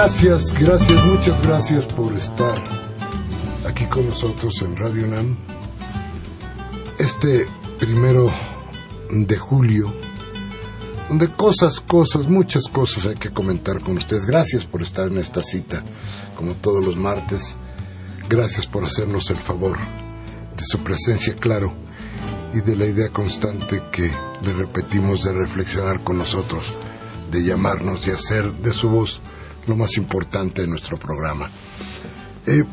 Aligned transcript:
Gracias, 0.00 0.54
gracias, 0.54 1.04
muchas 1.06 1.42
gracias 1.42 1.84
por 1.84 2.12
estar 2.16 2.54
aquí 3.66 3.84
con 3.86 4.06
nosotros 4.06 4.62
en 4.62 4.76
Radio 4.76 5.08
NAM. 5.08 5.36
Este 7.00 7.48
primero 7.80 8.30
de 9.10 9.36
julio, 9.36 9.92
donde 11.08 11.26
cosas, 11.34 11.80
cosas, 11.80 12.28
muchas 12.28 12.68
cosas 12.68 13.06
hay 13.06 13.16
que 13.16 13.30
comentar 13.30 13.80
con 13.80 13.96
ustedes. 13.96 14.24
Gracias 14.24 14.66
por 14.66 14.82
estar 14.82 15.08
en 15.08 15.18
esta 15.18 15.42
cita, 15.42 15.82
como 16.36 16.54
todos 16.54 16.86
los 16.86 16.94
martes. 16.94 17.56
Gracias 18.28 18.68
por 18.68 18.84
hacernos 18.84 19.28
el 19.30 19.38
favor 19.38 19.78
de 19.78 20.64
su 20.64 20.78
presencia, 20.78 21.34
claro, 21.34 21.72
y 22.54 22.60
de 22.60 22.76
la 22.76 22.86
idea 22.86 23.08
constante 23.08 23.82
que 23.90 24.12
le 24.42 24.52
repetimos 24.52 25.24
de 25.24 25.32
reflexionar 25.32 26.04
con 26.04 26.18
nosotros, 26.18 26.78
de 27.32 27.42
llamarnos 27.42 28.06
y 28.06 28.12
hacer 28.12 28.52
de 28.52 28.72
su 28.72 28.90
voz 28.90 29.20
lo 29.68 29.76
más 29.76 29.96
importante 29.96 30.62
de 30.62 30.66
nuestro 30.66 30.98
programa. 30.98 31.48
Eh, 32.46 32.64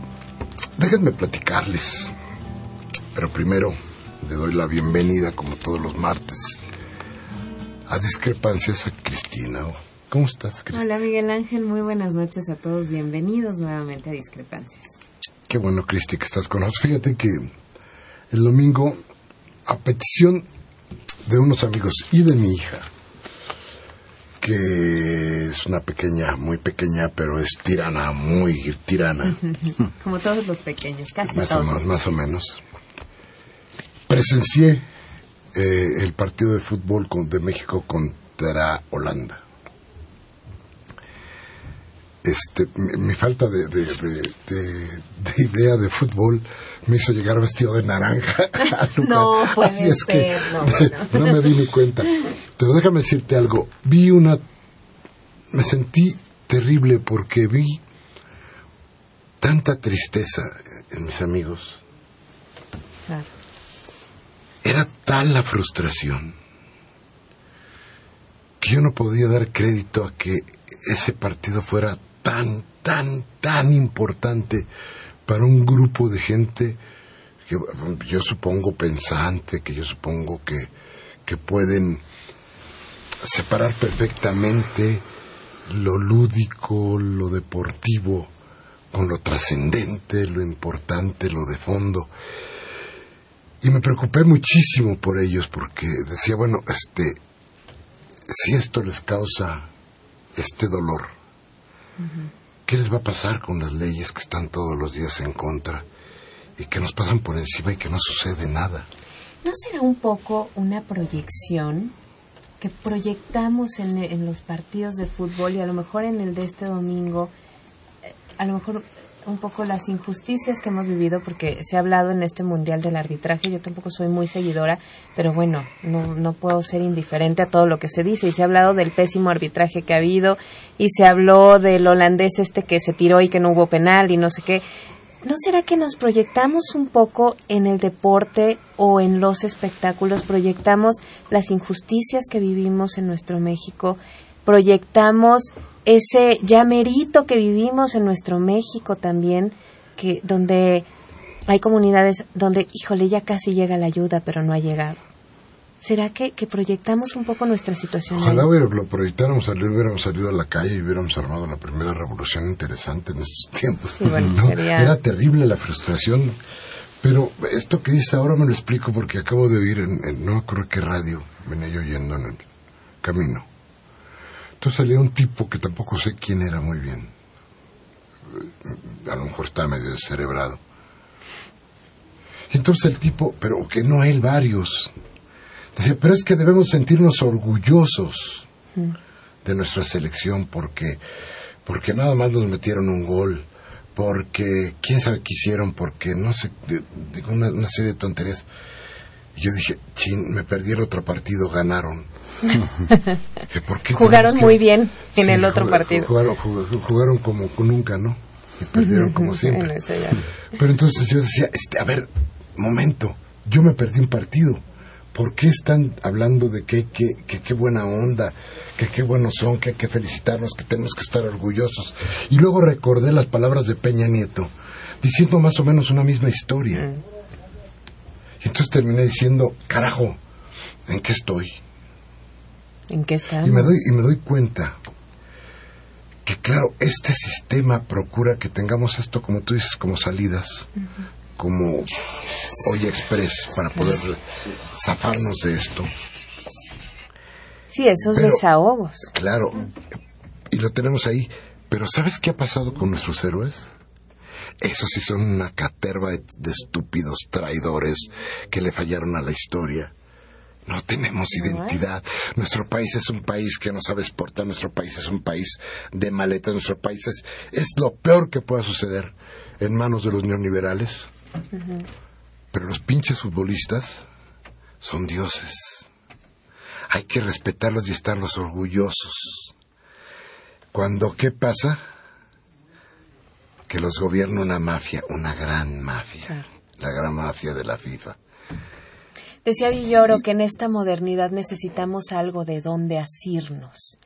déjenme 0.77 1.11
platicarles, 1.11 2.11
pero 3.13 3.29
primero 3.29 3.73
le 4.29 4.35
doy 4.35 4.53
la 4.53 4.65
bienvenida, 4.65 5.33
como 5.33 5.55
todos 5.57 5.79
los 5.79 5.97
martes, 5.97 6.59
a 7.87 7.99
Discrepancias 7.99 8.87
a 8.87 8.91
Cristina. 8.91 9.59
¿Cómo 10.09 10.25
estás, 10.25 10.63
Cristina? 10.63 10.83
Hola, 10.83 10.99
Miguel 10.99 11.29
Ángel. 11.29 11.65
Muy 11.65 11.81
buenas 11.81 12.13
noches 12.13 12.49
a 12.49 12.55
todos. 12.55 12.89
Bienvenidos 12.89 13.57
nuevamente 13.57 14.09
a 14.09 14.13
Discrepancias. 14.13 14.83
Qué 15.47 15.57
bueno, 15.57 15.85
Cristi, 15.85 16.17
que 16.17 16.25
estás 16.25 16.47
con 16.47 16.61
nosotros. 16.61 16.81
Fíjate 16.81 17.15
que 17.15 17.29
el 18.31 18.43
domingo, 18.43 18.95
a 19.67 19.77
petición 19.77 20.43
de 21.27 21.39
unos 21.39 21.63
amigos 21.63 21.93
y 22.11 22.23
de 22.23 22.35
mi 22.35 22.53
hija, 22.53 22.77
que 24.45 25.47
es 25.47 25.65
una 25.65 25.79
pequeña, 25.79 26.35
muy 26.35 26.59
pequeña, 26.59 27.09
pero 27.09 27.39
es 27.39 27.57
tirana, 27.63 28.11
muy 28.11 28.75
tirana. 28.85 29.35
Como 30.03 30.19
todos 30.19 30.45
los 30.45 30.59
pequeños, 30.59 31.11
casi 31.13 31.35
más 31.35 31.49
todos. 31.49 31.67
O 31.67 31.71
más, 31.71 31.85
más 31.85 32.05
o 32.05 32.11
menos. 32.11 32.61
Presencié 34.07 34.83
eh, 35.55 36.03
el 36.03 36.13
partido 36.13 36.53
de 36.53 36.59
fútbol 36.59 37.07
de 37.27 37.39
México 37.39 37.83
contra 37.87 38.83
Holanda. 38.91 39.41
Este, 42.23 42.67
mi, 42.75 43.15
falta 43.15 43.47
de, 43.49 43.67
idea 45.37 45.75
de 45.75 45.89
fútbol 45.89 46.41
me 46.87 46.97
hizo 46.97 47.11
llegar 47.11 47.39
vestido 47.39 47.73
de 47.73 47.83
naranja. 47.83 48.49
no, 49.07 49.43
puede 49.53 49.89
es 49.89 50.03
que 50.05 50.37
no, 51.13 51.25
me 51.25 51.41
di 51.41 51.53
ni 51.53 51.65
cuenta. 51.67 52.03
Pero 52.57 52.73
déjame 52.73 52.99
decirte 52.99 53.35
algo. 53.35 53.67
Vi 53.83 54.11
una... 54.11 54.37
Me 55.51 55.63
sentí 55.63 56.15
terrible 56.47 56.99
porque 56.99 57.47
vi 57.47 57.79
tanta 59.39 59.79
tristeza 59.79 60.41
en 60.91 61.05
mis 61.05 61.21
amigos. 61.21 61.81
Era 64.63 64.87
tal 65.05 65.33
la 65.33 65.43
frustración 65.43 66.33
que 68.59 68.73
yo 68.73 68.81
no 68.81 68.93
podía 68.93 69.27
dar 69.27 69.51
crédito 69.51 70.03
a 70.03 70.13
que 70.13 70.39
ese 70.87 71.13
partido 71.13 71.61
fuera 71.61 71.97
tan, 72.23 72.63
tan, 72.81 73.23
tan 73.39 73.71
importante 73.71 74.65
para 75.25 75.43
un 75.43 75.65
grupo 75.65 76.09
de 76.09 76.19
gente 76.19 76.77
que 77.47 77.57
yo 78.07 78.21
supongo 78.21 78.73
pensante, 78.73 79.61
que 79.61 79.73
yo 79.73 79.85
supongo 79.85 80.41
que, 80.43 80.67
que 81.25 81.37
pueden 81.37 81.99
separar 83.23 83.73
perfectamente 83.73 84.99
lo 85.75 85.97
lúdico, 85.97 86.97
lo 86.99 87.29
deportivo, 87.29 88.27
con 88.91 89.07
lo 89.07 89.19
trascendente, 89.19 90.27
lo 90.27 90.41
importante, 90.41 91.29
lo 91.29 91.45
de 91.45 91.57
fondo. 91.57 92.07
Y 93.61 93.69
me 93.69 93.81
preocupé 93.81 94.23
muchísimo 94.23 94.97
por 94.97 95.19
ellos 95.19 95.47
porque 95.47 95.87
decía, 96.07 96.35
bueno, 96.35 96.59
este, 96.67 97.15
si 98.29 98.53
esto 98.53 98.81
les 98.81 99.01
causa 99.01 99.65
este 100.37 100.67
dolor, 100.67 101.07
¿Qué 102.65 102.77
les 102.77 102.91
va 102.91 102.97
a 102.97 103.03
pasar 103.03 103.41
con 103.41 103.59
las 103.59 103.73
leyes 103.73 104.11
que 104.11 104.21
están 104.21 104.49
todos 104.49 104.75
los 104.75 104.93
días 104.93 105.19
en 105.21 105.33
contra 105.33 105.83
y 106.57 106.65
que 106.65 106.79
nos 106.79 106.93
pasan 106.93 107.19
por 107.19 107.37
encima 107.37 107.73
y 107.73 107.77
que 107.77 107.89
no 107.89 107.97
sucede 107.99 108.47
nada? 108.47 108.85
¿No 109.43 109.51
será 109.53 109.81
un 109.81 109.93
poco 109.93 110.49
una 110.55 110.81
proyección 110.81 111.91
que 112.59 112.69
proyectamos 112.69 113.77
en, 113.77 114.03
en 114.03 114.25
los 114.25 114.41
partidos 114.41 114.95
de 114.95 115.05
fútbol 115.05 115.53
y 115.53 115.59
a 115.59 115.67
lo 115.67 115.75
mejor 115.75 116.05
en 116.05 116.19
el 116.19 116.33
de 116.33 116.43
este 116.43 116.65
domingo? 116.65 117.29
Eh, 118.01 118.15
a 118.39 118.45
lo 118.45 118.53
mejor 118.53 118.81
un 119.27 119.37
poco 119.37 119.65
las 119.65 119.89
injusticias 119.89 120.61
que 120.61 120.69
hemos 120.69 120.87
vivido, 120.87 121.19
porque 121.23 121.57
se 121.63 121.75
ha 121.75 121.79
hablado 121.79 122.11
en 122.11 122.23
este 122.23 122.43
Mundial 122.43 122.81
del 122.81 122.95
Arbitraje, 122.95 123.49
yo 123.49 123.59
tampoco 123.59 123.89
soy 123.89 124.07
muy 124.07 124.27
seguidora, 124.27 124.77
pero 125.15 125.33
bueno, 125.33 125.63
no, 125.83 126.15
no 126.15 126.33
puedo 126.33 126.61
ser 126.61 126.81
indiferente 126.81 127.41
a 127.41 127.47
todo 127.47 127.65
lo 127.65 127.77
que 127.77 127.87
se 127.87 128.03
dice, 128.03 128.27
y 128.27 128.31
se 128.31 128.41
ha 128.41 128.45
hablado 128.45 128.73
del 128.73 128.91
pésimo 128.91 129.29
arbitraje 129.29 129.81
que 129.81 129.93
ha 129.93 129.97
habido, 129.97 130.37
y 130.77 130.89
se 130.89 131.05
habló 131.05 131.59
del 131.59 131.87
holandés 131.87 132.39
este 132.39 132.63
que 132.63 132.79
se 132.79 132.93
tiró 132.93 133.21
y 133.21 133.29
que 133.29 133.39
no 133.39 133.51
hubo 133.51 133.67
penal 133.67 134.11
y 134.11 134.17
no 134.17 134.29
sé 134.29 134.41
qué. 134.41 134.61
¿No 135.25 135.33
será 135.43 135.63
que 135.63 135.75
nos 135.75 135.95
proyectamos 135.95 136.75
un 136.75 136.85
poco 136.85 137.35
en 137.47 137.65
el 137.65 137.79
deporte 137.79 138.59
o 138.77 139.01
en 139.01 139.19
los 139.19 139.43
espectáculos? 139.43 140.21
Proyectamos 140.21 140.97
las 141.31 141.49
injusticias 141.49 142.25
que 142.29 142.39
vivimos 142.39 142.99
en 142.99 143.07
nuestro 143.07 143.39
México, 143.39 143.97
proyectamos 144.45 145.43
ese 145.85 146.39
llamerito 146.43 147.25
que 147.25 147.37
vivimos 147.37 147.95
en 147.95 148.05
nuestro 148.05 148.39
México 148.39 148.95
también, 148.95 149.51
que 149.95 150.19
donde 150.23 150.83
hay 151.47 151.59
comunidades 151.59 152.25
donde, 152.33 152.67
híjole, 152.73 153.07
ya 153.07 153.21
casi 153.21 153.53
llega 153.53 153.77
la 153.77 153.85
ayuda, 153.85 154.21
pero 154.23 154.43
no 154.43 154.53
ha 154.53 154.59
llegado. 154.59 154.97
¿Será 155.77 156.09
que, 156.09 156.31
que 156.31 156.47
proyectamos 156.47 157.15
un 157.15 157.25
poco 157.25 157.45
nuestra 157.45 157.75
situación? 157.75 158.17
Ojalá 158.17 158.43
lo 158.43 158.85
proyectáramos, 158.85 159.47
hubiéramos 159.47 160.01
salido 160.01 160.29
a 160.29 160.31
la 160.31 160.45
calle 160.45 160.75
y 160.75 160.81
hubiéramos 160.81 161.15
armado 161.17 161.45
la 161.45 161.57
primera 161.57 161.93
revolución 161.93 162.49
interesante 162.49 163.11
en 163.11 163.19
estos 163.19 163.51
tiempos. 163.51 164.01
Era 164.01 164.97
terrible 164.97 165.45
la 165.45 165.57
frustración. 165.57 166.31
Pero 167.03 167.31
esto 167.51 167.83
que 167.83 167.91
dice 167.91 168.15
ahora 168.15 168.35
me 168.35 168.45
lo 168.45 168.51
explico 168.51 168.91
porque 168.91 169.19
acabo 169.19 169.47
de 169.47 169.59
oír, 169.59 169.77
en, 169.77 170.25
no 170.25 170.31
me 170.31 170.39
acuerdo 170.39 170.67
qué 170.67 170.81
radio 170.81 171.21
venía 171.47 171.67
yo 171.67 171.81
oyendo 171.81 172.15
en 172.15 172.31
el 172.31 172.37
camino 173.01 173.54
entonces 174.55 174.77
salía 174.77 174.99
un 174.99 175.11
tipo 175.11 175.49
que 175.49 175.59
tampoco 175.59 175.97
sé 175.97 176.15
quién 176.15 176.41
era 176.41 176.59
muy 176.59 176.79
bien. 176.79 177.07
A 179.09 179.15
lo 179.15 179.25
mejor 179.25 179.45
está 179.45 179.67
medio 179.67 179.95
cerebrado. 179.97 180.59
Entonces 182.51 182.85
el 182.85 182.97
tipo, 182.97 183.35
pero 183.39 183.67
que 183.67 183.83
no 183.83 184.03
él, 184.03 184.19
varios, 184.21 184.91
decía, 185.77 185.97
pero 185.99 186.13
es 186.13 186.23
que 186.23 186.35
debemos 186.35 186.69
sentirnos 186.69 187.21
orgullosos 187.21 188.47
de 189.45 189.55
nuestra 189.55 189.83
selección 189.83 190.45
porque 190.47 190.97
porque 191.65 191.93
nada 191.93 192.15
más 192.15 192.31
nos 192.31 192.45
metieron 192.45 192.89
un 192.89 193.03
gol, 193.03 193.43
porque 193.95 194.75
quién 194.81 195.01
sabe 195.01 195.21
qué 195.21 195.33
hicieron, 195.33 195.73
porque 195.73 196.13
no 196.15 196.31
sé, 196.31 196.51
digo 197.11 197.31
una, 197.31 197.67
serie 197.67 197.93
de 197.93 197.97
tonterías. 197.97 198.45
Y 199.35 199.41
yo 199.41 199.51
dije, 199.51 199.77
chin, 199.93 200.31
me 200.33 200.43
perdieron 200.43 200.85
otro 200.85 201.03
partido, 201.03 201.49
ganaron. 201.49 202.05
¿Por 203.67 203.81
qué 203.81 203.93
jugaron 203.93 204.37
muy 204.37 204.57
bien 204.57 204.89
en 205.15 205.29
el 205.29 205.43
otro 205.43 205.69
partido. 205.69 206.05
Jugaron, 206.05 206.35
jugaron, 206.35 207.17
como 207.17 207.49
nunca, 207.59 207.97
¿no? 207.97 208.15
Y 208.61 208.65
perdieron 208.65 209.11
como 209.11 209.35
siempre. 209.35 209.77
Pero 210.57 210.71
entonces 210.71 211.07
yo 211.07 211.21
decía, 211.21 211.49
este, 211.51 211.79
a 211.79 211.83
ver, 211.83 212.07
momento, 212.57 213.15
yo 213.49 213.61
me 213.61 213.73
perdí 213.73 213.99
un 213.99 214.07
partido. 214.07 214.59
¿Por 215.13 215.33
qué 215.33 215.47
están 215.47 215.93
hablando 216.03 216.49
de 216.49 216.63
que 216.63 216.85
qué 216.87 217.53
buena 217.53 217.85
onda, 217.85 218.33
que 218.77 218.87
qué 218.87 219.01
buenos 219.01 219.35
son, 219.39 219.59
que 219.59 219.69
hay 219.69 219.75
que 219.75 219.87
felicitarnos, 219.87 220.51
que 220.57 220.65
tenemos 220.65 220.93
que 220.93 221.01
estar 221.01 221.23
orgullosos? 221.23 221.95
Y 222.29 222.37
luego 222.37 222.61
recordé 222.61 223.13
las 223.13 223.25
palabras 223.25 223.65
de 223.67 223.75
Peña 223.75 224.07
Nieto, 224.07 224.49
diciendo 225.01 225.39
más 225.39 225.57
o 225.59 225.63
menos 225.63 225.89
una 225.89 226.03
misma 226.03 226.29
historia. 226.29 226.87
Mm. 226.87 227.14
Entonces 228.45 228.69
terminé 228.69 229.03
diciendo, 229.03 229.53
carajo, 229.67 230.15
¿en 230.87 231.01
qué 231.01 231.11
estoy? 231.11 231.51
¿En 232.89 233.03
qué 233.03 233.15
estamos? 233.15 233.49
Y 233.49 233.51
me 233.51 233.61
doy, 233.61 233.75
y 233.89 233.91
me 233.91 234.01
doy 234.03 234.17
cuenta 234.17 234.77
que, 236.23 236.37
claro, 236.37 236.73
este 236.79 237.13
sistema 237.13 237.83
procura 237.83 238.37
que 238.37 238.49
tengamos 238.49 238.99
esto, 238.99 239.21
como 239.21 239.41
tú 239.41 239.55
dices, 239.55 239.75
como 239.75 239.97
salidas, 239.97 240.67
como 241.35 241.83
hoy 242.71 242.85
express 242.85 243.49
para 243.55 243.69
poder 243.69 244.15
zafarnos 244.85 245.37
de 245.43 245.55
esto. 245.55 245.83
Sí, 247.67 247.87
esos 247.87 248.15
desahogos. 248.15 248.95
Claro, 249.13 249.51
y 250.51 250.57
lo 250.57 250.69
tenemos 250.69 251.07
ahí. 251.07 251.27
Pero 251.67 251.87
¿sabes 251.93 252.19
qué 252.19 252.29
ha 252.29 252.37
pasado 252.37 252.73
con 252.73 252.91
nuestros 252.91 253.23
héroes? 253.23 253.69
Esos 254.59 254.89
sí 254.89 255.01
son 255.01 255.21
una 255.21 255.51
caterva 255.51 256.11
de 256.11 256.51
estúpidos 256.51 257.27
traidores 257.29 258.09
que 258.49 258.61
le 258.61 258.71
fallaron 258.71 259.15
a 259.15 259.21
la 259.21 259.31
historia. 259.31 259.93
No 260.67 260.81
tenemos 260.81 261.33
identidad. 261.35 262.03
Nuestro 262.35 262.67
país 262.67 262.95
es 262.95 263.09
un 263.09 263.21
país 263.21 263.57
que 263.59 263.71
no 263.71 263.79
sabe 263.81 264.01
exportar. 264.01 264.47
Nuestro 264.47 264.71
país 264.71 264.97
es 264.97 265.07
un 265.07 265.21
país 265.21 265.59
de 265.91 266.09
maletas. 266.09 266.53
Nuestro 266.53 266.79
país 266.79 267.05
es, 267.07 267.23
es 267.51 267.67
lo 267.77 267.93
peor 267.95 268.29
que 268.29 268.41
pueda 268.41 268.63
suceder 268.63 269.13
en 269.59 269.75
manos 269.75 270.03
de 270.03 270.11
los 270.11 270.23
neoliberales. 270.23 271.05
Pero 272.51 272.65
los 272.65 272.79
pinches 272.79 273.19
futbolistas 273.19 274.05
son 274.79 275.05
dioses. 275.05 275.87
Hay 276.89 277.03
que 277.03 277.21
respetarlos 277.21 277.87
y 277.87 277.91
estarlos 277.91 278.37
orgullosos. 278.37 279.55
Cuando, 280.71 281.15
¿qué 281.15 281.31
pasa? 281.31 281.77
Que 283.75 283.81
los 283.81 283.99
gobierna 283.99 284.39
una 284.39 284.57
mafia, 284.57 285.03
una 285.09 285.35
gran 285.35 285.81
mafia, 285.81 286.45
la 286.79 286.91
gran 286.91 287.13
mafia 287.13 287.53
de 287.53 287.65
la 287.65 287.75
FIFA. 287.77 288.15
Decía 289.43 289.69
Villoro 289.69 290.19
que 290.19 290.31
en 290.31 290.39
esta 290.39 290.69
modernidad 290.69 291.31
necesitamos 291.31 292.13
algo 292.13 292.45
de 292.45 292.61
donde 292.61 292.99
asirnos. 292.99 293.97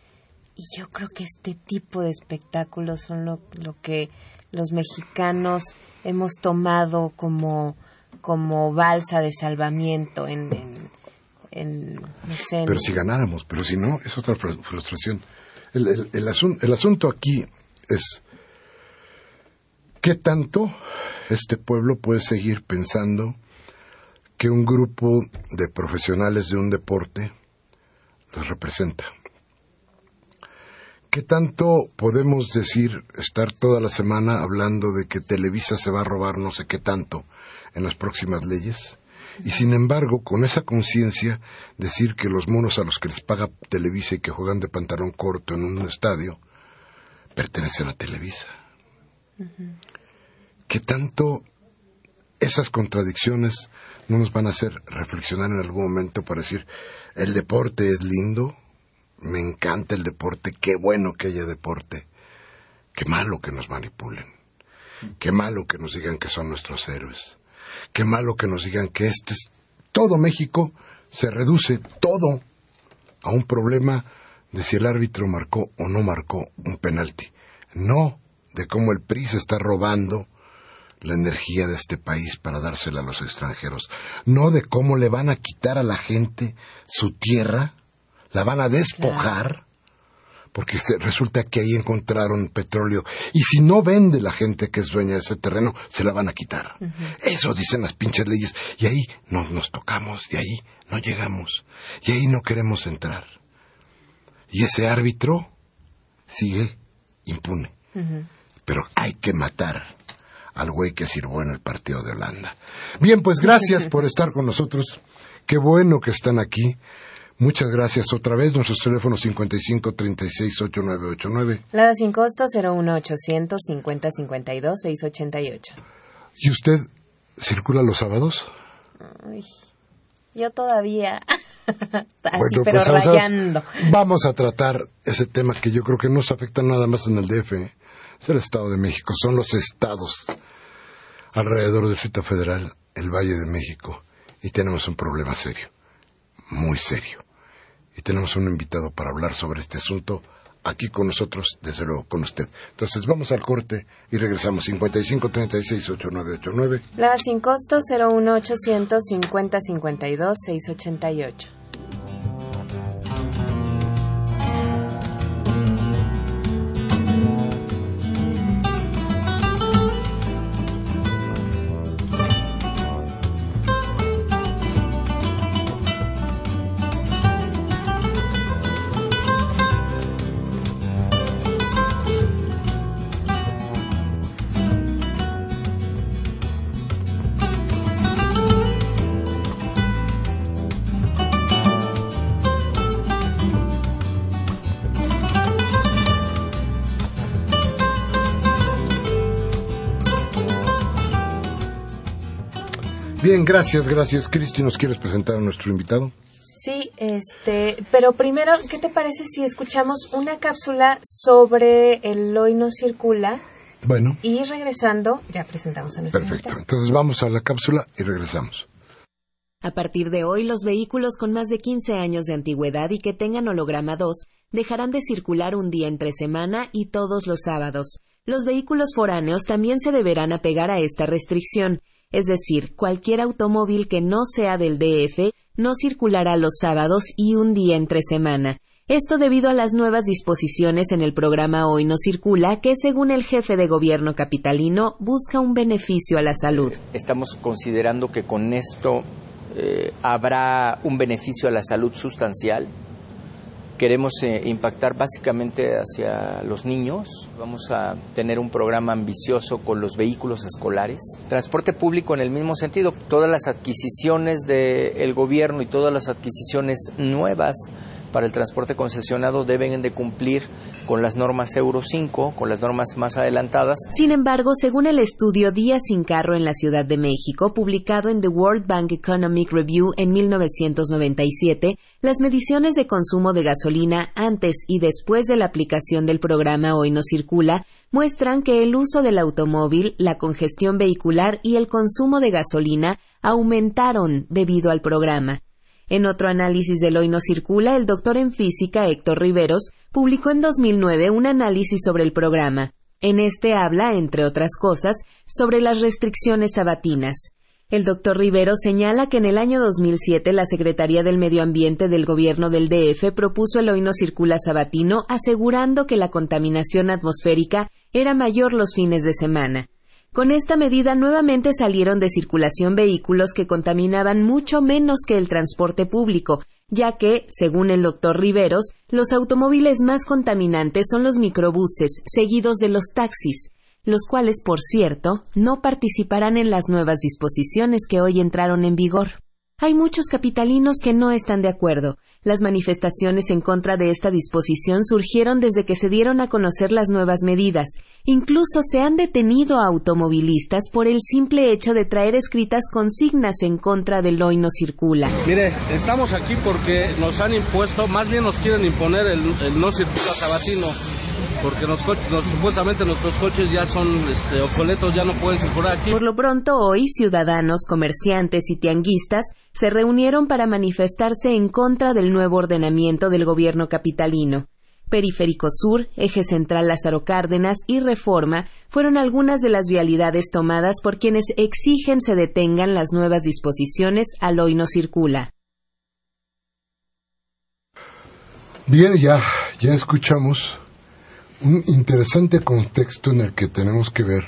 Y 0.56 0.63
yo 0.75 0.88
creo 0.88 1.07
que 1.07 1.24
este 1.24 1.54
tipo 1.54 2.01
de 2.01 2.10
espectáculos 2.10 3.01
son 3.01 3.25
lo, 3.25 3.42
lo 3.63 3.80
que 3.80 4.10
los 4.51 4.71
mexicanos 4.71 5.62
hemos 6.04 6.31
tomado 6.42 7.13
como, 7.16 7.77
como 8.21 8.74
balsa 8.74 9.21
de 9.21 9.31
salvamiento 9.31 10.27
en, 10.27 10.50
en, 11.51 11.94
no 11.94 12.33
sé, 12.33 12.63
Pero 12.66 12.80
si 12.80 12.92
ganáramos, 12.92 13.45
pero 13.45 13.63
si 13.63 13.77
no, 13.77 14.00
es 14.04 14.18
otra 14.18 14.33
frustración. 14.33 15.21
El, 15.74 15.88
el, 15.89 16.10
el, 16.12 16.27
el 16.60 16.74
asunto 16.74 17.07
aquí 17.07 17.45
es 17.88 18.24
qué 20.01 20.15
tanto 20.15 20.73
este 21.29 21.57
pueblo 21.57 21.97
puede 21.97 22.21
seguir 22.21 22.63
pensando 22.63 23.35
que 24.37 24.49
un 24.49 24.65
grupo 24.65 25.25
de 25.51 25.67
profesionales 25.67 26.49
de 26.49 26.57
un 26.57 26.69
deporte 26.69 27.33
los 28.35 28.47
representa. 28.47 29.05
¿Qué 31.09 31.23
tanto 31.23 31.89
podemos 31.95 32.49
decir, 32.49 33.03
estar 33.15 33.51
toda 33.51 33.81
la 33.81 33.89
semana 33.89 34.41
hablando 34.41 34.93
de 34.93 35.07
que 35.07 35.19
Televisa 35.19 35.75
se 35.75 35.89
va 35.89 36.01
a 36.01 36.05
robar 36.05 36.37
no 36.37 36.51
sé 36.51 36.67
qué 36.67 36.77
tanto 36.77 37.25
en 37.73 37.83
las 37.83 37.95
próximas 37.95 38.45
leyes? 38.45 38.99
Y 39.43 39.51
sin 39.51 39.73
embargo, 39.73 40.21
con 40.23 40.45
esa 40.45 40.61
conciencia, 40.61 41.39
decir 41.77 42.15
que 42.15 42.29
los 42.29 42.47
monos 42.47 42.77
a 42.77 42.83
los 42.83 42.99
que 42.99 43.07
les 43.07 43.21
paga 43.21 43.49
Televisa 43.69 44.15
y 44.15 44.19
que 44.19 44.31
juegan 44.31 44.59
de 44.59 44.67
pantalón 44.67 45.11
corto 45.11 45.55
en 45.55 45.63
un 45.63 45.87
estadio, 45.87 46.39
pertenecen 47.35 47.87
a 47.87 47.93
Televisa. 47.93 48.47
¿Qué 50.69 50.80
tanto 50.80 51.44
esas 52.39 52.69
contradicciones 52.69 53.71
no 54.07 54.19
nos 54.19 54.31
van 54.31 54.45
a 54.45 54.51
hacer 54.51 54.71
reflexionar 54.86 55.50
en 55.50 55.60
algún 55.60 55.86
momento 55.86 56.21
para 56.21 56.42
decir, 56.42 56.68
el 57.16 57.33
deporte 57.33 57.89
es 57.89 58.04
lindo, 58.04 58.56
me 59.18 59.39
encanta 59.39 59.95
el 59.95 60.04
deporte, 60.04 60.54
qué 60.54 60.75
bueno 60.75 61.13
que 61.13 61.30
haya 61.30 61.45
deporte, 61.45 62.06
qué 62.94 63.06
malo 63.06 63.39
que 63.39 63.51
nos 63.51 63.68
manipulen, 63.71 64.27
qué 65.18 65.31
malo 65.31 65.66
que 65.66 65.80
nos 65.80 65.95
digan 65.95 66.19
que 66.19 66.30
son 66.30 66.50
nuestros 66.50 66.88
héroes, 66.88 67.39
qué 67.92 68.06
malo 68.06 68.36
que 68.36 68.45
nos 68.45 68.63
digan 68.63 68.89
que 68.89 69.07
este 69.07 69.33
es 69.33 69.50
todo 69.92 70.19
México 70.19 70.71
se 71.10 71.31
reduce 71.31 71.80
todo 72.00 72.44
a 73.24 73.31
un 73.31 73.42
problema 73.42 74.06
de 74.51 74.62
si 74.62 74.75
el 74.75 74.86
árbitro 74.86 75.25
marcó 75.25 75.71
o 75.80 75.88
no 75.88 76.04
marcó 76.04 76.48
un 76.57 76.77
penalti, 76.77 77.25
no 77.74 78.19
de 78.54 78.68
cómo 78.68 78.92
el 78.92 79.01
PRI 79.01 79.25
se 79.25 79.38
está 79.38 79.57
robando 79.57 80.27
la 81.01 81.13
energía 81.13 81.67
de 81.67 81.75
este 81.75 81.97
país 81.97 82.37
para 82.37 82.59
dársela 82.59 83.01
a 83.01 83.05
los 83.05 83.21
extranjeros, 83.21 83.89
no 84.25 84.51
de 84.51 84.61
cómo 84.61 84.97
le 84.97 85.09
van 85.09 85.29
a 85.29 85.35
quitar 85.35 85.77
a 85.77 85.83
la 85.83 85.97
gente 85.97 86.55
su 86.87 87.11
tierra 87.11 87.73
la 88.31 88.43
van 88.43 88.59
a 88.59 88.69
despojar. 88.69 89.65
Porque 90.51 90.79
resulta 90.99 91.43
que 91.43 91.59
ahí 91.59 91.73
encontraron 91.73 92.49
petróleo. 92.49 93.03
Y 93.33 93.41
si 93.43 93.59
no 93.59 93.83
vende 93.83 94.19
la 94.19 94.31
gente 94.31 94.69
que 94.69 94.79
es 94.79 94.89
dueña 94.89 95.13
de 95.13 95.19
ese 95.19 95.35
terreno, 95.35 95.75
se 95.89 96.03
la 96.03 96.11
van 96.11 96.27
a 96.27 96.33
quitar. 96.33 96.73
Eso 97.21 97.53
dicen 97.53 97.83
las 97.83 97.93
pinches 97.93 98.27
leyes. 98.27 98.55
Y 98.79 98.87
ahí 98.87 99.05
no, 99.27 99.47
nos 99.49 99.69
tocamos, 99.69 100.25
y 100.33 100.37
ahí 100.37 100.59
no 100.89 100.97
llegamos. 100.97 101.65
Y 102.01 102.13
ahí 102.13 102.27
no 102.27 102.41
queremos 102.41 102.87
entrar. 102.87 103.25
Y 104.49 104.63
ese 104.63 104.87
árbitro 104.87 105.51
sigue 106.25 106.77
impune. 107.25 107.71
Pero 108.65 108.81
hay 108.95 109.13
que 109.13 109.33
matar 109.33 109.98
al 110.59 110.71
güey 110.71 110.92
que 110.92 111.07
sirvió 111.07 111.42
en 111.42 111.51
el 111.51 111.59
partido 111.59 112.04
de 112.04 112.11
Holanda. 112.11 112.56
Bien, 112.99 113.21
pues 113.21 113.39
gracias 113.39 113.87
por 113.87 114.06
estar 114.06 114.31
con 114.31 114.45
nosotros. 114.45 114.99
Qué 115.45 115.57
bueno 115.57 115.99
que 115.99 116.11
están 116.11 116.37
aquí. 116.37 116.78
Muchas 117.37 117.69
gracias 117.69 118.11
otra 118.11 118.35
vez. 118.35 118.54
Nuestros 118.54 118.80
teléfonos 118.80 119.21
55 119.21 119.94
36 119.94 120.61
8989. 120.61 121.61
La 121.71 121.94
sin 121.95 122.11
costo 122.11 122.45
01800 122.54 123.59
50 123.66 124.09
52 124.11 124.75
688. 124.81 125.73
¿Y 126.37 126.51
usted 126.51 126.81
circula 127.39 127.81
los 127.81 127.97
sábados? 127.97 128.51
yo 130.33 130.51
todavía. 130.51 131.21
Así, 131.68 132.59
pero 132.63 132.63
pues, 132.63 132.87
rayando. 132.87 133.63
Vamos 133.92 134.25
a 134.25 134.33
tratar 134.33 134.89
ese 135.06 135.25
tema 135.25 135.54
que 135.54 135.71
yo 135.71 135.83
creo 135.83 135.97
que 135.97 136.09
no 136.09 136.21
se 136.21 136.33
afecta 136.33 136.61
nada 136.61 136.87
más 136.87 137.07
en 137.07 137.18
el 137.18 137.28
DF. 137.28 137.54
¿eh? 137.54 137.73
Es 138.19 138.28
el 138.28 138.37
Estado 138.37 138.69
de 138.69 138.78
México. 138.78 139.13
Son 139.16 139.35
los 139.35 139.54
estados 139.54 140.25
alrededor 141.33 141.83
del 141.83 141.92
Distrito 141.92 142.24
Federal, 142.24 142.71
el 142.95 143.09
Valle 143.09 143.38
de 143.38 143.45
México. 143.45 144.04
Y 144.42 144.52
tenemos 144.52 144.88
un 144.88 144.95
problema 144.95 145.36
serio. 145.36 145.69
Muy 146.52 146.78
serio 146.78 147.19
y 148.00 148.02
tenemos 148.02 148.38
un 148.38 148.48
invitado 148.48 148.92
para 148.92 149.09
hablar 149.09 149.33
sobre 149.33 149.59
este 149.59 149.78
asunto 149.78 150.24
aquí 150.64 150.88
con 150.88 151.07
nosotros, 151.07 151.59
desde 151.62 151.83
luego 151.83 152.06
con 152.06 152.24
usted. 152.24 152.48
Entonces 152.71 153.06
vamos 153.06 153.33
al 153.33 153.42
corte 153.42 153.86
y 154.09 154.18
regresamos 154.18 154.64
55 154.64 155.30
36 155.30 155.90
8989. 155.90 156.81
La 156.95 157.18
sin 157.18 157.42
costo 157.42 157.80
01800 157.80 159.04
50 159.04 159.59
52 159.59 160.38
688. 160.45 161.50
Bien, 203.30 203.45
gracias, 203.45 203.88
gracias. 203.88 204.28
Cristi, 204.28 204.64
¿nos 204.64 204.76
quieres 204.76 204.98
presentar 204.98 205.36
a 205.36 205.40
nuestro 205.40 205.69
invitado? 205.69 206.12
Sí, 206.42 206.90
este, 206.98 207.78
pero 207.92 208.12
primero, 208.14 208.54
¿qué 208.71 208.80
te 208.80 208.90
parece 208.90 209.24
si 209.24 209.44
escuchamos 209.44 210.12
una 210.14 210.40
cápsula 210.40 210.98
sobre 211.04 211.98
el 211.98 212.36
hoy 212.36 212.56
no 212.56 212.71
circula? 212.71 213.40
Bueno. 213.83 214.18
Y 214.24 214.42
regresando, 214.45 215.21
ya 215.31 215.44
presentamos 215.44 215.95
a 215.95 216.02
nuestro 216.02 216.21
Perfecto. 216.21 216.57
Entonces 216.57 216.90
vamos 216.90 217.21
a 217.21 217.30
la 217.30 217.42
cápsula 217.42 217.86
y 218.00 218.02
regresamos. 218.02 218.68
A 219.62 219.69
partir 219.76 220.09
de 220.09 220.24
hoy, 220.24 220.44
los 220.44 220.62
vehículos 220.66 221.16
con 221.16 221.31
más 221.31 221.50
de 221.50 221.59
15 221.59 222.00
años 222.00 222.26
de 222.26 222.33
antigüedad 222.33 222.90
y 222.90 222.98
que 222.98 223.14
tengan 223.14 223.48
holograma 223.48 223.95
2 223.95 224.26
dejarán 224.52 224.90
de 224.90 225.02
circular 225.02 225.56
un 225.56 225.69
día 225.69 225.88
entre 225.88 226.14
semana 226.14 226.69
y 226.71 226.88
todos 226.88 227.28
los 227.28 227.42
sábados. 227.45 228.00
Los 228.26 228.44
vehículos 228.45 228.90
foráneos 228.95 229.44
también 229.44 229.80
se 229.80 229.92
deberán 229.92 230.33
apegar 230.33 230.71
a 230.71 230.80
esta 230.80 231.06
restricción, 231.06 231.81
es 232.11 232.25
decir, 232.25 232.75
cualquier 232.75 233.21
automóvil 233.21 233.87
que 233.87 234.01
no 234.01 234.25
sea 234.25 234.57
del 234.57 234.80
DF 234.80 235.31
no 235.56 235.73
circulará 235.80 236.37
los 236.37 236.57
sábados 236.59 237.04
y 237.16 237.35
un 237.35 237.54
día 237.54 237.75
entre 237.75 238.01
semana. 238.01 238.57
Esto 238.87 239.19
debido 239.19 239.49
a 239.49 239.54
las 239.54 239.73
nuevas 239.73 240.06
disposiciones 240.06 240.92
en 240.92 241.01
el 241.01 241.13
programa 241.13 241.68
Hoy 241.68 241.85
no 241.85 241.95
circula, 242.04 242.59
que 242.59 242.73
según 242.75 243.11
el 243.11 243.23
jefe 243.23 243.56
de 243.56 243.68
gobierno 243.68 244.16
capitalino 244.16 244.95
busca 244.99 245.39
un 245.39 245.54
beneficio 245.54 246.18
a 246.18 246.23
la 246.23 246.33
salud. 246.33 246.73
Estamos 246.94 247.35
considerando 247.35 248.07
que 248.07 248.23
con 248.23 248.54
esto 248.54 249.04
eh, 249.56 249.94
habrá 250.01 250.80
un 250.83 250.97
beneficio 250.97 251.47
a 251.47 251.51
la 251.51 251.61
salud 251.61 251.94
sustancial 251.94 252.68
queremos 253.80 254.14
eh, 254.21 254.42
impactar 254.45 254.95
básicamente 254.95 255.71
hacia 255.78 256.44
los 256.44 256.66
niños. 256.66 257.30
Vamos 257.40 257.71
a 257.71 257.95
tener 258.14 258.38
un 258.38 258.50
programa 258.50 258.92
ambicioso 258.92 259.59
con 259.59 259.80
los 259.80 259.95
vehículos 259.95 260.45
escolares. 260.45 261.00
Transporte 261.30 261.74
público 261.74 262.14
en 262.14 262.19
el 262.19 262.30
mismo 262.30 262.56
sentido. 262.56 262.92
Todas 262.92 263.30
las 263.30 263.48
adquisiciones 263.48 264.42
del 264.42 265.14
gobierno 265.14 265.62
y 265.62 265.66
todas 265.66 265.94
las 265.94 266.09
adquisiciones 266.09 266.92
nuevas 266.98 267.56
para 268.11 268.25
el 268.25 268.31
transporte 268.31 268.75
concesionado 268.75 269.45
deben 269.45 269.81
de 269.81 269.92
cumplir 269.92 270.44
con 270.85 271.01
las 271.01 271.16
normas 271.16 271.56
Euro 271.56 271.81
5, 271.83 272.33
con 272.35 272.49
las 272.49 272.61
normas 272.61 272.97
más 272.97 273.18
adelantadas. 273.18 273.78
Sin 273.95 274.11
embargo, 274.11 274.51
según 274.59 274.87
el 274.87 274.99
estudio 274.99 275.51
Días 275.51 275.81
sin 275.85 276.04
carro 276.04 276.35
en 276.35 276.44
la 276.44 276.54
Ciudad 276.54 276.85
de 276.85 276.97
México, 276.97 277.54
publicado 277.54 278.09
en 278.09 278.21
The 278.21 278.28
World 278.28 278.66
Bank 278.68 278.92
Economic 278.92 279.51
Review 279.51 279.92
en 279.97 280.11
1997, 280.11 281.78
las 282.01 282.18
mediciones 282.19 282.73
de 282.73 282.87
consumo 282.87 283.33
de 283.33 283.44
gasolina 283.44 284.09
antes 284.16 284.66
y 284.68 284.80
después 284.80 285.25
de 285.25 285.35
la 285.35 285.45
aplicación 285.45 286.06
del 286.06 286.19
programa 286.19 286.75
Hoy 286.75 286.92
no 286.92 287.01
circula 287.04 287.66
muestran 287.92 288.44
que 288.44 288.63
el 288.63 288.75
uso 288.75 289.01
del 289.01 289.18
automóvil, 289.18 289.95
la 289.97 290.18
congestión 290.18 290.78
vehicular 290.78 291.39
y 291.44 291.56
el 291.56 291.68
consumo 291.68 292.19
de 292.19 292.31
gasolina 292.31 292.99
aumentaron 293.21 294.25
debido 294.30 294.71
al 294.71 294.81
programa. 294.81 295.42
En 295.89 296.05
otro 296.05 296.29
análisis 296.29 296.79
del 296.79 296.97
Hoy 296.97 297.07
no 297.07 297.19
circula, 297.19 297.75
el 297.75 297.87
doctor 297.87 298.15
en 298.17 298.31
física 298.31 298.87
Héctor 298.87 299.19
Riveros 299.19 299.71
publicó 299.91 300.29
en 300.29 300.39
2009 300.39 301.09
un 301.09 301.25
análisis 301.25 301.81
sobre 301.83 302.03
el 302.03 302.13
programa. 302.13 302.73
En 303.01 303.19
este 303.19 303.55
habla, 303.55 303.93
entre 303.95 304.23
otras 304.23 304.51
cosas, 304.55 304.97
sobre 305.25 305.61
las 305.61 305.81
restricciones 305.81 306.51
sabatinas. 306.53 307.31
El 307.69 307.85
doctor 307.85 308.17
Rivero 308.19 308.53
señala 308.55 309.07
que 309.07 309.17
en 309.17 309.25
el 309.25 309.39
año 309.39 309.59
2007 309.61 310.31
la 310.31 310.45
Secretaría 310.45 311.01
del 311.01 311.17
Medio 311.17 311.41
Ambiente 311.41 311.87
del 311.87 312.05
Gobierno 312.05 312.51
del 312.51 312.69
DF 312.69 313.11
propuso 313.15 313.59
el 313.59 313.69
hoy 313.69 313.81
no 313.81 313.91
circula 313.93 314.37
sabatino, 314.37 315.05
asegurando 315.07 315.87
que 315.87 315.95
la 315.95 316.09
contaminación 316.09 316.91
atmosférica 316.91 317.71
era 317.93 318.13
mayor 318.13 318.53
los 318.53 318.73
fines 318.75 319.03
de 319.03 319.13
semana. 319.13 319.69
Con 320.13 320.31
esta 320.31 320.57
medida 320.57 320.95
nuevamente 320.95 321.51
salieron 321.54 321.99
de 321.99 322.09
circulación 322.09 322.75
vehículos 322.75 323.31
que 323.31 323.45
contaminaban 323.45 324.23
mucho 324.23 324.59
menos 324.59 325.01
que 325.07 325.18
el 325.18 325.30
transporte 325.30 325.85
público, 325.85 326.42
ya 326.68 326.97
que, 326.97 327.28
según 327.30 327.69
el 327.69 327.83
doctor 327.83 328.19
Riveros, 328.19 328.71
los 328.89 329.11
automóviles 329.11 329.78
más 329.80 330.06
contaminantes 330.06 330.87
son 330.89 331.04
los 331.04 331.18
microbuses, 331.18 332.01
seguidos 332.06 332.57
de 332.57 332.69
los 332.69 332.85
taxis, 332.94 333.51
los 333.83 334.06
cuales, 334.09 334.42
por 334.44 334.59
cierto, 334.59 335.25
no 335.35 335.61
participarán 335.61 336.37
en 336.37 336.49
las 336.49 336.69
nuevas 336.69 336.97
disposiciones 336.99 337.81
que 337.87 338.01
hoy 338.01 338.19
entraron 338.19 338.66
en 338.66 338.75
vigor. 338.75 339.09
Hay 339.61 339.73
muchos 339.73 340.06
capitalinos 340.06 340.78
que 340.81 340.94
no 340.94 341.11
están 341.11 341.42
de 341.42 341.49
acuerdo. 341.49 341.97
Las 342.23 342.39
manifestaciones 342.39 343.30
en 343.30 343.42
contra 343.42 343.75
de 343.75 343.89
esta 343.89 344.09
disposición 344.09 344.85
surgieron 344.85 345.42
desde 345.42 345.66
que 345.66 345.75
se 345.75 345.89
dieron 345.89 346.21
a 346.21 346.30
conocer 346.30 346.71
las 346.71 346.87
nuevas 346.87 347.23
medidas. 347.25 347.68
Incluso 348.06 348.61
se 348.63 348.80
han 348.80 348.95
detenido 348.95 349.59
a 349.59 349.68
automovilistas 349.68 350.69
por 350.71 350.87
el 350.87 350.99
simple 351.01 351.51
hecho 351.51 351.73
de 351.73 351.83
traer 351.83 352.16
escritas 352.16 352.69
consignas 352.71 353.42
en 353.42 353.57
contra 353.57 354.01
del 354.01 354.21
hoy 354.21 354.37
no 354.37 354.47
circula. 354.49 355.11
Mire, 355.28 355.54
estamos 355.73 356.13
aquí 356.13 356.35
porque 356.42 356.95
nos 356.97 357.19
han 357.19 357.35
impuesto, 357.35 357.85
más 357.89 358.09
bien 358.09 358.23
nos 358.23 358.37
quieren 358.37 358.66
imponer 358.66 359.07
el, 359.07 359.59
no 359.59 359.73
circula 359.73 360.13
sabatino 360.13 360.68
porque 361.41 361.65
los 361.65 361.81
coches, 361.81 362.03
supuestamente 362.31 362.85
nuestros 362.85 363.17
coches 363.17 363.51
ya 363.51 363.65
son 363.65 364.01
este, 364.09 364.41
obsoletos, 364.41 364.93
ya 364.93 365.03
no 365.03 365.13
pueden 365.13 365.39
circular 365.39 365.77
aquí. 365.77 365.91
Por 365.91 366.01
lo 366.01 366.15
pronto, 366.15 366.57
hoy 366.57 366.87
ciudadanos, 366.87 367.65
comerciantes 367.67 368.49
y 368.49 368.57
tianguistas 368.57 369.25
se 369.53 369.69
reunieron 369.69 370.27
para 370.27 370.47
manifestarse 370.47 371.35
en 371.35 371.49
contra 371.49 371.93
del 371.93 372.11
nuevo 372.11 372.37
ordenamiento 372.37 373.09
del 373.09 373.25
gobierno 373.25 373.69
capitalino. 373.69 374.47
Periférico 374.89 375.47
Sur, 375.51 375.87
Eje 375.95 376.23
Central 376.23 376.67
Lázaro 376.67 377.03
Cárdenas 377.03 377.59
y 377.67 377.79
Reforma 377.79 378.47
fueron 378.69 378.97
algunas 378.97 379.39
de 379.39 379.49
las 379.49 379.65
vialidades 379.69 380.31
tomadas 380.31 380.77
por 380.81 380.97
quienes 380.97 381.25
exigen 381.37 382.01
se 382.01 382.15
detengan 382.15 382.73
las 382.73 382.87
nuevas 382.91 383.21
disposiciones 383.21 384.07
al 384.19 384.39
hoy 384.39 384.55
no 384.55 384.65
circula. 384.65 385.31
Bien, 388.65 388.95
ya, 388.97 389.21
ya 389.59 389.73
escuchamos 389.73 390.58
un 391.41 391.63
interesante 391.67 392.41
contexto 392.41 393.11
en 393.11 393.21
el 393.21 393.33
que 393.33 393.47
tenemos 393.47 393.89
que 393.89 394.03
ver 394.03 394.25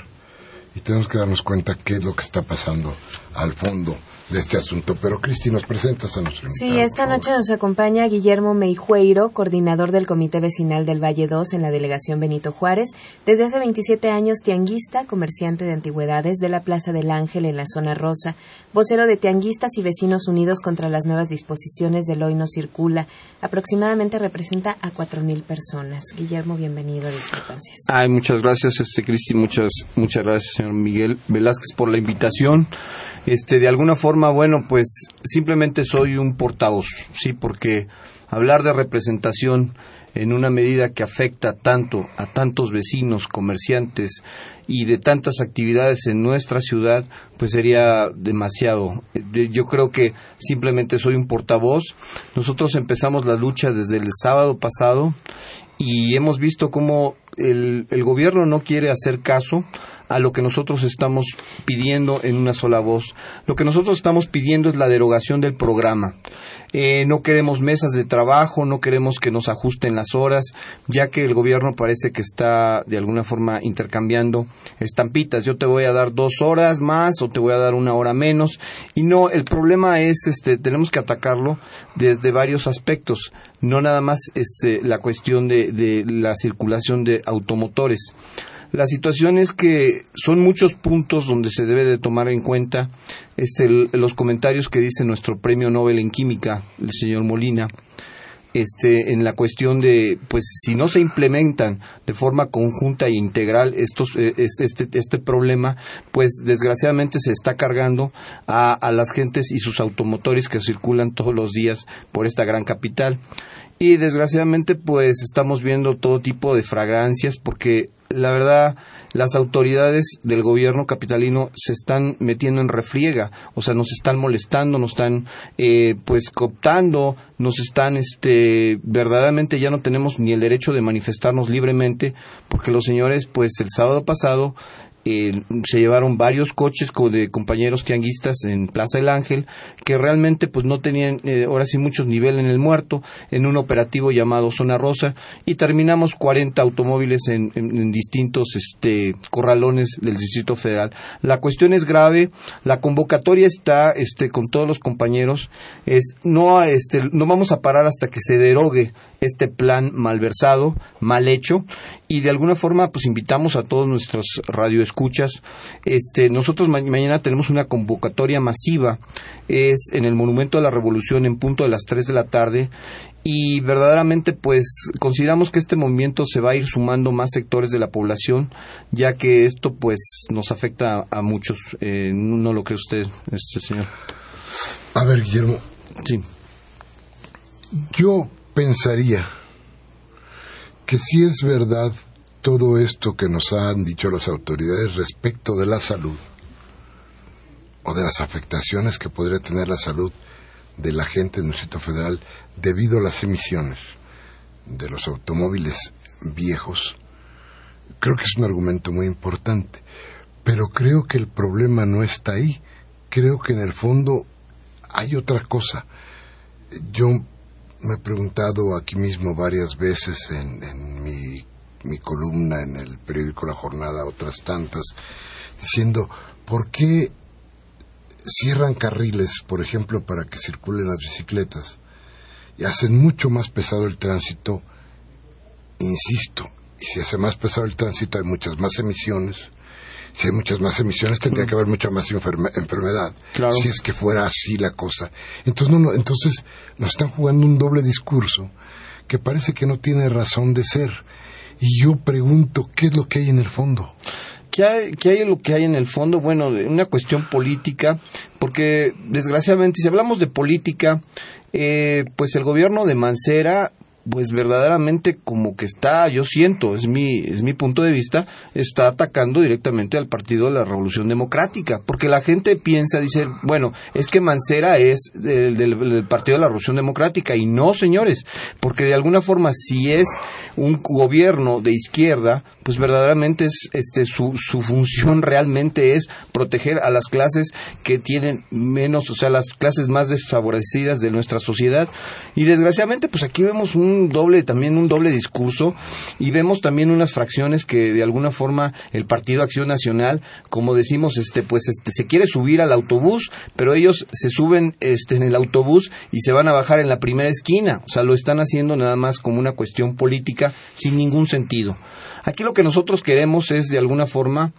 y 0.74 0.80
tenemos 0.80 1.08
que 1.08 1.18
darnos 1.18 1.42
cuenta 1.42 1.76
qué 1.82 1.96
es 1.96 2.04
lo 2.04 2.14
que 2.14 2.22
está 2.22 2.42
pasando 2.42 2.94
al 3.34 3.52
fondo 3.52 3.96
de 4.32 4.38
este 4.38 4.56
asunto. 4.56 4.96
Pero 5.00 5.20
Cristi, 5.20 5.50
nos 5.50 5.64
presentas 5.64 6.16
a 6.16 6.22
nuestro 6.22 6.48
invitado. 6.48 6.72
Sí, 6.72 6.80
esta 6.80 7.06
noche 7.06 7.30
nos 7.30 7.50
acompaña 7.50 8.06
Guillermo 8.06 8.54
Meijueiro, 8.54 9.30
coordinador 9.30 9.92
del 9.92 10.06
Comité 10.06 10.40
Vecinal 10.40 10.86
del 10.86 11.02
Valle 11.02 11.26
2 11.26 11.52
en 11.52 11.62
la 11.62 11.70
delegación 11.70 12.18
Benito 12.18 12.50
Juárez. 12.50 12.88
Desde 13.26 13.44
hace 13.44 13.58
27 13.58 14.10
años, 14.10 14.38
tianguista, 14.42 15.04
comerciante 15.04 15.64
de 15.64 15.72
antigüedades 15.72 16.38
de 16.38 16.48
la 16.48 16.60
Plaza 16.60 16.92
del 16.92 17.10
Ángel 17.10 17.44
en 17.44 17.56
la 17.56 17.64
zona 17.66 17.94
rosa, 17.94 18.34
vocero 18.72 19.06
de 19.06 19.16
tianguistas 19.16 19.72
y 19.76 19.82
vecinos 19.82 20.26
unidos 20.26 20.60
contra 20.60 20.88
las 20.88 21.04
nuevas 21.04 21.28
disposiciones 21.28 22.06
del 22.06 22.22
Hoy 22.22 22.34
No 22.34 22.46
Circula. 22.46 23.06
Aproximadamente 23.42 24.18
representa 24.18 24.76
a 24.80 24.90
4.000 24.90 25.42
personas. 25.42 26.04
Guillermo, 26.16 26.56
bienvenido 26.56 27.08
a 27.08 27.10
Discrepancias. 27.10 27.80
Ay, 27.88 28.08
muchas 28.08 28.40
gracias, 28.40 28.80
este 28.80 29.04
Cristi, 29.04 29.34
muchas, 29.34 29.70
muchas 29.94 30.22
gracias, 30.22 30.54
señor 30.56 30.72
Miguel 30.72 31.18
Velázquez, 31.28 31.74
por 31.76 31.90
la 31.90 31.98
invitación. 31.98 32.66
Este, 33.26 33.60
de 33.60 33.68
alguna 33.68 33.94
forma, 33.94 34.21
bueno, 34.30 34.66
pues 34.68 34.86
simplemente 35.24 35.84
soy 35.84 36.16
un 36.16 36.36
portavoz, 36.36 36.86
sí, 37.14 37.32
porque 37.32 37.88
hablar 38.28 38.62
de 38.62 38.72
representación 38.72 39.74
en 40.14 40.32
una 40.32 40.50
medida 40.50 40.90
que 40.90 41.02
afecta 41.02 41.54
tanto 41.54 42.08
a 42.16 42.26
tantos 42.26 42.70
vecinos, 42.70 43.28
comerciantes 43.28 44.22
y 44.66 44.84
de 44.84 44.98
tantas 44.98 45.40
actividades 45.40 46.06
en 46.06 46.22
nuestra 46.22 46.60
ciudad, 46.60 47.04
pues 47.38 47.52
sería 47.52 48.08
demasiado. 48.14 49.02
Yo 49.32 49.64
creo 49.64 49.90
que 49.90 50.12
simplemente 50.38 50.98
soy 50.98 51.14
un 51.14 51.26
portavoz. 51.26 51.94
Nosotros 52.36 52.74
empezamos 52.74 53.24
la 53.24 53.36
lucha 53.36 53.72
desde 53.72 53.96
el 53.96 54.10
sábado 54.20 54.58
pasado 54.58 55.14
y 55.78 56.14
hemos 56.14 56.38
visto 56.38 56.70
cómo 56.70 57.16
el, 57.38 57.86
el 57.90 58.04
gobierno 58.04 58.44
no 58.44 58.62
quiere 58.62 58.90
hacer 58.90 59.20
caso 59.20 59.64
a 60.12 60.18
lo 60.18 60.32
que 60.32 60.42
nosotros 60.42 60.82
estamos 60.82 61.26
pidiendo 61.64 62.20
en 62.22 62.36
una 62.36 62.54
sola 62.54 62.80
voz. 62.80 63.14
Lo 63.46 63.56
que 63.56 63.64
nosotros 63.64 63.96
estamos 63.96 64.26
pidiendo 64.26 64.68
es 64.68 64.76
la 64.76 64.88
derogación 64.88 65.40
del 65.40 65.54
programa. 65.54 66.14
Eh, 66.74 67.04
no 67.06 67.22
queremos 67.22 67.60
mesas 67.60 67.92
de 67.92 68.06
trabajo, 68.06 68.64
no 68.64 68.80
queremos 68.80 69.18
que 69.18 69.30
nos 69.30 69.50
ajusten 69.50 69.94
las 69.94 70.14
horas, 70.14 70.52
ya 70.86 71.08
que 71.08 71.22
el 71.22 71.34
gobierno 71.34 71.72
parece 71.76 72.12
que 72.12 72.22
está 72.22 72.82
de 72.86 72.96
alguna 72.96 73.24
forma 73.24 73.60
intercambiando 73.62 74.46
estampitas. 74.80 75.44
Yo 75.44 75.56
te 75.56 75.66
voy 75.66 75.84
a 75.84 75.92
dar 75.92 76.14
dos 76.14 76.40
horas 76.40 76.80
más 76.80 77.20
o 77.20 77.28
te 77.28 77.40
voy 77.40 77.52
a 77.52 77.58
dar 77.58 77.74
una 77.74 77.94
hora 77.94 78.14
menos. 78.14 78.58
Y 78.94 79.02
no, 79.02 79.28
el 79.28 79.44
problema 79.44 80.00
es, 80.00 80.26
este, 80.26 80.56
tenemos 80.56 80.90
que 80.90 80.98
atacarlo 80.98 81.58
desde 81.94 82.30
varios 82.30 82.66
aspectos, 82.66 83.32
no 83.60 83.82
nada 83.82 84.00
más 84.00 84.20
este, 84.34 84.80
la 84.82 84.98
cuestión 84.98 85.48
de, 85.48 85.72
de 85.72 86.04
la 86.06 86.34
circulación 86.36 87.04
de 87.04 87.22
automotores. 87.26 88.14
La 88.72 88.86
situación 88.86 89.36
es 89.36 89.52
que 89.52 90.02
son 90.14 90.40
muchos 90.40 90.74
puntos 90.74 91.26
donde 91.26 91.50
se 91.50 91.66
debe 91.66 91.84
de 91.84 91.98
tomar 91.98 92.28
en 92.28 92.40
cuenta 92.40 92.90
este, 93.36 93.68
los 93.68 94.14
comentarios 94.14 94.68
que 94.68 94.80
dice 94.80 95.04
nuestro 95.04 95.38
premio 95.38 95.68
Nobel 95.68 95.98
en 95.98 96.10
Química, 96.10 96.64
el 96.80 96.90
señor 96.90 97.22
Molina. 97.22 97.68
este, 98.54 99.12
en 99.12 99.24
la 99.24 99.32
cuestión 99.32 99.80
de, 99.80 100.18
pues, 100.28 100.44
si 100.62 100.74
no 100.74 100.88
se 100.88 101.00
implementan 101.00 101.80
de 102.06 102.14
forma 102.14 102.46
conjunta 102.46 103.06
e 103.06 103.12
integral 103.12 103.74
estos, 103.74 104.14
eh, 104.16 104.34
este, 104.36 104.88
este, 104.92 105.18
problema, 105.18 105.76
pues, 106.10 106.42
desgraciadamente 106.44 107.18
se 107.18 107.32
está 107.32 107.56
cargando 107.56 108.12
a, 108.46 108.74
a 108.74 108.92
las 108.92 109.12
gentes 109.12 109.50
y 109.52 109.58
sus 109.58 109.80
automotores 109.80 110.48
que 110.48 110.60
circulan 110.60 111.14
todos 111.14 111.34
los 111.34 111.52
días 111.52 111.86
por 112.12 112.26
esta 112.26 112.44
gran 112.44 112.64
capital. 112.64 113.18
Y 113.78 113.96
desgraciadamente, 113.96 114.74
pues, 114.74 115.22
estamos 115.22 115.62
viendo 115.62 115.96
todo 115.96 116.20
tipo 116.20 116.54
de 116.54 116.62
fragancias 116.62 117.38
porque 117.38 117.90
la 118.14 118.30
verdad 118.30 118.76
las 119.12 119.34
autoridades 119.34 120.18
del 120.22 120.42
gobierno 120.42 120.86
capitalino 120.86 121.50
se 121.54 121.72
están 121.72 122.16
metiendo 122.18 122.60
en 122.60 122.68
refriega, 122.68 123.30
o 123.54 123.62
sea, 123.62 123.74
nos 123.74 123.92
están 123.92 124.18
molestando, 124.18 124.78
nos 124.78 124.92
están 124.92 125.26
eh, 125.58 125.96
pues 126.04 126.30
cooptando, 126.30 127.16
nos 127.38 127.58
están 127.58 127.96
este 127.96 128.78
verdaderamente 128.82 129.60
ya 129.60 129.70
no 129.70 129.80
tenemos 129.80 130.18
ni 130.18 130.32
el 130.32 130.40
derecho 130.40 130.72
de 130.72 130.80
manifestarnos 130.80 131.50
libremente 131.50 132.14
porque 132.48 132.70
los 132.70 132.84
señores 132.84 133.26
pues 133.26 133.52
el 133.60 133.68
sábado 133.68 134.04
pasado 134.04 134.54
eh, 135.04 135.42
se 135.64 135.80
llevaron 135.80 136.16
varios 136.16 136.52
coches 136.52 136.92
de 137.10 137.28
compañeros 137.28 137.84
tianguistas 137.84 138.44
en 138.44 138.68
Plaza 138.68 138.98
del 138.98 139.08
Ángel 139.08 139.46
que 139.84 139.98
realmente 139.98 140.46
pues 140.46 140.64
no 140.64 140.80
tenían 140.80 141.18
eh, 141.24 141.44
ahora 141.44 141.66
sí 141.66 141.76
muchos 141.78 142.06
niveles 142.06 142.44
en 142.44 142.50
el 142.50 142.60
muerto 142.60 143.02
en 143.32 143.46
un 143.46 143.56
operativo 143.56 144.12
llamado 144.12 144.52
Zona 144.52 144.78
Rosa 144.78 145.14
y 145.44 145.56
terminamos 145.56 146.14
40 146.14 146.62
automóviles 146.62 147.26
en, 147.28 147.50
distintos 147.90 148.54
este, 148.54 149.16
corralones 149.30 149.96
del 150.00 150.16
Distrito 150.16 150.54
Federal. 150.54 150.92
La 151.20 151.40
cuestión 151.40 151.72
es 151.72 151.84
grave, 151.84 152.30
la 152.62 152.80
convocatoria 152.80 153.46
está 153.46 153.90
este, 153.90 154.30
con 154.30 154.44
todos 154.44 154.68
los 154.68 154.78
compañeros, 154.78 155.50
es 155.84 156.14
no, 156.22 156.62
este, 156.62 157.02
no 157.10 157.26
vamos 157.26 157.50
a 157.50 157.60
parar 157.60 157.86
hasta 157.86 158.06
que 158.06 158.20
se 158.20 158.38
derogue 158.38 158.92
este 159.20 159.48
plan 159.48 159.90
malversado, 159.92 160.76
mal 161.00 161.28
hecho 161.28 161.64
y 162.06 162.20
de 162.20 162.30
alguna 162.30 162.54
forma 162.54 162.88
pues 162.88 163.06
invitamos 163.06 163.56
a 163.56 163.62
todos 163.62 163.88
nuestros 163.88 164.40
radioescuchas. 164.46 164.91
Este, 165.84 166.30
nosotros 166.30 166.68
mañana 166.68 167.20
tenemos 167.20 167.50
una 167.50 167.64
convocatoria 167.64 168.40
masiva, 168.40 168.98
es 169.48 169.90
en 169.92 170.04
el 170.04 170.14
Monumento 170.14 170.58
de 170.58 170.64
la 170.64 170.70
Revolución 170.70 171.26
en 171.26 171.36
punto 171.36 171.64
de 171.64 171.70
las 171.70 171.82
3 171.82 172.06
de 172.06 172.12
la 172.12 172.24
tarde. 172.24 172.70
Y 173.24 173.60
verdaderamente 173.60 174.32
pues 174.32 174.90
consideramos 174.98 175.50
que 175.50 175.60
este 175.60 175.76
movimiento 175.76 176.24
se 176.26 176.40
va 176.40 176.50
a 176.50 176.56
ir 176.56 176.66
sumando 176.66 177.12
más 177.12 177.30
sectores 177.32 177.70
de 177.70 177.78
la 177.78 177.86
población 177.86 178.50
ya 178.90 179.14
que 179.14 179.44
esto 179.46 179.74
pues 179.74 180.26
nos 180.30 180.50
afecta 180.50 181.06
a, 181.08 181.22
muchos. 181.22 181.58
Eh, 181.80 182.10
no 182.12 182.52
lo 182.52 182.64
cree 182.64 182.76
usted 182.76 183.06
este 183.30 183.60
señor. 183.60 183.86
A 184.94 185.04
ver 185.04 185.22
Guillermo. 185.22 185.56
Sí. 186.04 186.20
Yo 187.96 188.28
pensaría 188.54 189.26
que 190.84 190.98
si 190.98 191.24
es 191.24 191.42
verdad 191.42 191.92
todo 192.42 192.78
esto 192.78 193.16
que 193.16 193.28
nos 193.28 193.52
han 193.52 193.84
dicho 193.84 194.10
las 194.10 194.28
autoridades 194.28 194.96
respecto 194.96 195.54
de 195.54 195.64
la 195.64 195.80
salud 195.80 196.16
o 197.84 197.94
de 197.94 198.02
las 198.02 198.20
afectaciones 198.20 198.98
que 198.98 199.08
podría 199.08 199.38
tener 199.38 199.68
la 199.68 199.76
salud 199.76 200.12
de 200.76 200.92
la 200.92 201.04
gente 201.04 201.40
en 201.40 201.46
el 201.46 201.52
Distrito 201.52 201.78
Federal 201.78 202.20
debido 202.56 202.98
a 202.98 203.02
las 203.02 203.22
emisiones 203.22 203.78
de 204.66 204.88
los 204.88 205.08
automóviles 205.08 205.92
viejos, 206.34 206.96
creo 207.98 208.16
que 208.16 208.24
es 208.24 208.36
un 208.36 208.44
argumento 208.44 208.92
muy 208.92 209.06
importante. 209.06 209.80
Pero 210.44 210.68
creo 210.68 211.04
que 211.04 211.18
el 211.18 211.28
problema 211.28 211.86
no 211.86 212.02
está 212.02 212.32
ahí. 212.32 212.60
Creo 213.08 213.38
que 213.38 213.52
en 213.52 213.60
el 213.60 213.72
fondo 213.72 214.26
hay 214.90 215.14
otra 215.14 215.40
cosa. 215.40 215.86
Yo 216.90 217.06
me 217.82 217.94
he 217.94 217.98
preguntado 217.98 218.76
aquí 218.76 218.96
mismo 218.96 219.34
varias 219.34 219.76
veces 219.76 220.30
en, 220.30 221.02
mi, 221.02 221.44
mi, 221.84 221.98
columna 221.98 222.62
en 222.62 222.76
el 222.76 222.98
periódico 222.98 223.46
La 223.46 223.54
Jornada, 223.54 224.04
otras 224.04 224.42
tantas, 224.42 224.82
diciendo, 225.60 226.08
¿por 226.44 226.70
qué 226.70 227.10
cierran 228.26 228.74
carriles, 228.74 229.42
por 229.46 229.62
ejemplo, 229.62 230.04
para 230.04 230.24
que 230.24 230.38
circulen 230.38 230.88
las 230.88 230.98
bicicletas 230.98 231.78
y 232.58 232.64
hacen 232.64 232.96
mucho 232.96 233.30
más 233.30 233.50
pesado 233.50 233.86
el 233.86 233.98
tránsito? 233.98 234.62
Insisto, 235.78 236.48
y 236.80 236.84
si 236.84 237.00
hace 237.00 237.18
más 237.18 237.36
pesado 237.36 237.66
el 237.66 237.76
tránsito 237.76 238.18
hay 238.18 238.24
muchas 238.24 238.58
más 238.58 238.78
emisiones, 238.78 239.50
si 240.12 240.26
hay 240.26 240.32
muchas 240.32 240.60
más 240.60 240.78
emisiones 240.78 241.18
tendría 241.18 241.46
que 241.46 241.54
haber 241.54 241.66
mucha 241.66 241.90
más 241.90 242.10
enfermedad. 242.10 243.14
Si 243.50 243.68
es 243.68 243.80
que 243.80 243.92
fuera 243.92 244.26
así 244.26 244.56
la 244.58 244.70
cosa. 244.70 245.10
Entonces, 245.44 245.74
no, 245.74 245.92
entonces 245.94 246.44
nos 246.78 246.90
están 246.90 247.08
jugando 247.08 247.46
un 247.46 247.58
doble 247.58 247.82
discurso 247.82 248.50
que 249.08 249.18
parece 249.18 249.52
que 249.52 249.66
no 249.66 249.78
tiene 249.78 250.08
razón 250.08 250.54
de 250.54 250.64
ser. 250.64 250.90
Y 251.64 251.80
yo 251.80 251.94
pregunto, 251.94 252.68
¿qué 252.74 252.88
es 252.88 252.96
lo 252.96 253.06
que 253.06 253.20
hay 253.20 253.28
en 253.28 253.38
el 253.38 253.48
fondo? 253.48 253.92
¿Qué 254.50 254.64
hay, 254.64 254.90
¿Qué 254.90 255.10
hay 255.10 255.24
lo 255.24 255.38
que 255.38 255.54
hay 255.54 255.62
en 255.62 255.76
el 255.76 255.86
fondo? 255.86 256.20
Bueno, 256.20 256.48
una 256.48 256.86
cuestión 256.86 257.28
política, 257.30 258.00
porque 258.40 258.92
desgraciadamente 259.06 259.80
si 259.80 259.86
hablamos 259.86 260.18
de 260.18 260.26
política, 260.26 261.00
eh, 261.52 262.04
pues 262.16 262.34
el 262.34 262.42
gobierno 262.42 262.84
de 262.84 262.96
Mancera 262.96 263.70
pues 264.08 264.32
verdaderamente 264.32 265.16
como 265.22 265.56
que 265.56 265.64
está, 265.64 266.08
yo 266.08 266.24
siento, 266.24 266.74
es 266.74 266.86
mi, 266.86 267.20
es 267.20 267.42
mi 267.42 267.52
punto 267.52 267.82
de 267.82 267.92
vista, 267.92 268.26
está 268.54 268.88
atacando 268.88 269.40
directamente 269.40 269.98
al 269.98 270.08
Partido 270.08 270.46
de 270.46 270.54
la 270.54 270.64
Revolución 270.64 271.08
Democrática, 271.08 271.80
porque 271.84 272.08
la 272.08 272.20
gente 272.20 272.56
piensa, 272.56 273.00
dice, 273.00 273.26
bueno, 273.42 273.72
es 273.94 274.08
que 274.08 274.20
Mancera 274.20 274.78
es 274.78 275.10
del, 275.14 276.06
Partido 276.08 276.36
de 276.36 276.40
la 276.40 276.48
Revolución 276.48 276.76
Democrática, 276.76 277.36
y 277.36 277.46
no, 277.46 277.74
señores, 277.74 278.24
porque 278.60 278.84
de 278.84 278.94
alguna 278.94 279.20
forma 279.22 279.52
si 279.52 279.92
es 279.92 280.08
un 280.56 280.80
gobierno 280.82 281.60
de 281.60 281.72
izquierda, 281.72 282.44
pues 282.62 282.78
verdaderamente 282.78 283.46
es, 283.46 283.68
este, 283.72 284.04
su, 284.04 284.34
su 284.36 284.62
función 284.62 285.22
realmente 285.22 285.94
es 285.94 286.08
proteger 286.32 286.78
a 286.78 286.90
las 286.90 287.04
clases 287.04 287.48
que 287.82 287.98
tienen 287.98 288.44
menos, 288.50 289.10
o 289.10 289.14
sea, 289.14 289.30
las 289.30 289.52
clases 289.52 289.88
más 289.88 290.08
desfavorecidas 290.08 291.00
de 291.00 291.10
nuestra 291.10 291.40
sociedad, 291.40 291.88
y 292.34 292.44
desgraciadamente, 292.44 293.08
pues 293.08 293.22
aquí 293.22 293.42
vemos 293.42 293.74
un 293.74 294.08
doble, 294.08 294.42
también 294.42 294.76
un 294.76 294.88
doble 294.88 295.10
discurso 295.10 295.74
y 296.18 296.30
vemos 296.30 296.60
también 296.60 296.90
unas 296.90 297.12
fracciones 297.12 297.64
que 297.64 297.92
de 297.92 298.02
alguna 298.02 298.30
forma 298.30 298.72
el 298.92 299.06
Partido 299.06 299.42
Acción 299.42 299.68
Nacional, 299.68 300.22
como 300.48 300.74
decimos, 300.74 301.18
este, 301.18 301.42
pues 301.42 301.68
este, 301.68 301.92
se 301.92 302.06
quiere 302.06 302.26
subir 302.26 302.60
al 302.60 302.72
autobús, 302.72 303.30
pero 303.56 303.74
ellos 303.74 304.06
se 304.12 304.30
suben 304.30 304.76
este, 304.80 305.16
en 305.16 305.22
el 305.22 305.34
autobús 305.34 305.90
y 306.10 306.20
se 306.20 306.32
van 306.32 306.48
a 306.48 306.52
bajar 306.52 306.80
en 306.80 306.88
la 306.88 306.98
primera 306.98 307.28
esquina. 307.28 307.82
O 307.84 307.88
sea, 307.88 308.02
lo 308.02 308.14
están 308.14 308.40
haciendo 308.40 308.76
nada 308.76 308.96
más 308.96 309.18
como 309.18 309.38
una 309.38 309.52
cuestión 309.52 309.96
política 309.96 310.52
sin 310.74 310.96
ningún 310.96 311.26
sentido. 311.26 311.76
Aquí 312.22 312.44
lo 312.44 312.54
que 312.54 312.62
nosotros 312.62 313.02
queremos 313.02 313.50
es, 313.50 313.66
de 313.66 313.78
alguna 313.78 314.06
forma, 314.06 314.52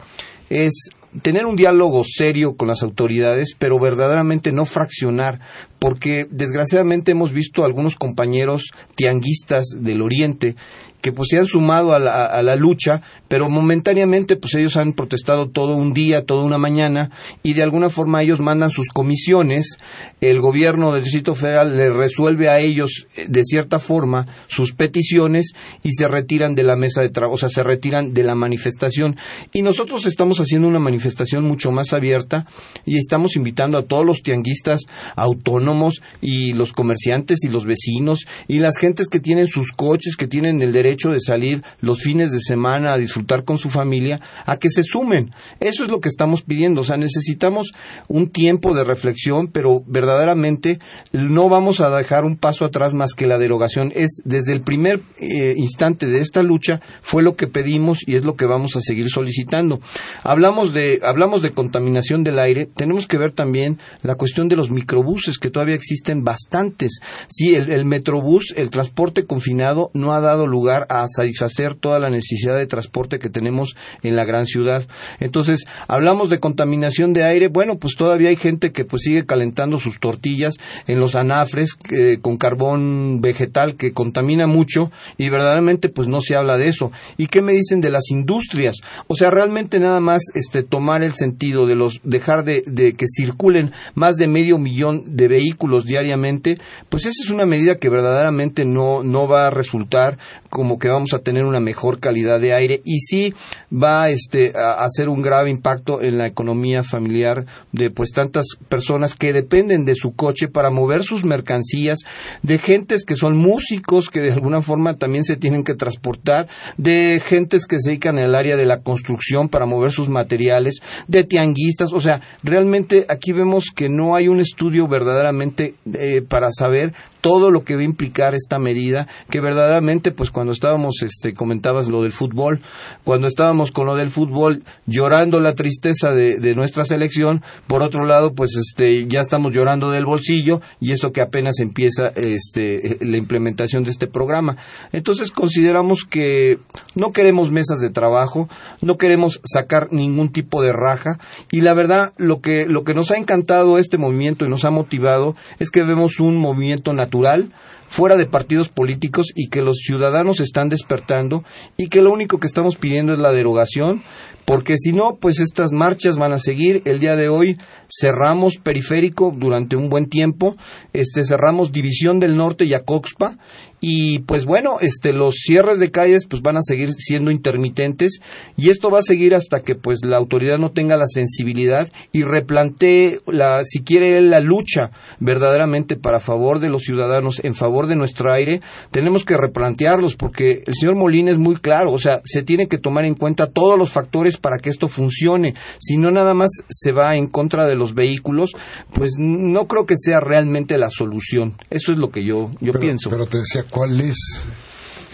es 0.49 0.89
tener 1.21 1.45
un 1.45 1.55
diálogo 1.55 2.03
serio 2.03 2.55
con 2.55 2.67
las 2.67 2.83
autoridades, 2.83 3.55
pero 3.57 3.79
verdaderamente 3.79 4.51
no 4.51 4.65
fraccionar, 4.65 5.39
porque 5.79 6.27
desgraciadamente 6.29 7.11
hemos 7.11 7.31
visto 7.33 7.63
algunos 7.63 7.95
compañeros 7.95 8.71
tianguistas 8.95 9.65
del 9.77 10.01
Oriente 10.01 10.55
que 11.03 11.11
pues 11.11 11.27
se 11.31 11.37
han 11.37 11.45
sumado 11.45 11.93
a 11.93 11.99
la, 11.99 12.25
a 12.25 12.41
la, 12.43 12.55
lucha, 12.55 13.01
pero 13.27 13.49
momentáneamente 13.49 14.37
pues 14.37 14.55
ellos 14.55 14.77
han 14.77 14.93
protestado 14.93 15.49
todo 15.49 15.75
un 15.75 15.93
día, 15.93 16.25
toda 16.25 16.45
una 16.45 16.57
mañana, 16.57 17.11
y 17.43 17.55
de 17.55 17.61
alguna 17.61 17.89
forma 17.89 18.23
ellos 18.23 18.39
mandan 18.39 18.69
sus 18.69 18.87
comisiones, 18.87 19.75
el 20.21 20.39
gobierno 20.39 20.93
del 20.93 21.03
Distrito 21.03 21.35
Federal 21.35 21.75
le 21.75 21.89
resuelve 21.89 22.47
a 22.47 22.61
ellos 22.61 23.07
eh, 23.17 23.25
de 23.27 23.43
cierta 23.43 23.79
forma 23.79 24.27
sus 24.47 24.73
peticiones 24.73 25.51
y 25.83 25.91
se 25.91 26.07
retiran 26.07 26.55
de 26.55 26.63
la 26.63 26.77
mesa 26.77 27.01
de 27.01 27.09
trabajo, 27.09 27.35
o 27.35 27.37
sea, 27.37 27.49
se 27.49 27.63
retiran 27.63 28.13
de 28.13 28.23
la 28.23 28.35
manifestación. 28.35 29.17
Y 29.51 29.61
nosotros 29.61 30.05
estamos 30.05 30.39
haciendo 30.39 30.69
una 30.69 30.79
manifestación 30.79 31.02
mucho 31.41 31.71
más 31.71 31.93
abierta 31.93 32.45
y 32.85 32.97
estamos 32.97 33.35
invitando 33.35 33.77
a 33.77 33.85
todos 33.85 34.05
los 34.05 34.21
tianguistas 34.21 34.81
autónomos 35.15 36.01
y 36.21 36.53
los 36.53 36.73
comerciantes 36.73 37.43
y 37.43 37.49
los 37.49 37.65
vecinos 37.65 38.25
y 38.47 38.59
las 38.59 38.77
gentes 38.77 39.07
que 39.07 39.19
tienen 39.19 39.47
sus 39.47 39.71
coches, 39.71 40.15
que 40.15 40.27
tienen 40.27 40.61
el 40.61 40.73
derecho 40.73 41.11
de 41.11 41.19
salir 41.19 41.63
los 41.81 42.01
fines 42.01 42.31
de 42.31 42.39
semana 42.39 42.93
a 42.93 42.97
disfrutar 42.97 43.43
con 43.43 43.57
su 43.57 43.69
familia, 43.69 44.21
a 44.45 44.57
que 44.57 44.69
se 44.69 44.83
sumen. 44.83 45.31
Eso 45.59 45.83
es 45.83 45.89
lo 45.89 45.99
que 45.99 46.09
estamos 46.09 46.41
pidiendo. 46.41 46.81
O 46.81 46.83
sea, 46.83 46.97
necesitamos 46.97 47.73
un 48.07 48.29
tiempo 48.29 48.75
de 48.75 48.83
reflexión, 48.83 49.47
pero 49.47 49.83
verdaderamente 49.85 50.79
no 51.11 51.49
vamos 51.49 51.79
a 51.79 51.95
dejar 51.95 52.25
un 52.25 52.37
paso 52.37 52.65
atrás 52.65 52.93
más 52.93 53.13
que 53.13 53.27
la 53.27 53.37
derogación. 53.37 53.91
Es 53.95 54.21
desde 54.25 54.53
el 54.53 54.61
primer 54.61 55.01
eh, 55.19 55.53
instante 55.57 56.07
de 56.07 56.19
esta 56.19 56.43
lucha 56.43 56.81
fue 57.01 57.23
lo 57.23 57.35
que 57.35 57.47
pedimos 57.47 57.99
y 58.05 58.15
es 58.15 58.25
lo 58.25 58.35
que 58.35 58.45
vamos 58.45 58.75
a 58.75 58.81
seguir 58.81 59.09
solicitando. 59.09 59.79
Hablamos 60.23 60.73
de, 60.73 60.92
hablamos 61.01 61.41
de 61.41 61.51
contaminación 61.51 62.23
del 62.23 62.39
aire, 62.39 62.65
tenemos 62.65 63.07
que 63.07 63.17
ver 63.17 63.31
también 63.31 63.77
la 64.01 64.15
cuestión 64.15 64.49
de 64.49 64.55
los 64.55 64.69
microbuses, 64.69 65.37
que 65.37 65.49
todavía 65.49 65.75
existen 65.75 66.23
bastantes. 66.23 66.99
Sí, 67.27 67.55
el, 67.55 67.71
el 67.71 67.85
metrobús, 67.85 68.53
el 68.55 68.69
transporte 68.69 69.25
confinado, 69.25 69.89
no 69.93 70.13
ha 70.13 70.19
dado 70.19 70.47
lugar 70.47 70.85
a 70.89 71.05
satisfacer 71.07 71.75
toda 71.75 71.99
la 71.99 72.09
necesidad 72.09 72.57
de 72.57 72.67
transporte 72.67 73.19
que 73.19 73.29
tenemos 73.29 73.75
en 74.01 74.15
la 74.15 74.25
gran 74.25 74.45
ciudad. 74.45 74.85
Entonces, 75.19 75.65
hablamos 75.87 76.29
de 76.29 76.39
contaminación 76.39 77.13
de 77.13 77.23
aire, 77.23 77.47
bueno, 77.47 77.77
pues 77.77 77.95
todavía 77.95 78.29
hay 78.29 78.35
gente 78.35 78.71
que 78.71 78.85
pues 78.85 79.03
sigue 79.03 79.25
calentando 79.25 79.79
sus 79.79 79.99
tortillas 79.99 80.55
en 80.87 80.99
los 80.99 81.15
anafres 81.15 81.77
eh, 81.91 82.17
con 82.21 82.37
carbón 82.37 83.21
vegetal 83.21 83.75
que 83.75 83.93
contamina 83.93 84.47
mucho 84.47 84.91
y 85.17 85.29
verdaderamente 85.29 85.89
pues 85.89 86.07
no 86.07 86.19
se 86.19 86.35
habla 86.35 86.57
de 86.57 86.67
eso. 86.67 86.91
¿Y 87.17 87.27
qué 87.27 87.41
me 87.41 87.53
dicen 87.53 87.81
de 87.81 87.89
las 87.89 88.09
industrias? 88.09 88.77
O 89.07 89.15
sea, 89.15 89.31
realmente 89.31 89.79
nada 89.79 89.99
más 89.99 90.21
este 90.35 90.63
tomar 90.63 90.82
el 91.03 91.13
sentido 91.13 91.65
de 91.65 91.75
los 91.75 92.01
dejar 92.03 92.43
de, 92.43 92.63
de 92.65 92.93
que 92.93 93.05
circulen 93.07 93.71
más 93.95 94.15
de 94.15 94.27
medio 94.27 94.57
millón 94.57 95.15
de 95.15 95.27
vehículos 95.27 95.85
diariamente, 95.85 96.57
pues 96.89 97.05
esa 97.05 97.23
es 97.23 97.29
una 97.29 97.45
medida 97.45 97.77
que 97.77 97.89
verdaderamente 97.89 98.65
no 98.65 99.03
no 99.03 99.27
va 99.27 99.47
a 99.47 99.49
resultar 99.49 100.17
como 100.49 100.77
que 100.77 100.89
vamos 100.89 101.13
a 101.13 101.19
tener 101.19 101.45
una 101.45 101.59
mejor 101.59 101.99
calidad 101.99 102.39
de 102.39 102.53
aire 102.53 102.81
y 102.85 102.99
sí 102.99 103.33
va 103.73 104.09
este, 104.09 104.53
a 104.55 104.83
hacer 104.83 105.09
un 105.09 105.21
grave 105.21 105.49
impacto 105.49 106.01
en 106.01 106.17
la 106.17 106.27
economía 106.27 106.83
familiar 106.83 107.45
de 107.71 107.89
pues 107.89 108.11
tantas 108.11 108.45
personas 108.69 109.15
que 109.15 109.33
dependen 109.33 109.83
de 109.83 109.95
su 109.95 110.15
coche 110.15 110.47
para 110.47 110.69
mover 110.69 111.03
sus 111.03 111.25
mercancías, 111.25 111.99
de 112.43 112.59
gentes 112.59 113.03
que 113.03 113.15
son 113.15 113.35
músicos 113.35 114.09
que 114.09 114.19
de 114.19 114.31
alguna 114.31 114.61
forma 114.61 114.97
también 114.97 115.23
se 115.23 115.37
tienen 115.37 115.63
que 115.63 115.73
transportar, 115.73 116.47
de 116.77 117.21
gentes 117.25 117.65
que 117.65 117.77
se 117.79 117.89
dedican 117.89 118.19
al 118.19 118.35
área 118.35 118.55
de 118.55 118.65
la 118.65 118.81
construcción 118.81 119.49
para 119.49 119.65
mover 119.65 119.91
sus 119.91 120.09
materiales, 120.09 120.62
de 121.07 121.23
tianguistas, 121.23 121.93
o 121.93 121.99
sea, 121.99 122.21
realmente 122.43 123.05
aquí 123.09 123.31
vemos 123.31 123.65
que 123.75 123.89
no 123.89 124.15
hay 124.15 124.27
un 124.27 124.39
estudio 124.39 124.87
verdaderamente 124.87 125.75
eh, 125.93 126.21
para 126.27 126.49
saber 126.51 126.93
todo 127.23 127.51
lo 127.51 127.63
que 127.63 127.75
va 127.75 127.81
a 127.81 127.85
implicar 127.85 128.35
esta 128.35 128.59
medida, 128.59 129.07
que 129.29 129.39
verdaderamente, 129.39 130.11
pues 130.11 130.29
cuando 130.29 130.51
estábamos, 130.51 131.01
este, 131.03 131.33
comentabas 131.33 131.87
lo 131.87 132.03
del 132.03 132.11
fútbol, 132.11 132.59
cuando 133.05 133.27
estábamos 133.27 133.71
con 133.71 133.85
lo 133.85 133.95
del 133.95 134.09
fútbol 134.09 134.61
llorando 134.87 135.39
la 135.39 135.55
tristeza 135.55 136.11
de, 136.11 136.35
de 136.35 136.53
nuestra 136.53 136.83
selección, 136.83 137.41
por 137.65 137.81
otro 137.81 138.05
lado, 138.05 138.33
pues 138.33 138.57
este, 138.57 139.07
ya 139.07 139.21
estamos 139.21 139.53
llorando 139.53 139.89
del 139.89 140.03
bolsillo 140.03 140.59
y 140.81 140.91
eso 140.91 141.13
que 141.13 141.21
apenas 141.21 141.59
empieza 141.59 142.09
este, 142.09 142.97
la 142.99 143.15
implementación 143.15 143.85
de 143.85 143.91
este 143.91 144.07
programa. 144.07 144.57
Entonces 144.91 145.31
consideramos 145.31 146.03
que 146.03 146.59
no 146.93 147.13
queremos 147.13 147.51
mesas 147.51 147.79
de 147.79 147.89
trabajo, 147.89 148.49
no 148.81 148.97
queremos 148.97 149.39
sacar 149.45 149.93
ningún 149.93 150.29
tipo 150.29 150.61
de 150.61 150.73
raja 150.73 151.19
y 151.51 151.61
la 151.61 151.73
verdad 151.73 152.11
lo 152.17 152.41
que, 152.41 152.65
lo 152.65 152.83
que 152.83 152.93
nos 152.93 153.11
ha 153.11 153.17
encantado 153.17 153.77
este 153.77 153.97
movimiento 153.97 154.43
y 154.45 154.49
nos 154.49 154.65
ha 154.65 154.71
motivado 154.71 155.37
es 155.59 155.69
que 155.69 155.83
vemos 155.83 156.19
un 156.19 156.35
movimiento 156.35 156.91
natural 156.91 157.12
natural 157.13 157.47
fuera 157.93 158.17
de 158.17 158.25
partidos 158.25 158.69
políticos 158.69 159.27
y 159.35 159.49
que 159.49 159.61
los 159.61 159.77
ciudadanos 159.77 160.39
están 160.39 160.67
despertando 160.67 161.43
y 161.77 161.89
que 161.89 162.01
lo 162.01 162.11
único 162.11 162.39
que 162.39 162.47
estamos 162.47 162.75
pidiendo 162.75 163.13
es 163.13 163.19
la 163.19 163.31
derogación, 163.31 164.01
porque 164.45 164.77
si 164.79 164.93
no, 164.93 165.17
pues 165.21 165.39
estas 165.39 165.71
marchas 165.71 166.17
van 166.17 166.33
a 166.33 166.39
seguir. 166.39 166.81
El 166.85 166.99
día 166.99 167.15
de 167.15 167.29
hoy 167.29 167.55
cerramos 167.95 168.55
periférico 168.55 169.31
durante 169.37 169.75
un 169.75 169.89
buen 169.89 170.07
tiempo, 170.07 170.57
este 170.91 171.23
cerramos 171.23 171.71
División 171.71 172.19
del 172.19 172.35
Norte 172.35 172.65
y 172.65 172.73
Acoxpa 172.73 173.37
y 173.85 174.19
pues 174.19 174.45
bueno, 174.45 174.77
este 174.79 175.11
los 175.11 175.35
cierres 175.35 175.77
de 175.77 175.91
calles 175.91 176.25
pues 176.25 176.41
van 176.41 176.55
a 176.55 176.61
seguir 176.61 176.93
siendo 176.93 177.31
intermitentes 177.31 178.21
y 178.55 178.69
esto 178.69 178.89
va 178.89 178.99
a 178.99 179.03
seguir 179.03 179.35
hasta 179.35 179.59
que 179.59 179.75
pues 179.75 180.05
la 180.05 180.15
autoridad 180.15 180.57
no 180.57 180.71
tenga 180.71 180.95
la 180.95 181.05
sensibilidad 181.05 181.89
y 182.13 182.23
replantee 182.23 183.19
la 183.27 183.65
si 183.65 183.83
quiere 183.83 184.21
la 184.21 184.39
lucha 184.39 184.91
verdaderamente 185.19 185.97
para 185.97 186.21
favor 186.21 186.59
de 186.59 186.69
los 186.69 186.83
ciudadanos 186.83 187.43
en 187.43 187.55
favor 187.55 187.82
de 187.87 187.95
nuestro 187.95 188.31
aire, 188.31 188.61
tenemos 188.91 189.25
que 189.25 189.37
replantearlos 189.37 190.15
porque 190.15 190.63
el 190.65 190.73
señor 190.73 190.95
Molina 190.95 191.31
es 191.31 191.37
muy 191.37 191.55
claro, 191.55 191.91
o 191.91 191.99
sea, 191.99 192.21
se 192.23 192.43
tiene 192.43 192.67
que 192.67 192.77
tomar 192.77 193.05
en 193.05 193.15
cuenta 193.15 193.47
todos 193.47 193.77
los 193.77 193.89
factores 193.91 194.37
para 194.37 194.57
que 194.59 194.69
esto 194.69 194.87
funcione, 194.87 195.53
si 195.79 195.97
no 195.97 196.11
nada 196.11 196.33
más 196.33 196.49
se 196.69 196.91
va 196.91 197.15
en 197.15 197.27
contra 197.27 197.67
de 197.67 197.75
los 197.75 197.93
vehículos, 197.93 198.51
pues 198.93 199.13
no 199.17 199.67
creo 199.67 199.85
que 199.85 199.95
sea 199.97 200.19
realmente 200.19 200.77
la 200.77 200.89
solución. 200.89 201.53
Eso 201.69 201.91
es 201.91 201.97
lo 201.97 202.09
que 202.11 202.25
yo 202.25 202.49
yo 202.59 202.71
pero, 202.73 202.79
pienso. 202.79 203.09
Pero 203.09 203.25
te 203.25 203.37
decía 203.37 203.63
¿Cuál 203.69 203.99
es 204.01 204.45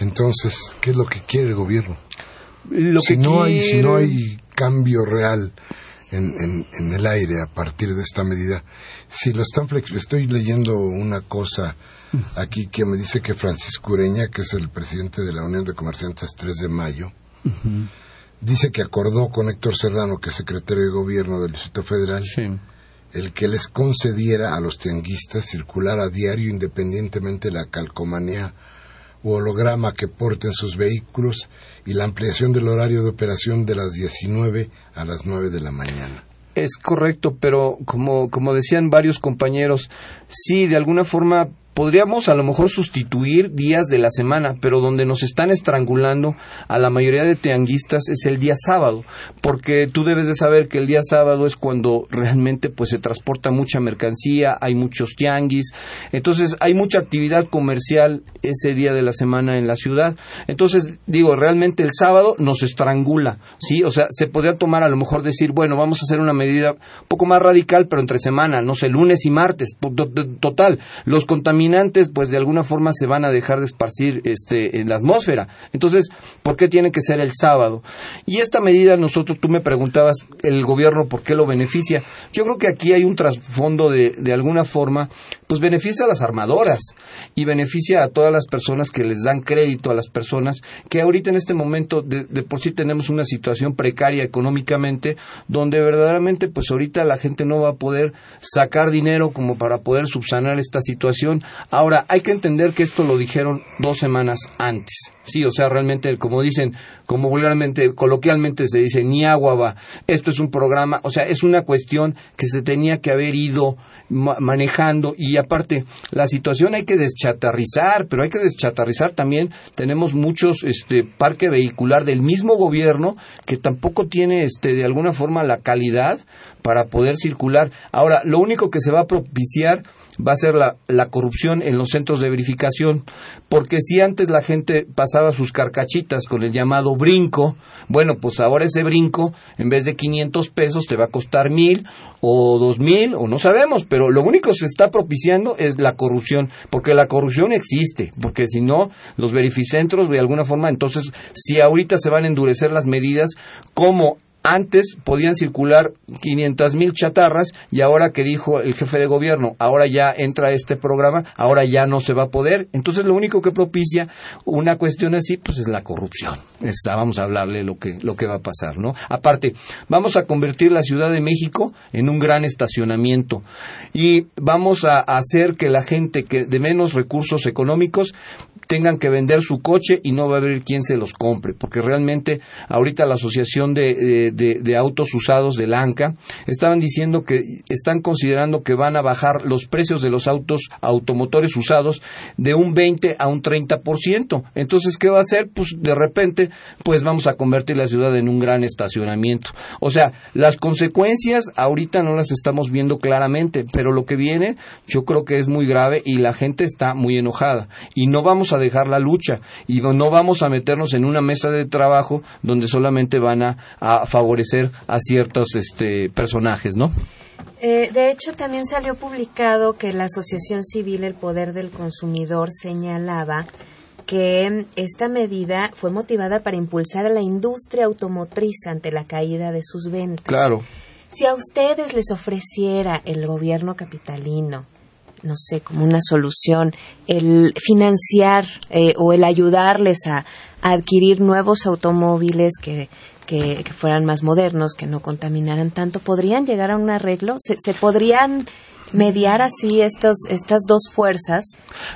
entonces 0.00 0.74
qué 0.80 0.90
es 0.90 0.96
lo 0.96 1.06
que 1.06 1.20
quiere 1.20 1.48
el 1.48 1.54
gobierno? 1.54 1.96
Lo 2.70 3.00
si 3.00 3.14
que 3.16 3.22
no 3.22 3.42
hay 3.42 3.58
quiere- 3.58 3.72
si 3.76 3.82
no 3.82 3.96
hay 3.96 4.36
cambio 4.54 5.04
real 5.04 5.52
en, 6.12 6.34
en, 6.42 6.66
en 6.78 6.92
el 6.92 7.06
aire 7.06 7.34
a 7.42 7.46
partir 7.52 7.94
de 7.94 8.02
esta 8.02 8.24
medida, 8.24 8.62
si 9.08 9.32
lo 9.32 9.42
están 9.42 9.68
flex- 9.68 9.94
estoy 9.96 10.26
leyendo 10.26 10.76
una 10.76 11.20
cosa 11.20 11.76
aquí 12.36 12.66
que 12.68 12.84
me 12.84 12.96
dice 12.96 13.20
que 13.20 13.34
Francisco 13.34 13.92
Ureña, 13.92 14.28
que 14.28 14.42
es 14.42 14.52
el 14.54 14.68
presidente 14.68 15.22
de 15.22 15.32
la 15.32 15.44
Unión 15.44 15.64
de 15.64 15.74
Comerciantes 15.74 16.30
3 16.36 16.56
de 16.56 16.68
mayo, 16.68 17.12
dice 18.40 18.70
que 18.70 18.82
acordó 18.82 19.28
con 19.30 19.48
Héctor 19.48 19.76
Serrano, 19.76 20.18
que 20.18 20.30
es 20.30 20.36
secretario 20.36 20.84
de 20.84 20.90
gobierno 20.90 21.40
del 21.40 21.52
Distrito 21.52 21.82
Federal, 21.82 22.22
Sí. 22.24 22.42
el 23.12 23.32
que 23.32 23.48
les 23.48 23.68
concediera 23.68 24.54
a 24.54 24.60
los 24.60 24.78
tianguistas 24.78 25.44
circular 25.46 25.98
a 26.00 26.08
diario 26.08 26.48
independientemente 26.48 27.48
de 27.48 27.54
la 27.54 27.66
calcomanía 27.66 28.54
u 29.22 29.32
holograma 29.32 29.92
que 29.92 30.08
porten 30.08 30.52
sus 30.52 30.76
vehículos 30.76 31.50
y 31.84 31.92
la 31.92 32.04
ampliación 32.04 32.52
del 32.52 32.68
horario 32.68 33.02
de 33.02 33.10
operación 33.10 33.66
de 33.66 33.74
las 33.74 33.92
19 33.92 34.70
a 34.94 35.04
las 35.04 35.26
9 35.26 35.50
de 35.50 35.60
la 35.60 35.70
mañana. 35.72 36.24
Es 36.54 36.76
correcto, 36.78 37.36
pero 37.38 37.78
como, 37.84 38.30
como 38.30 38.54
decían 38.54 38.90
varios 38.90 39.18
compañeros, 39.18 39.90
sí, 40.28 40.66
de 40.66 40.76
alguna 40.76 41.04
forma 41.04 41.48
podríamos 41.74 42.28
a 42.28 42.34
lo 42.34 42.44
mejor 42.44 42.68
sustituir 42.68 43.54
días 43.54 43.86
de 43.86 43.98
la 43.98 44.10
semana, 44.10 44.54
pero 44.60 44.80
donde 44.80 45.04
nos 45.04 45.22
están 45.22 45.50
estrangulando 45.50 46.34
a 46.68 46.78
la 46.78 46.90
mayoría 46.90 47.24
de 47.24 47.36
tianguistas 47.36 48.08
es 48.08 48.26
el 48.26 48.38
día 48.38 48.54
sábado, 48.56 49.04
porque 49.40 49.86
tú 49.86 50.04
debes 50.04 50.26
de 50.26 50.34
saber 50.34 50.68
que 50.68 50.78
el 50.78 50.86
día 50.86 51.00
sábado 51.02 51.46
es 51.46 51.56
cuando 51.56 52.06
realmente 52.10 52.70
pues 52.70 52.90
se 52.90 52.98
transporta 52.98 53.50
mucha 53.50 53.80
mercancía, 53.80 54.56
hay 54.60 54.74
muchos 54.74 55.14
tianguis, 55.16 55.72
entonces 56.12 56.56
hay 56.60 56.74
mucha 56.74 56.98
actividad 56.98 57.46
comercial 57.46 58.22
ese 58.42 58.74
día 58.74 58.92
de 58.92 59.02
la 59.02 59.12
semana 59.12 59.58
en 59.58 59.66
la 59.66 59.76
ciudad. 59.76 60.16
Entonces, 60.48 60.98
digo, 61.06 61.36
realmente 61.36 61.82
el 61.82 61.90
sábado 61.96 62.34
nos 62.38 62.62
estrangula, 62.62 63.38
¿sí? 63.58 63.82
O 63.84 63.90
sea, 63.90 64.06
se 64.10 64.26
podría 64.26 64.56
tomar 64.56 64.82
a 64.82 64.88
lo 64.88 64.96
mejor 64.96 65.22
decir, 65.22 65.52
bueno, 65.52 65.76
vamos 65.76 66.00
a 66.00 66.04
hacer 66.04 66.20
una 66.20 66.32
medida 66.32 66.72
un 66.72 67.08
poco 67.08 67.26
más 67.26 67.40
radical, 67.40 67.86
pero 67.88 68.00
entre 68.00 68.18
semana, 68.18 68.62
no 68.62 68.74
sé, 68.74 68.88
lunes 68.88 69.24
y 69.24 69.30
martes, 69.30 69.76
total. 70.40 70.78
Los 71.04 71.26
contaminantes, 71.26 71.59
pues 72.14 72.30
de 72.30 72.36
alguna 72.36 72.64
forma 72.64 72.92
se 72.92 73.06
van 73.06 73.24
a 73.24 73.30
dejar 73.30 73.60
de 73.60 73.66
esparcir 73.66 74.22
este, 74.24 74.80
en 74.80 74.88
la 74.88 74.96
atmósfera. 74.96 75.48
Entonces, 75.72 76.08
¿por 76.42 76.56
qué 76.56 76.68
tiene 76.68 76.92
que 76.92 77.00
ser 77.02 77.20
el 77.20 77.32
sábado? 77.32 77.82
Y 78.26 78.38
esta 78.38 78.60
medida, 78.60 78.96
nosotros, 78.96 79.38
tú 79.40 79.48
me 79.48 79.60
preguntabas, 79.60 80.16
el 80.42 80.62
gobierno, 80.64 81.06
¿por 81.06 81.22
qué 81.22 81.34
lo 81.34 81.46
beneficia? 81.46 82.02
Yo 82.32 82.44
creo 82.44 82.58
que 82.58 82.68
aquí 82.68 82.92
hay 82.92 83.04
un 83.04 83.16
trasfondo 83.16 83.90
de, 83.90 84.10
de 84.10 84.32
alguna 84.32 84.64
forma, 84.64 85.10
pues 85.50 85.60
beneficia 85.60 86.04
a 86.04 86.08
las 86.08 86.22
armadoras 86.22 86.78
y 87.34 87.44
beneficia 87.44 88.04
a 88.04 88.08
todas 88.08 88.30
las 88.30 88.46
personas 88.46 88.90
que 88.90 89.02
les 89.02 89.24
dan 89.24 89.40
crédito 89.40 89.90
a 89.90 89.94
las 89.94 90.08
personas 90.08 90.60
que 90.88 91.00
ahorita 91.00 91.30
en 91.30 91.34
este 91.34 91.54
momento 91.54 92.02
de, 92.02 92.22
de 92.22 92.44
por 92.44 92.60
sí 92.60 92.70
tenemos 92.70 93.08
una 93.08 93.24
situación 93.24 93.74
precaria 93.74 94.22
económicamente 94.22 95.16
donde 95.48 95.80
verdaderamente 95.80 96.46
pues 96.46 96.70
ahorita 96.70 97.04
la 97.04 97.18
gente 97.18 97.44
no 97.46 97.58
va 97.58 97.70
a 97.70 97.74
poder 97.74 98.12
sacar 98.40 98.92
dinero 98.92 99.30
como 99.32 99.58
para 99.58 99.78
poder 99.78 100.06
subsanar 100.06 100.60
esta 100.60 100.80
situación. 100.80 101.42
Ahora, 101.68 102.06
hay 102.06 102.20
que 102.20 102.30
entender 102.30 102.72
que 102.72 102.84
esto 102.84 103.02
lo 103.02 103.18
dijeron 103.18 103.64
dos 103.80 103.98
semanas 103.98 104.38
antes. 104.58 105.12
Sí, 105.22 105.44
o 105.44 105.50
sea, 105.50 105.68
realmente, 105.68 106.16
como 106.16 106.42
dicen, 106.42 106.74
como 107.10 107.28
vulgarmente, 107.28 107.92
coloquialmente 107.92 108.68
se 108.68 108.78
dice, 108.78 109.02
ni 109.02 109.24
agua 109.24 109.56
va. 109.56 109.74
Esto 110.06 110.30
es 110.30 110.38
un 110.38 110.48
programa, 110.48 111.00
o 111.02 111.10
sea, 111.10 111.26
es 111.26 111.42
una 111.42 111.62
cuestión 111.62 112.14
que 112.36 112.46
se 112.46 112.62
tenía 112.62 113.00
que 113.00 113.10
haber 113.10 113.34
ido 113.34 113.76
ma- 114.08 114.36
manejando 114.38 115.16
y 115.18 115.36
aparte 115.36 115.84
la 116.12 116.28
situación 116.28 116.72
hay 116.76 116.84
que 116.84 116.96
deschatarrizar, 116.96 118.06
pero 118.06 118.22
hay 118.22 118.30
que 118.30 118.38
deschatarrizar 118.38 119.10
también 119.10 119.50
tenemos 119.74 120.14
muchos 120.14 120.62
este 120.62 121.02
parque 121.02 121.48
vehicular 121.50 122.04
del 122.04 122.22
mismo 122.22 122.54
gobierno 122.54 123.16
que 123.44 123.56
tampoco 123.56 124.06
tiene 124.06 124.44
este 124.44 124.74
de 124.74 124.84
alguna 124.84 125.12
forma 125.12 125.42
la 125.42 125.58
calidad 125.58 126.20
para 126.62 126.84
poder 126.84 127.16
circular. 127.16 127.72
Ahora, 127.90 128.22
lo 128.24 128.38
único 128.38 128.70
que 128.70 128.78
se 128.78 128.92
va 128.92 129.00
a 129.00 129.06
propiciar 129.08 129.82
va 130.26 130.32
a 130.32 130.36
ser 130.36 130.54
la, 130.54 130.76
la 130.88 131.10
corrupción 131.10 131.62
en 131.62 131.76
los 131.76 131.88
centros 131.88 132.20
de 132.20 132.30
verificación, 132.30 133.04
porque 133.48 133.78
si 133.80 134.00
antes 134.00 134.30
la 134.30 134.42
gente 134.42 134.86
pasaba 134.94 135.32
sus 135.32 135.52
carcachitas 135.52 136.26
con 136.26 136.42
el 136.42 136.52
llamado 136.52 136.96
brinco, 136.96 137.56
bueno, 137.88 138.14
pues 138.20 138.40
ahora 138.40 138.64
ese 138.64 138.82
brinco, 138.82 139.32
en 139.58 139.68
vez 139.68 139.84
de 139.84 139.96
500 139.96 140.48
pesos, 140.50 140.84
te 140.86 140.96
va 140.96 141.04
a 141.04 141.08
costar 141.08 141.50
mil 141.50 141.86
o 142.20 142.58
dos 142.58 142.78
mil, 142.78 143.14
o 143.14 143.26
no 143.26 143.38
sabemos, 143.38 143.84
pero 143.84 144.10
lo 144.10 144.22
único 144.22 144.50
que 144.50 144.56
se 144.56 144.66
está 144.66 144.90
propiciando 144.90 145.56
es 145.58 145.78
la 145.78 145.96
corrupción, 145.96 146.50
porque 146.68 146.94
la 146.94 147.06
corrupción 147.06 147.52
existe, 147.52 148.12
porque 148.20 148.46
si 148.46 148.60
no, 148.60 148.90
los 149.16 149.32
verificentros, 149.32 150.08
de 150.08 150.18
alguna 150.18 150.44
forma, 150.44 150.68
entonces, 150.68 151.10
si 151.34 151.60
ahorita 151.60 151.96
se 151.98 152.10
van 152.10 152.24
a 152.24 152.28
endurecer 152.28 152.72
las 152.72 152.86
medidas, 152.86 153.30
como 153.74 154.18
antes 154.42 154.96
podían 155.04 155.34
circular 155.34 155.92
500 156.22 156.74
mil 156.74 156.92
chatarras 156.92 157.50
y 157.70 157.82
ahora 157.82 158.10
que 158.10 158.24
dijo 158.24 158.60
el 158.60 158.74
jefe 158.74 158.98
de 158.98 159.06
gobierno, 159.06 159.54
ahora 159.58 159.86
ya 159.86 160.14
entra 160.16 160.52
este 160.52 160.76
programa, 160.76 161.24
ahora 161.36 161.64
ya 161.64 161.86
no 161.86 162.00
se 162.00 162.14
va 162.14 162.24
a 162.24 162.28
poder. 162.30 162.68
Entonces 162.72 163.04
lo 163.04 163.14
único 163.14 163.42
que 163.42 163.52
propicia 163.52 164.08
una 164.44 164.76
cuestión 164.76 165.14
así, 165.14 165.36
pues 165.36 165.58
es 165.58 165.68
la 165.68 165.82
corrupción. 165.82 166.38
vamos 166.86 167.18
a 167.18 167.24
hablarle 167.24 167.64
lo 167.64 167.78
que, 167.78 167.98
lo 168.02 168.16
que 168.16 168.26
va 168.26 168.36
a 168.36 168.40
pasar, 168.40 168.78
¿no? 168.78 168.94
Aparte, 169.08 169.52
vamos 169.88 170.16
a 170.16 170.24
convertir 170.24 170.72
la 170.72 170.82
Ciudad 170.82 171.10
de 171.12 171.20
México 171.20 171.72
en 171.92 172.08
un 172.08 172.18
gran 172.18 172.44
estacionamiento 172.44 173.42
y 173.92 174.26
vamos 174.36 174.84
a 174.84 175.00
hacer 175.00 175.54
que 175.56 175.68
la 175.68 175.82
gente 175.82 176.24
que 176.24 176.44
de 176.44 176.60
menos 176.60 176.94
recursos 176.94 177.46
económicos 177.46 178.12
tengan 178.70 178.98
que 178.98 179.10
vender 179.10 179.42
su 179.42 179.62
coche 179.62 180.00
y 180.04 180.12
no 180.12 180.28
va 180.28 180.36
a 180.36 180.38
haber 180.38 180.62
quien 180.62 180.84
se 180.84 180.96
los 180.96 181.12
compre, 181.12 181.54
porque 181.54 181.82
realmente 181.82 182.40
ahorita 182.68 183.04
la 183.04 183.14
Asociación 183.14 183.74
de, 183.74 183.94
de, 183.94 184.29
Autos 184.76 185.14
Usados 185.14 185.56
de 185.56 185.66
la 185.66 185.80
ANCA 185.80 186.14
estaban 186.46 186.80
diciendo 186.80 187.24
que 187.24 187.60
están 187.68 188.00
considerando 188.00 188.62
que 188.62 188.74
van 188.74 188.96
a 188.96 189.02
bajar 189.02 189.42
los 189.44 189.66
precios 189.66 190.02
de 190.02 190.10
los 190.10 190.26
autos 190.26 190.62
automotores 190.80 191.56
usados 191.56 192.02
de 192.36 192.54
un 192.54 192.74
20 192.74 193.16
a 193.18 193.28
un 193.28 193.42
30%. 193.42 194.44
Entonces, 194.54 194.96
¿qué 194.96 195.08
va 195.10 195.18
a 195.18 195.22
hacer? 195.22 195.50
Pues 195.52 195.74
de 195.78 195.94
repente, 195.94 196.50
pues 196.82 197.02
vamos 197.02 197.26
a 197.26 197.34
convertir 197.34 197.76
la 197.76 197.88
ciudad 197.88 198.16
en 198.16 198.28
un 198.28 198.38
gran 198.38 198.64
estacionamiento. 198.64 199.50
O 199.80 199.90
sea, 199.90 200.12
las 200.34 200.56
consecuencias 200.56 201.44
ahorita 201.56 202.02
no 202.02 202.16
las 202.16 202.30
estamos 202.30 202.70
viendo 202.70 202.98
claramente, 202.98 203.64
pero 203.72 203.92
lo 203.92 204.04
que 204.04 204.16
viene 204.16 204.56
yo 204.86 205.04
creo 205.04 205.24
que 205.24 205.38
es 205.38 205.48
muy 205.48 205.66
grave 205.66 206.02
y 206.04 206.18
la 206.18 206.32
gente 206.32 206.64
está 206.64 206.94
muy 206.94 207.18
enojada. 207.18 207.68
Y 207.94 208.06
no 208.06 208.22
vamos 208.22 208.52
a 208.52 208.58
dejar 208.58 208.88
la 208.88 208.98
lucha 208.98 209.40
y 209.66 209.80
no 209.80 210.10
vamos 210.10 210.42
a 210.42 210.48
meternos 210.48 210.94
en 210.94 211.04
una 211.04 211.20
mesa 211.20 211.50
de 211.50 211.66
trabajo 211.66 212.22
donde 212.42 212.68
solamente 212.68 213.18
van 213.18 213.42
a, 213.42 213.56
favorecer 213.80 214.19
a 214.86 214.98
ciertos 214.98 215.54
este, 215.54 216.10
personajes, 216.10 216.76
¿no? 216.76 216.86
Eh, 217.60 217.90
de 217.92 218.10
hecho, 218.10 218.32
también 218.32 218.66
salió 218.66 218.94
publicado 218.94 219.74
que 219.74 219.92
la 219.92 220.04
Asociación 220.04 220.62
Civil 220.64 221.04
El 221.04 221.14
Poder 221.14 221.52
del 221.52 221.70
Consumidor 221.70 222.50
señalaba 222.50 223.46
que 224.06 224.66
esta 224.76 225.08
medida 225.08 225.70
fue 225.74 225.90
motivada 225.90 226.40
para 226.40 226.56
impulsar 226.56 227.06
a 227.06 227.12
la 227.12 227.22
industria 227.22 227.84
automotriz 227.84 228.66
ante 228.66 228.90
la 228.90 229.04
caída 229.04 229.52
de 229.52 229.62
sus 229.62 229.90
ventas. 229.90 230.24
Claro. 230.24 230.62
Si 231.12 231.26
a 231.26 231.34
ustedes 231.34 231.92
les 231.92 232.10
ofreciera 232.10 233.02
el 233.04 233.26
gobierno 233.26 233.74
capitalino 233.76 234.64
no 235.22 235.34
sé, 235.36 235.60
como 235.60 235.84
una 235.84 235.98
solución, 236.00 236.74
el 237.06 237.52
financiar 237.58 238.46
eh, 238.70 238.94
o 238.96 239.12
el 239.12 239.24
ayudarles 239.24 239.98
a, 240.06 240.24
adquirir 240.62 241.22
nuevos 241.22 241.64
automóviles 241.64 242.52
que, 242.60 242.90
que, 243.30 243.72
fueran 243.72 244.04
más 244.04 244.24
modernos, 244.24 244.74
que 244.74 244.88
no 244.88 245.00
contaminaran 245.00 245.70
tanto, 245.70 246.00
¿podrían 246.00 246.46
llegar 246.46 246.72
a 246.72 246.76
un 246.76 246.90
arreglo? 246.90 247.36
¿Se, 247.38 247.56
se 247.62 247.74
podrían 247.74 248.46
mediar 248.92 249.42
así 249.42 249.80
estos, 249.80 250.16
estas 250.28 250.60
dos 250.68 250.84
fuerzas? 250.90 251.44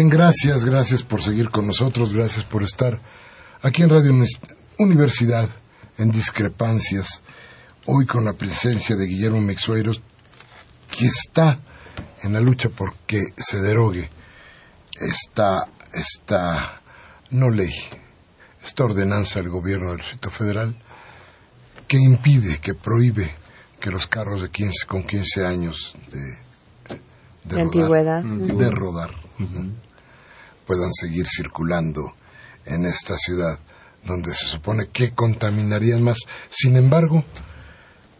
Bien, 0.00 0.08
gracias, 0.08 0.64
gracias 0.64 1.02
por 1.02 1.20
seguir 1.20 1.50
con 1.50 1.66
nosotros, 1.66 2.14
gracias 2.14 2.42
por 2.42 2.62
estar 2.62 2.98
aquí 3.60 3.82
en 3.82 3.90
Radio 3.90 4.14
Universidad 4.78 5.50
en 5.98 6.10
Discrepancias, 6.10 7.22
hoy 7.84 8.06
con 8.06 8.24
la 8.24 8.32
presencia 8.32 8.96
de 8.96 9.04
Guillermo 9.04 9.42
Mexueros, 9.42 10.00
que 10.90 11.04
está 11.04 11.58
en 12.22 12.32
la 12.32 12.40
lucha 12.40 12.70
por 12.70 12.94
que 13.06 13.24
se 13.36 13.60
derogue 13.60 14.08
esta, 14.98 15.68
esta 15.92 16.80
no 17.28 17.50
ley, 17.50 17.74
esta 18.64 18.84
ordenanza 18.84 19.40
del 19.40 19.50
gobierno 19.50 19.90
del 19.90 19.98
Distrito 19.98 20.30
Federal 20.30 20.74
que 21.86 21.98
impide, 21.98 22.58
que 22.58 22.72
prohíbe 22.72 23.34
que 23.78 23.90
los 23.90 24.06
carros 24.06 24.40
de 24.40 24.48
15, 24.48 24.86
con 24.86 25.02
15 25.02 25.44
años 25.44 25.94
de, 26.10 26.38
de, 27.44 27.60
antigüedad. 27.60 28.22
de 28.22 28.70
rodar 28.70 29.10
puedan 30.70 30.92
seguir 30.92 31.26
circulando 31.26 32.12
en 32.64 32.86
esta 32.86 33.16
ciudad 33.16 33.58
donde 34.06 34.32
se 34.32 34.46
supone 34.46 34.86
que 34.92 35.10
contaminarían 35.10 36.00
más. 36.00 36.18
Sin 36.48 36.76
embargo, 36.76 37.24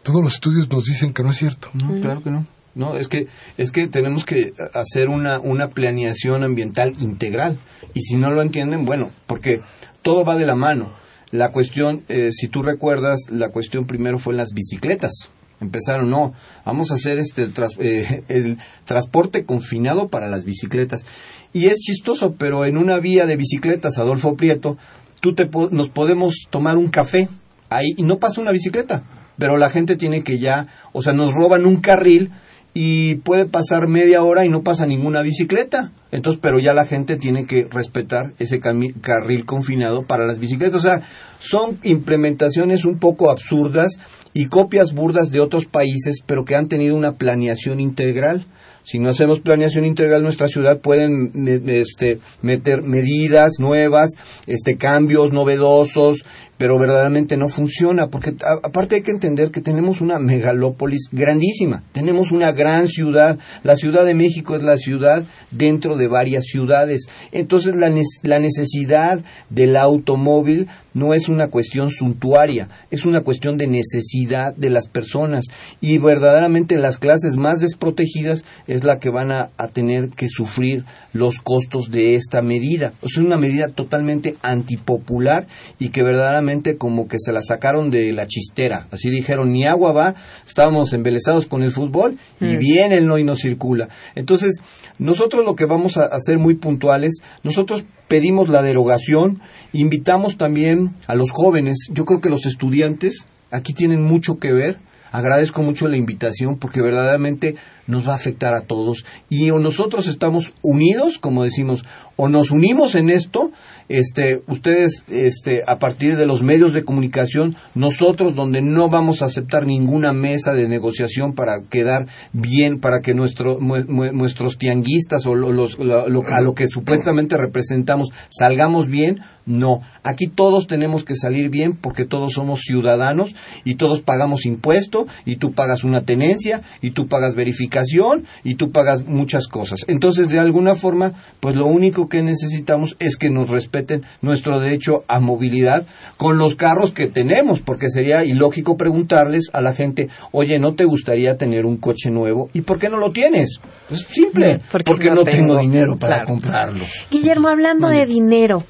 todos 0.03 0.21
los 0.21 0.33
estudios 0.33 0.69
nos 0.69 0.83
dicen 0.83 1.13
que 1.13 1.23
no 1.23 1.29
es 1.29 1.37
cierto. 1.37 1.69
No, 1.73 2.01
claro 2.01 2.21
que 2.21 2.29
no. 2.29 2.45
No, 2.75 2.97
es 2.97 3.07
que 3.07 3.27
es 3.57 3.71
que 3.71 3.87
tenemos 3.87 4.25
que 4.25 4.53
hacer 4.73 5.07
una 5.07 5.39
una 5.39 5.69
planeación 5.69 6.43
ambiental 6.43 6.93
integral 6.99 7.57
y 7.93 8.01
si 8.01 8.17
no 8.17 8.31
lo 8.31 8.41
entienden, 8.41 8.83
bueno, 8.83 9.11
porque 9.27 9.61
todo 10.01 10.25
va 10.25 10.35
de 10.35 10.45
la 10.45 10.55
mano. 10.55 10.91
La 11.29 11.53
cuestión, 11.53 12.03
eh, 12.09 12.31
si 12.33 12.49
tú 12.49 12.63
recuerdas, 12.63 13.21
la 13.29 13.47
cuestión 13.47 13.87
primero 13.87 14.19
fue 14.19 14.33
en 14.33 14.37
las 14.39 14.51
bicicletas. 14.53 15.29
Empezaron, 15.61 16.09
no, 16.09 16.33
vamos 16.65 16.91
a 16.91 16.95
hacer 16.95 17.17
este 17.17 17.43
el, 17.43 17.53
eh, 17.79 18.23
el 18.27 18.57
transporte 18.83 19.45
confinado 19.45 20.09
para 20.09 20.27
las 20.27 20.43
bicicletas. 20.43 21.05
Y 21.53 21.67
es 21.67 21.79
chistoso, 21.79 22.35
pero 22.37 22.65
en 22.65 22.77
una 22.77 22.99
vía 22.99 23.25
de 23.25 23.35
bicicletas, 23.35 23.97
Adolfo 23.97 24.35
Prieto, 24.35 24.77
tú 25.19 25.33
te, 25.33 25.49
nos 25.71 25.89
podemos 25.89 26.47
tomar 26.49 26.77
un 26.77 26.89
café 26.89 27.27
ahí 27.69 27.93
y 27.97 28.03
no 28.03 28.19
pasa 28.19 28.41
una 28.41 28.51
bicicleta, 28.51 29.03
pero 29.37 29.57
la 29.57 29.69
gente 29.69 29.95
tiene 29.95 30.23
que 30.23 30.39
ya, 30.39 30.67
o 30.93 31.01
sea, 31.01 31.13
nos 31.13 31.33
roban 31.33 31.65
un 31.65 31.77
carril 31.77 32.31
y 32.73 33.15
puede 33.15 33.45
pasar 33.45 33.87
media 33.87 34.23
hora 34.23 34.45
y 34.45 34.49
no 34.49 34.61
pasa 34.61 34.85
ninguna 34.85 35.21
bicicleta. 35.21 35.91
Entonces, 36.11 36.39
pero 36.41 36.59
ya 36.59 36.73
la 36.73 36.85
gente 36.85 37.17
tiene 37.17 37.45
que 37.45 37.67
respetar 37.69 38.33
ese 38.39 38.59
carril 38.59 39.45
confinado 39.45 40.03
para 40.03 40.25
las 40.25 40.39
bicicletas. 40.39 40.75
O 40.75 40.81
sea, 40.81 41.01
son 41.39 41.79
implementaciones 41.83 42.85
un 42.85 42.97
poco 42.97 43.29
absurdas 43.29 43.97
y 44.33 44.45
copias 44.45 44.93
burdas 44.93 45.31
de 45.31 45.41
otros 45.41 45.65
países, 45.65 46.17
pero 46.25 46.45
que 46.45 46.55
han 46.55 46.67
tenido 46.67 46.95
una 46.95 47.13
planeación 47.13 47.79
integral. 47.79 48.45
Si 48.83 48.99
no 48.99 49.09
hacemos 49.09 49.39
planeación 49.39 49.85
integral 49.85 50.23
nuestra 50.23 50.47
ciudad, 50.47 50.79
pueden 50.79 51.31
este, 51.67 52.19
meter 52.41 52.83
medidas 52.83 53.53
nuevas, 53.59 54.11
este, 54.47 54.77
cambios 54.77 55.31
novedosos, 55.31 56.23
pero 56.61 56.77
verdaderamente 56.77 57.37
no 57.37 57.49
funciona, 57.49 58.09
porque 58.09 58.35
aparte 58.61 58.97
hay 58.97 59.01
que 59.01 59.09
entender 59.09 59.49
que 59.49 59.61
tenemos 59.61 59.99
una 59.99 60.19
megalópolis 60.19 61.09
grandísima, 61.11 61.81
tenemos 61.91 62.31
una 62.31 62.51
gran 62.51 62.87
ciudad, 62.87 63.39
la 63.63 63.75
Ciudad 63.75 64.05
de 64.05 64.13
México 64.13 64.55
es 64.55 64.61
la 64.61 64.77
ciudad 64.77 65.23
dentro 65.49 65.97
de 65.97 66.07
varias 66.07 66.43
ciudades, 66.45 67.07
entonces 67.31 67.75
la, 67.75 67.91
la 68.21 68.39
necesidad 68.39 69.21
del 69.49 69.75
automóvil 69.75 70.67
no 70.93 71.15
es 71.15 71.29
una 71.29 71.47
cuestión 71.47 71.89
suntuaria, 71.89 72.67
es 72.91 73.05
una 73.05 73.21
cuestión 73.21 73.57
de 73.57 73.65
necesidad 73.65 74.55
de 74.55 74.69
las 74.69 74.87
personas 74.87 75.45
y 75.79 75.97
verdaderamente 75.97 76.77
las 76.77 76.99
clases 76.99 77.37
más 77.37 77.59
desprotegidas 77.59 78.43
es 78.67 78.83
la 78.83 78.99
que 78.99 79.09
van 79.09 79.31
a, 79.31 79.49
a 79.57 79.67
tener 79.67 80.09
que 80.09 80.27
sufrir 80.29 80.85
los 81.13 81.39
costos 81.39 81.91
de 81.91 82.15
esta 82.15 82.41
medida. 82.41 82.93
es 83.01 83.17
una 83.17 83.37
medida 83.37 83.67
totalmente 83.69 84.35
antipopular 84.41 85.47
y 85.79 85.89
que 85.89 86.03
verdaderamente 86.03 86.77
como 86.77 87.07
que 87.07 87.17
se 87.19 87.31
la 87.31 87.41
sacaron 87.41 87.91
de 87.91 88.11
la 88.13 88.27
chistera. 88.27 88.87
Así 88.91 89.09
dijeron, 89.09 89.51
ni 89.51 89.65
agua 89.65 89.91
va, 89.91 90.15
estábamos 90.45 90.93
embelesados 90.93 91.47
con 91.47 91.63
el 91.63 91.71
fútbol 91.71 92.17
y 92.39 92.55
mm. 92.55 92.59
bien 92.59 92.91
el 92.91 93.07
no 93.07 93.17
y 93.17 93.23
no 93.23 93.35
circula. 93.35 93.89
Entonces, 94.15 94.61
nosotros 94.99 95.45
lo 95.45 95.55
que 95.55 95.65
vamos 95.65 95.97
a 95.97 96.05
hacer 96.05 96.37
muy 96.37 96.55
puntuales, 96.55 97.19
nosotros 97.43 97.83
pedimos 98.07 98.49
la 98.49 98.61
derogación, 98.61 99.41
invitamos 99.73 100.37
también 100.37 100.91
a 101.07 101.15
los 101.15 101.31
jóvenes, 101.31 101.87
yo 101.91 102.05
creo 102.05 102.21
que 102.21 102.29
los 102.29 102.45
estudiantes 102.45 103.25
aquí 103.51 103.73
tienen 103.73 104.03
mucho 104.03 104.37
que 104.37 104.51
ver, 104.51 104.77
agradezco 105.11 105.61
mucho 105.61 105.87
la 105.87 105.97
invitación 105.97 106.57
porque 106.57 106.81
verdaderamente 106.81 107.55
nos 107.87 108.07
va 108.07 108.13
a 108.13 108.15
afectar 108.15 108.53
a 108.53 108.61
todos. 108.61 109.05
Y 109.29 109.51
o 109.51 109.59
nosotros 109.59 110.07
estamos 110.07 110.53
unidos, 110.61 111.17
como 111.19 111.43
decimos, 111.43 111.83
o 112.15 112.29
nos 112.29 112.51
unimos 112.51 112.95
en 112.95 113.09
esto, 113.09 113.51
este, 113.89 114.41
ustedes, 114.47 115.03
este, 115.09 115.63
a 115.67 115.79
partir 115.79 116.17
de 116.17 116.25
los 116.25 116.41
medios 116.41 116.73
de 116.73 116.83
comunicación, 116.83 117.55
nosotros 117.73 118.35
donde 118.35 118.61
no 118.61 118.89
vamos 118.89 119.21
a 119.21 119.25
aceptar 119.25 119.65
ninguna 119.65 120.13
mesa 120.13 120.53
de 120.53 120.69
negociación 120.69 121.33
para 121.33 121.63
quedar 121.63 122.07
bien, 122.31 122.79
para 122.79 123.01
que 123.01 123.13
nuestro, 123.13 123.57
nuestros 123.59 124.57
tianguistas 124.57 125.25
o 125.25 125.35
los, 125.35 125.77
a 125.79 126.41
lo 126.41 126.53
que 126.53 126.67
supuestamente 126.67 127.37
representamos 127.37 128.09
salgamos 128.29 128.87
bien, 128.87 129.21
no, 129.45 129.81
aquí 130.03 130.27
todos 130.27 130.67
tenemos 130.67 131.03
que 131.03 131.15
salir 131.15 131.49
bien 131.49 131.75
porque 131.75 132.05
todos 132.05 132.33
somos 132.33 132.61
ciudadanos 132.61 133.35
y 133.63 133.75
todos 133.75 134.01
pagamos 134.01 134.45
impuesto 134.45 135.07
y 135.25 135.37
tú 135.37 135.53
pagas 135.53 135.83
una 135.83 136.01
tenencia 136.01 136.61
y 136.81 136.91
tú 136.91 137.07
pagas 137.07 137.35
verificación 137.35 138.25
y 138.43 138.55
tú 138.55 138.71
pagas 138.71 139.05
muchas 139.05 139.47
cosas. 139.47 139.85
Entonces, 139.87 140.29
de 140.29 140.39
alguna 140.39 140.75
forma, 140.75 141.13
pues 141.39 141.55
lo 141.55 141.67
único 141.67 142.07
que 142.07 142.21
necesitamos 142.21 142.95
es 142.99 143.17
que 143.17 143.29
nos 143.29 143.49
respeten 143.49 144.03
nuestro 144.21 144.59
derecho 144.59 145.03
a 145.07 145.19
movilidad 145.19 145.85
con 146.17 146.37
los 146.37 146.55
carros 146.55 146.91
que 146.91 147.07
tenemos, 147.07 147.61
porque 147.61 147.89
sería 147.89 148.23
ilógico 148.23 148.77
preguntarles 148.77 149.49
a 149.53 149.61
la 149.61 149.73
gente, 149.73 150.09
oye, 150.31 150.59
¿no 150.59 150.75
te 150.75 150.85
gustaría 150.85 151.37
tener 151.37 151.65
un 151.65 151.77
coche 151.77 152.09
nuevo? 152.09 152.49
¿Y 152.53 152.61
por 152.61 152.79
qué 152.79 152.89
no 152.89 152.97
lo 152.97 153.11
tienes? 153.11 153.59
Es 153.89 153.99
simple, 154.01 154.59
porque, 154.71 155.09
no, 155.09 155.23
tengo, 155.23 155.57
dinero 155.57 155.97
para 155.97 156.23
comprarlo. 156.25 156.83
Guillermo, 157.09 157.47
hablando 157.47 157.87
de 157.87 158.05
dinero, 158.05 158.63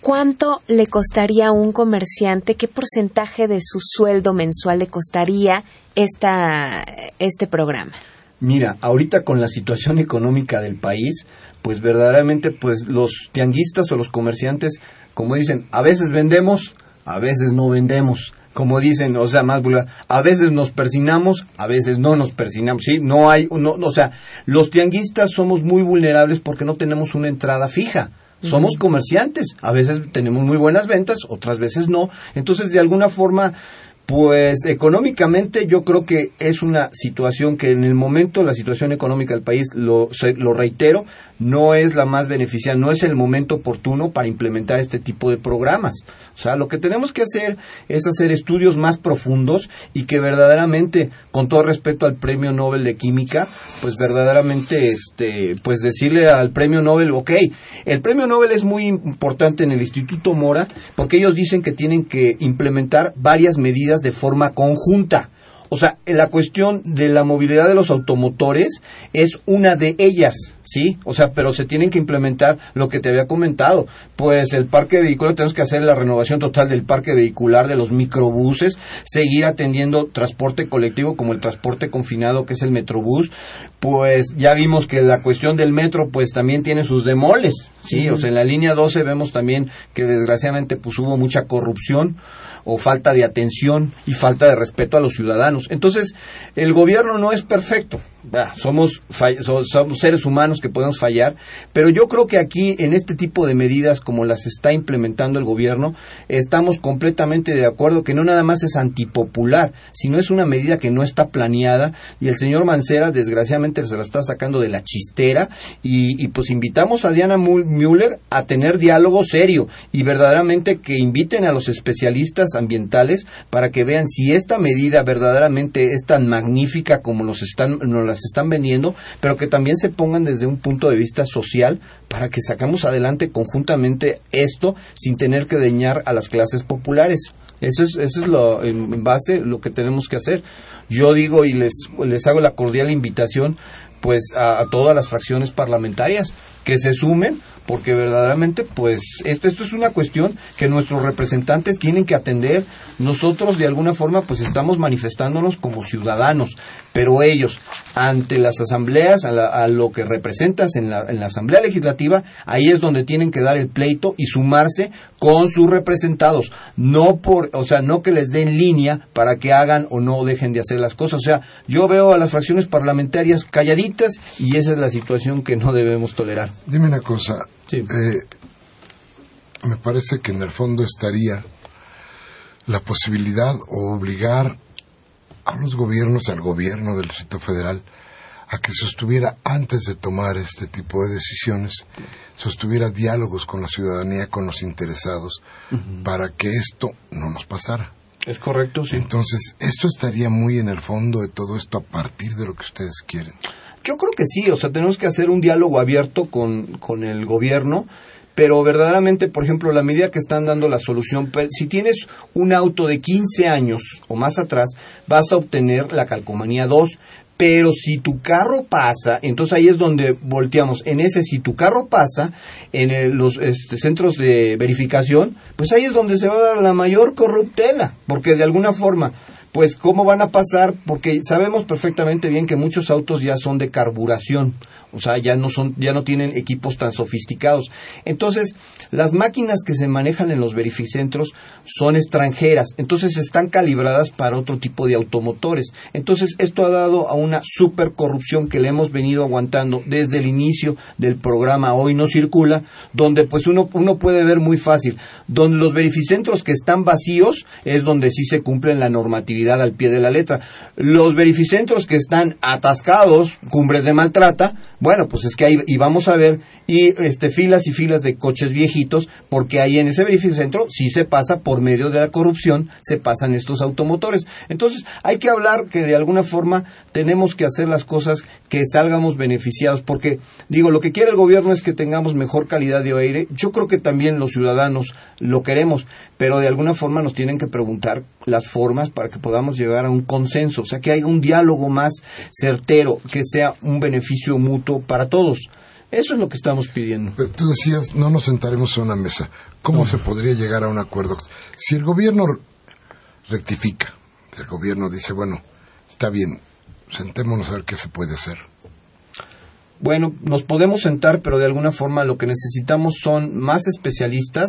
¿Cuánto 0.00 0.60
le 0.68 0.86
costaría 0.86 1.48
a 1.48 1.52
un 1.52 1.72
comerciante? 1.72 2.54
¿Qué 2.54 2.68
porcentaje 2.68 3.48
de 3.48 3.58
su 3.60 3.78
sueldo 3.80 4.32
mensual 4.32 4.78
le 4.78 4.86
costaría 4.86 5.64
esta, 5.94 6.84
este 7.18 7.46
programa? 7.46 7.92
Mira, 8.40 8.76
ahorita 8.80 9.22
con 9.22 9.40
la 9.40 9.48
situación 9.48 9.98
económica 9.98 10.60
del 10.60 10.76
país, 10.76 11.26
pues 11.62 11.80
verdaderamente 11.80 12.50
pues 12.50 12.86
los 12.86 13.30
tianguistas 13.32 13.90
o 13.90 13.96
los 13.96 14.10
comerciantes, 14.10 14.80
como 15.14 15.34
dicen, 15.34 15.66
a 15.70 15.82
veces 15.82 16.12
vendemos, 16.12 16.74
a 17.04 17.18
veces 17.18 17.52
no 17.52 17.68
vendemos. 17.68 18.34
Como 18.52 18.78
dicen, 18.78 19.16
o 19.16 19.26
sea, 19.26 19.42
más 19.42 19.62
vulgar, 19.62 19.88
a 20.06 20.22
veces 20.22 20.52
nos 20.52 20.70
persinamos, 20.70 21.44
a 21.56 21.66
veces 21.66 21.98
no 21.98 22.14
nos 22.14 22.30
persinamos, 22.30 22.84
¿sí? 22.84 22.98
No 23.00 23.28
hay, 23.28 23.48
no, 23.50 23.72
o 23.72 23.92
sea, 23.92 24.12
los 24.46 24.70
tianguistas 24.70 25.30
somos 25.32 25.64
muy 25.64 25.82
vulnerables 25.82 26.38
porque 26.38 26.64
no 26.64 26.76
tenemos 26.76 27.16
una 27.16 27.26
entrada 27.26 27.66
fija. 27.66 28.10
Somos 28.44 28.76
comerciantes, 28.78 29.56
a 29.60 29.72
veces 29.72 30.02
tenemos 30.12 30.44
muy 30.44 30.56
buenas 30.56 30.86
ventas, 30.86 31.18
otras 31.28 31.58
veces 31.58 31.88
no. 31.88 32.10
Entonces, 32.34 32.70
de 32.72 32.78
alguna 32.78 33.08
forma, 33.08 33.54
pues 34.06 34.66
económicamente 34.66 35.66
yo 35.66 35.82
creo 35.82 36.04
que 36.04 36.32
es 36.38 36.62
una 36.62 36.90
situación 36.92 37.56
que 37.56 37.70
en 37.70 37.84
el 37.84 37.94
momento 37.94 38.42
la 38.42 38.52
situación 38.52 38.92
económica 38.92 39.32
del 39.34 39.42
país, 39.42 39.68
lo, 39.74 40.08
lo 40.36 40.52
reitero, 40.52 41.06
no 41.38 41.74
es 41.74 41.94
la 41.94 42.04
más 42.04 42.28
beneficiada, 42.28 42.78
no 42.78 42.90
es 42.90 43.02
el 43.02 43.14
momento 43.14 43.56
oportuno 43.56 44.10
para 44.10 44.28
implementar 44.28 44.78
este 44.78 44.98
tipo 44.98 45.30
de 45.30 45.38
programas. 45.38 45.94
O 46.34 46.38
sea, 46.38 46.56
lo 46.56 46.68
que 46.68 46.78
tenemos 46.78 47.12
que 47.12 47.22
hacer 47.22 47.56
es 47.88 48.06
hacer 48.06 48.32
estudios 48.32 48.76
más 48.76 48.98
profundos 48.98 49.70
y 49.92 50.04
que 50.04 50.18
verdaderamente, 50.18 51.10
con 51.30 51.48
todo 51.48 51.62
respeto 51.62 52.06
al 52.06 52.16
Premio 52.16 52.52
Nobel 52.52 52.82
de 52.82 52.96
Química, 52.96 53.46
pues 53.80 53.94
verdaderamente, 53.98 54.88
este, 54.88 55.52
pues 55.62 55.80
decirle 55.80 56.28
al 56.28 56.50
Premio 56.50 56.82
Nobel, 56.82 57.12
ok, 57.12 57.30
el 57.84 58.00
Premio 58.00 58.26
Nobel 58.26 58.50
es 58.50 58.64
muy 58.64 58.86
importante 58.86 59.64
en 59.64 59.72
el 59.72 59.80
Instituto 59.80 60.34
Mora 60.34 60.66
porque 60.96 61.18
ellos 61.18 61.34
dicen 61.34 61.62
que 61.62 61.72
tienen 61.72 62.04
que 62.04 62.36
implementar 62.40 63.12
varias 63.16 63.56
medidas 63.56 64.00
de 64.00 64.12
forma 64.12 64.50
conjunta. 64.50 65.30
O 65.68 65.76
sea, 65.76 65.98
la 66.06 66.28
cuestión 66.28 66.82
de 66.84 67.08
la 67.08 67.24
movilidad 67.24 67.66
de 67.66 67.74
los 67.74 67.90
automotores 67.90 68.80
es 69.12 69.38
una 69.46 69.74
de 69.74 69.96
ellas, 69.98 70.36
¿sí? 70.64 70.98
O 71.04 71.14
sea, 71.14 71.32
pero 71.32 71.52
se 71.52 71.64
tienen 71.64 71.90
que 71.90 71.98
implementar 71.98 72.58
lo 72.74 72.88
que 72.88 73.00
te 73.00 73.10
había 73.10 73.26
comentado. 73.26 73.86
Pues 74.16 74.52
el 74.52 74.66
parque 74.66 75.00
vehicular, 75.00 75.34
tenemos 75.34 75.54
que 75.54 75.62
hacer 75.62 75.82
la 75.82 75.94
renovación 75.94 76.40
total 76.40 76.68
del 76.68 76.82
parque 76.82 77.14
vehicular, 77.14 77.68
de 77.68 77.76
los 77.76 77.92
microbuses, 77.92 78.78
seguir 79.04 79.44
atendiendo 79.44 80.06
transporte 80.06 80.68
colectivo 80.68 81.16
como 81.16 81.32
el 81.32 81.40
transporte 81.40 81.90
confinado 81.90 82.46
que 82.46 82.54
es 82.54 82.62
el 82.62 82.70
metrobús. 82.70 83.30
Pues 83.78 84.34
ya 84.36 84.54
vimos 84.54 84.86
que 84.86 85.02
la 85.02 85.22
cuestión 85.22 85.56
del 85.56 85.72
metro 85.72 86.08
pues 86.10 86.30
también 86.32 86.62
tiene 86.62 86.84
sus 86.84 87.04
demoles, 87.04 87.70
¿sí? 87.84 88.08
O 88.08 88.16
sea, 88.16 88.28
en 88.28 88.34
la 88.34 88.44
línea 88.44 88.74
12 88.74 89.02
vemos 89.02 89.32
también 89.32 89.70
que 89.92 90.04
desgraciadamente 90.04 90.76
pues 90.76 90.98
hubo 90.98 91.16
mucha 91.16 91.44
corrupción 91.44 92.16
o 92.64 92.78
falta 92.78 93.12
de 93.12 93.24
atención 93.24 93.92
y 94.06 94.12
falta 94.12 94.46
de 94.46 94.54
respeto 94.54 94.96
a 94.96 95.00
los 95.00 95.14
ciudadanos. 95.14 95.68
Entonces, 95.70 96.14
el 96.56 96.72
gobierno 96.72 97.18
no 97.18 97.32
es 97.32 97.42
perfecto, 97.42 98.00
somos, 98.56 99.02
somos 99.64 99.98
seres 99.98 100.24
humanos 100.24 100.60
que 100.60 100.68
podemos 100.68 100.98
fallar, 100.98 101.36
pero 101.72 101.88
yo 101.88 102.08
creo 102.08 102.26
que 102.26 102.38
aquí, 102.38 102.76
en 102.78 102.94
este 102.94 103.14
tipo 103.14 103.46
de 103.46 103.54
medidas 103.54 104.00
como 104.00 104.24
las 104.24 104.46
está 104.46 104.72
implementando 104.72 105.38
el 105.38 105.44
gobierno, 105.44 105.94
estamos 106.28 106.78
completamente 106.78 107.54
de 107.54 107.66
acuerdo 107.66 108.04
que 108.04 108.14
no 108.14 108.24
nada 108.24 108.42
más 108.42 108.62
es 108.62 108.76
antipopular, 108.76 109.72
sino 109.92 110.18
es 110.18 110.30
una 110.30 110.46
medida 110.46 110.78
que 110.78 110.90
no 110.90 111.02
está 111.02 111.28
planeada 111.28 111.92
y 112.20 112.28
el 112.28 112.36
señor 112.36 112.64
Mancera, 112.64 113.10
desgraciadamente, 113.10 113.86
se 113.86 113.96
la 113.96 114.02
está 114.02 114.22
sacando 114.22 114.60
de 114.60 114.68
la 114.68 114.82
chistera 114.82 115.48
y, 115.82 116.28
pues 116.28 116.50
invitamos 116.50 117.04
a 117.04 117.10
Diana 117.10 117.36
Müller 117.36 118.18
a 118.30 118.44
tener 118.44 118.78
diálogo 118.78 119.24
serio 119.24 119.68
y 119.92 120.02
verdaderamente 120.02 120.78
que 120.78 120.98
inviten 120.98 121.46
a 121.46 121.52
los 121.52 121.68
especialistas 121.68 122.54
ambientales 122.56 123.26
para 123.50 123.70
que 123.70 123.84
vean 123.84 124.08
si 124.08 124.32
esta 124.32 124.58
medida 124.58 125.02
verdaderamente 125.02 125.92
es 125.92 126.04
tan 126.06 126.26
magnífica 126.26 127.00
como 127.02 127.24
nos 127.24 127.42
están, 127.42 127.78
nos 127.78 128.06
las 128.14 128.24
están 128.24 128.48
vendiendo, 128.48 128.94
pero 129.20 129.36
que 129.36 129.46
también 129.46 129.76
se 129.76 129.90
pongan 129.90 130.24
desde 130.24 130.46
un 130.46 130.58
punto 130.58 130.88
de 130.88 130.96
vista 130.96 131.24
social 131.24 131.80
para 132.08 132.28
que 132.28 132.40
sacamos 132.40 132.84
adelante 132.84 133.30
conjuntamente 133.30 134.20
esto 134.32 134.74
sin 134.94 135.16
tener 135.16 135.46
que 135.46 135.58
dañar 135.58 136.02
a 136.06 136.12
las 136.12 136.28
clases 136.28 136.62
populares. 136.62 137.32
Eso 137.60 137.82
es, 137.82 137.96
eso 137.96 138.20
es 138.20 138.26
lo, 138.26 138.64
en 138.64 139.04
base 139.04 139.40
lo 139.40 139.60
que 139.60 139.70
tenemos 139.70 140.08
que 140.08 140.16
hacer. 140.16 140.42
Yo 140.88 141.12
digo 141.12 141.44
y 141.44 141.54
les, 141.54 141.72
les 142.04 142.26
hago 142.26 142.40
la 142.40 142.52
cordial 142.52 142.90
invitación 142.90 143.56
pues 144.00 144.32
a, 144.36 144.60
a 144.60 144.68
todas 144.68 144.94
las 144.94 145.08
fracciones 145.08 145.50
parlamentarias 145.50 146.34
que 146.64 146.78
se 146.78 146.94
sumen 146.94 147.40
porque 147.66 147.94
verdaderamente 147.94 148.64
pues 148.64 149.00
esto 149.24 149.48
esto 149.48 149.64
es 149.64 149.72
una 149.72 149.90
cuestión 149.90 150.36
que 150.56 150.68
nuestros 150.68 151.02
representantes 151.02 151.78
tienen 151.78 152.04
que 152.04 152.14
atender. 152.14 152.64
Nosotros 152.98 153.58
de 153.58 153.66
alguna 153.66 153.94
forma 153.94 154.22
pues 154.22 154.40
estamos 154.40 154.78
manifestándonos 154.78 155.56
como 155.56 155.84
ciudadanos 155.84 156.56
pero 156.92 157.22
ellos 157.22 157.58
ante 157.94 158.38
las 158.38 158.60
asambleas 158.60 159.24
a, 159.24 159.66
lo 159.68 159.90
que 159.90 160.04
representas 160.04 160.76
en 160.76 160.90
la, 160.90 161.10
en 161.10 161.20
la 161.20 161.26
asamblea 161.26 161.60
legislativa 161.60 162.22
ahí 162.46 162.68
es 162.68 162.80
donde 162.80 163.04
tienen 163.04 163.30
que 163.30 163.40
dar 163.40 163.56
el 163.56 163.68
pleito 163.68 164.14
y 164.16 164.26
sumarse 164.26 164.90
con 165.18 165.50
sus 165.50 165.68
representados. 165.68 166.52
No 166.76 167.16
por 167.16 167.50
o 167.52 167.64
sea 167.64 167.80
no 167.80 168.02
que 168.02 168.12
les 168.12 168.30
den 168.30 168.58
línea 168.58 169.08
para 169.12 169.36
que 169.36 169.52
hagan 169.52 169.86
o 169.90 170.00
no 170.00 170.24
dejen 170.24 170.52
de 170.52 170.60
hacer 170.60 170.78
las 170.78 170.94
cosas. 170.94 171.20
O 171.20 171.24
sea 171.24 171.40
yo 171.66 171.88
veo 171.88 172.12
a 172.12 172.18
las 172.18 172.30
fracciones 172.30 172.66
parlamentarias 172.66 173.44
calladitas 173.44 174.12
y 174.38 174.56
esa 174.56 174.72
es 174.72 174.78
la 174.78 174.90
situación 174.90 175.42
que 175.42 175.56
no 175.56 175.72
debemos 175.72 176.14
tolerar 176.14 176.50
dime 176.66 176.88
una 176.88 177.00
cosa 177.00 177.46
eh, 177.72 178.26
me 179.64 179.76
parece 179.76 180.20
que 180.20 180.32
en 180.32 180.42
el 180.42 180.50
fondo 180.50 180.84
estaría 180.84 181.42
la 182.66 182.80
posibilidad 182.80 183.54
o 183.68 183.94
obligar 183.94 184.58
a 185.44 185.56
los 185.56 185.74
gobiernos, 185.74 186.28
al 186.28 186.40
gobierno 186.40 186.96
del 186.96 187.08
Distrito 187.08 187.38
Federal, 187.38 187.82
a 188.48 188.58
que 188.58 188.72
sostuviera, 188.72 189.36
antes 189.44 189.82
de 189.82 189.94
tomar 189.94 190.36
este 190.36 190.66
tipo 190.66 191.04
de 191.04 191.14
decisiones, 191.14 191.86
sostuviera 192.34 192.90
diálogos 192.90 193.46
con 193.46 193.60
la 193.60 193.68
ciudadanía, 193.68 194.28
con 194.28 194.46
los 194.46 194.62
interesados, 194.62 195.42
para 196.02 196.30
que 196.30 196.52
esto 196.52 196.92
no 197.10 197.30
nos 197.30 197.46
pasara. 197.46 197.92
Es 198.26 198.38
correcto, 198.38 198.84
sí. 198.84 198.96
Entonces, 198.96 199.54
esto 199.58 199.86
estaría 199.86 200.30
muy 200.30 200.58
en 200.58 200.68
el 200.68 200.80
fondo 200.80 201.20
de 201.20 201.28
todo 201.28 201.56
esto 201.56 201.78
a 201.78 201.82
partir 201.82 202.34
de 202.36 202.46
lo 202.46 202.54
que 202.54 202.62
ustedes 202.62 203.02
quieren. 203.06 203.34
Yo 203.84 203.96
creo 203.98 204.10
que 204.16 204.24
sí, 204.24 204.50
o 204.50 204.56
sea, 204.56 204.70
tenemos 204.70 204.96
que 204.96 205.06
hacer 205.06 205.28
un 205.28 205.42
diálogo 205.42 205.78
abierto 205.78 206.24
con, 206.24 206.78
con 206.78 207.04
el 207.04 207.26
gobierno, 207.26 207.86
pero 208.34 208.62
verdaderamente, 208.62 209.28
por 209.28 209.44
ejemplo, 209.44 209.72
la 209.72 209.82
medida 209.82 210.10
que 210.10 210.18
están 210.18 210.46
dando 210.46 210.68
la 210.68 210.78
solución, 210.78 211.30
si 211.50 211.66
tienes 211.66 212.06
un 212.32 212.52
auto 212.52 212.86
de 212.86 213.00
15 213.00 213.46
años 213.46 213.82
o 214.08 214.16
más 214.16 214.38
atrás, 214.38 214.70
vas 215.06 215.30
a 215.30 215.36
obtener 215.36 215.92
la 215.92 216.06
calcomanía 216.06 216.66
2, 216.66 216.90
pero 217.36 217.72
si 217.72 217.98
tu 217.98 218.20
carro 218.20 218.64
pasa, 218.64 219.18
entonces 219.20 219.54
ahí 219.54 219.68
es 219.68 219.76
donde 219.76 220.12
volteamos. 220.12 220.82
En 220.86 221.00
ese, 221.00 221.22
si 221.22 221.38
tu 221.38 221.54
carro 221.54 221.86
pasa, 221.86 222.32
en 222.72 223.16
los 223.16 223.36
este, 223.36 223.76
centros 223.76 224.16
de 224.16 224.56
verificación, 224.56 225.36
pues 225.56 225.72
ahí 225.72 225.84
es 225.84 225.92
donde 225.92 226.16
se 226.16 226.28
va 226.28 226.36
a 226.36 226.54
dar 226.54 226.62
la 226.62 226.72
mayor 226.72 227.14
corruptela, 227.14 227.94
porque 228.06 228.34
de 228.34 228.44
alguna 228.44 228.72
forma 228.72 229.12
pues 229.54 229.76
cómo 229.76 230.04
van 230.04 230.20
a 230.20 230.30
pasar, 230.30 230.74
porque 230.84 231.20
sabemos 231.22 231.62
perfectamente 231.62 232.28
bien 232.28 232.48
que 232.48 232.56
muchos 232.56 232.90
autos 232.90 233.22
ya 233.22 233.36
son 233.36 233.56
de 233.56 233.70
carburación 233.70 234.52
o 234.94 235.00
sea, 235.00 235.18
ya 235.18 235.36
no 235.36 235.48
son, 235.50 235.74
ya 235.78 235.92
no 235.92 236.04
tienen 236.04 236.36
equipos 236.36 236.76
tan 236.78 236.92
sofisticados. 236.92 237.70
Entonces, 238.04 238.54
las 238.90 239.12
máquinas 239.12 239.60
que 239.64 239.74
se 239.74 239.88
manejan 239.88 240.30
en 240.30 240.40
los 240.40 240.54
verificentros 240.54 241.32
son 241.64 241.96
extranjeras, 241.96 242.68
entonces 242.76 243.16
están 243.16 243.48
calibradas 243.48 244.10
para 244.10 244.38
otro 244.38 244.58
tipo 244.58 244.86
de 244.86 244.94
automotores. 244.94 245.72
Entonces, 245.92 246.34
esto 246.38 246.64
ha 246.64 246.70
dado 246.70 247.08
a 247.08 247.14
una 247.14 247.40
super 247.42 247.92
corrupción 247.92 248.48
que 248.48 248.60
le 248.60 248.68
hemos 248.68 248.92
venido 248.92 249.24
aguantando 249.24 249.82
desde 249.86 250.18
el 250.18 250.26
inicio 250.26 250.76
del 250.98 251.16
programa 251.16 251.74
Hoy 251.74 251.94
no 251.94 252.06
circula, 252.06 252.62
donde 252.92 253.24
pues 253.24 253.46
uno, 253.46 253.68
uno 253.72 253.96
puede 253.98 254.24
ver 254.24 254.40
muy 254.40 254.56
fácil, 254.56 254.96
donde 255.26 255.56
los 255.56 255.74
verificentros 255.74 256.42
que 256.42 256.52
están 256.52 256.84
vacíos 256.84 257.46
es 257.64 257.82
donde 257.84 258.10
sí 258.10 258.24
se 258.24 258.42
cumple 258.42 258.74
la 258.74 258.88
normatividad 258.88 259.60
al 259.60 259.72
pie 259.72 259.90
de 259.90 260.00
la 260.00 260.10
letra. 260.10 260.40
Los 260.76 261.14
verificentros 261.14 261.86
que 261.86 261.96
están 261.96 262.36
atascados, 262.40 263.38
cumbres 263.50 263.84
de 263.84 263.92
maltrata, 263.92 264.54
bueno, 264.84 265.08
pues 265.08 265.24
es 265.24 265.34
que 265.34 265.46
ahí 265.46 265.56
y 265.66 265.78
vamos 265.78 266.08
a 266.08 266.16
ver 266.16 266.40
y 266.66 267.00
este 267.02 267.30
filas 267.30 267.66
y 267.66 267.72
filas 267.72 268.02
de 268.02 268.16
coches 268.16 268.52
viejitos 268.52 269.08
porque 269.28 269.60
ahí 269.60 269.78
en 269.78 269.88
ese 269.88 270.04
verificentro 270.04 270.66
sí 270.70 270.88
se 270.90 271.04
pasa 271.04 271.40
por 271.40 271.60
medio 271.60 271.90
de 271.90 272.00
la 272.00 272.10
corrupción, 272.10 272.70
se 272.82 272.96
pasan 272.96 273.34
estos 273.34 273.60
automotores. 273.60 274.26
Entonces, 274.48 274.84
hay 275.02 275.18
que 275.18 275.30
hablar 275.30 275.66
que 275.68 275.82
de 275.82 275.94
alguna 275.94 276.22
forma 276.22 276.64
tenemos 276.92 277.34
que 277.34 277.44
hacer 277.44 277.68
las 277.68 277.84
cosas 277.84 278.24
que 278.48 278.62
salgamos 278.70 279.16
beneficiados 279.16 279.82
porque 279.82 280.18
digo, 280.48 280.70
lo 280.70 280.80
que 280.80 280.92
quiere 280.92 281.10
el 281.10 281.16
gobierno 281.16 281.52
es 281.52 281.62
que 281.62 281.72
tengamos 281.72 282.14
mejor 282.14 282.46
calidad 282.46 282.82
de 282.82 282.98
aire. 282.98 283.28
Yo 283.30 283.52
creo 283.52 283.68
que 283.68 283.78
también 283.78 284.18
los 284.18 284.32
ciudadanos 284.32 284.94
lo 285.18 285.42
queremos, 285.42 285.86
pero 286.16 286.38
de 286.38 286.48
alguna 286.48 286.74
forma 286.74 287.02
nos 287.02 287.14
tienen 287.14 287.38
que 287.38 287.46
preguntar 287.46 288.02
las 288.24 288.46
formas 288.46 288.90
para 288.90 289.08
que 289.08 289.18
podamos 289.18 289.58
llegar 289.58 289.86
a 289.86 289.90
un 289.90 290.02
consenso, 290.02 290.62
o 290.62 290.64
sea, 290.64 290.80
que 290.80 290.92
haya 290.92 291.06
un 291.06 291.20
diálogo 291.20 291.68
más 291.68 291.92
certero, 292.30 292.98
que 293.10 293.22
sea 293.24 293.54
un 293.62 293.80
beneficio 293.80 294.38
mutuo 294.38 294.80
para 294.80 295.08
todos. 295.08 295.48
Eso 295.94 296.14
es 296.14 296.20
lo 296.20 296.28
que 296.28 296.36
estamos 296.36 296.68
pidiendo. 296.68 297.12
tú 297.28 297.48
decías, 297.48 297.94
no 297.94 298.10
nos 298.10 298.24
sentaremos 298.24 298.76
a 298.76 298.82
una 298.82 298.96
mesa. 298.96 299.30
¿Cómo 299.62 299.86
se 299.86 299.96
podría 299.96 300.34
llegar 300.34 300.64
a 300.64 300.68
un 300.68 300.78
acuerdo? 300.78 301.16
Si 301.56 301.76
el 301.76 301.84
gobierno 301.84 302.26
rectifica, 303.28 303.94
el 304.36 304.46
gobierno 304.46 304.90
dice, 304.90 305.12
bueno, 305.12 305.40
está 305.88 306.10
bien, 306.10 306.40
sentémonos 306.90 307.48
a 307.48 307.52
ver 307.52 307.64
qué 307.64 307.76
se 307.76 307.88
puede 307.88 308.14
hacer. 308.14 308.38
Bueno, 309.84 310.14
nos 310.22 310.44
podemos 310.44 310.80
sentar, 310.80 311.20
pero 311.20 311.36
de 311.36 311.44
alguna 311.44 311.70
forma 311.70 312.04
lo 312.04 312.16
que 312.16 312.26
necesitamos 312.26 312.94
son 313.02 313.36
más 313.36 313.66
especialistas 313.66 314.48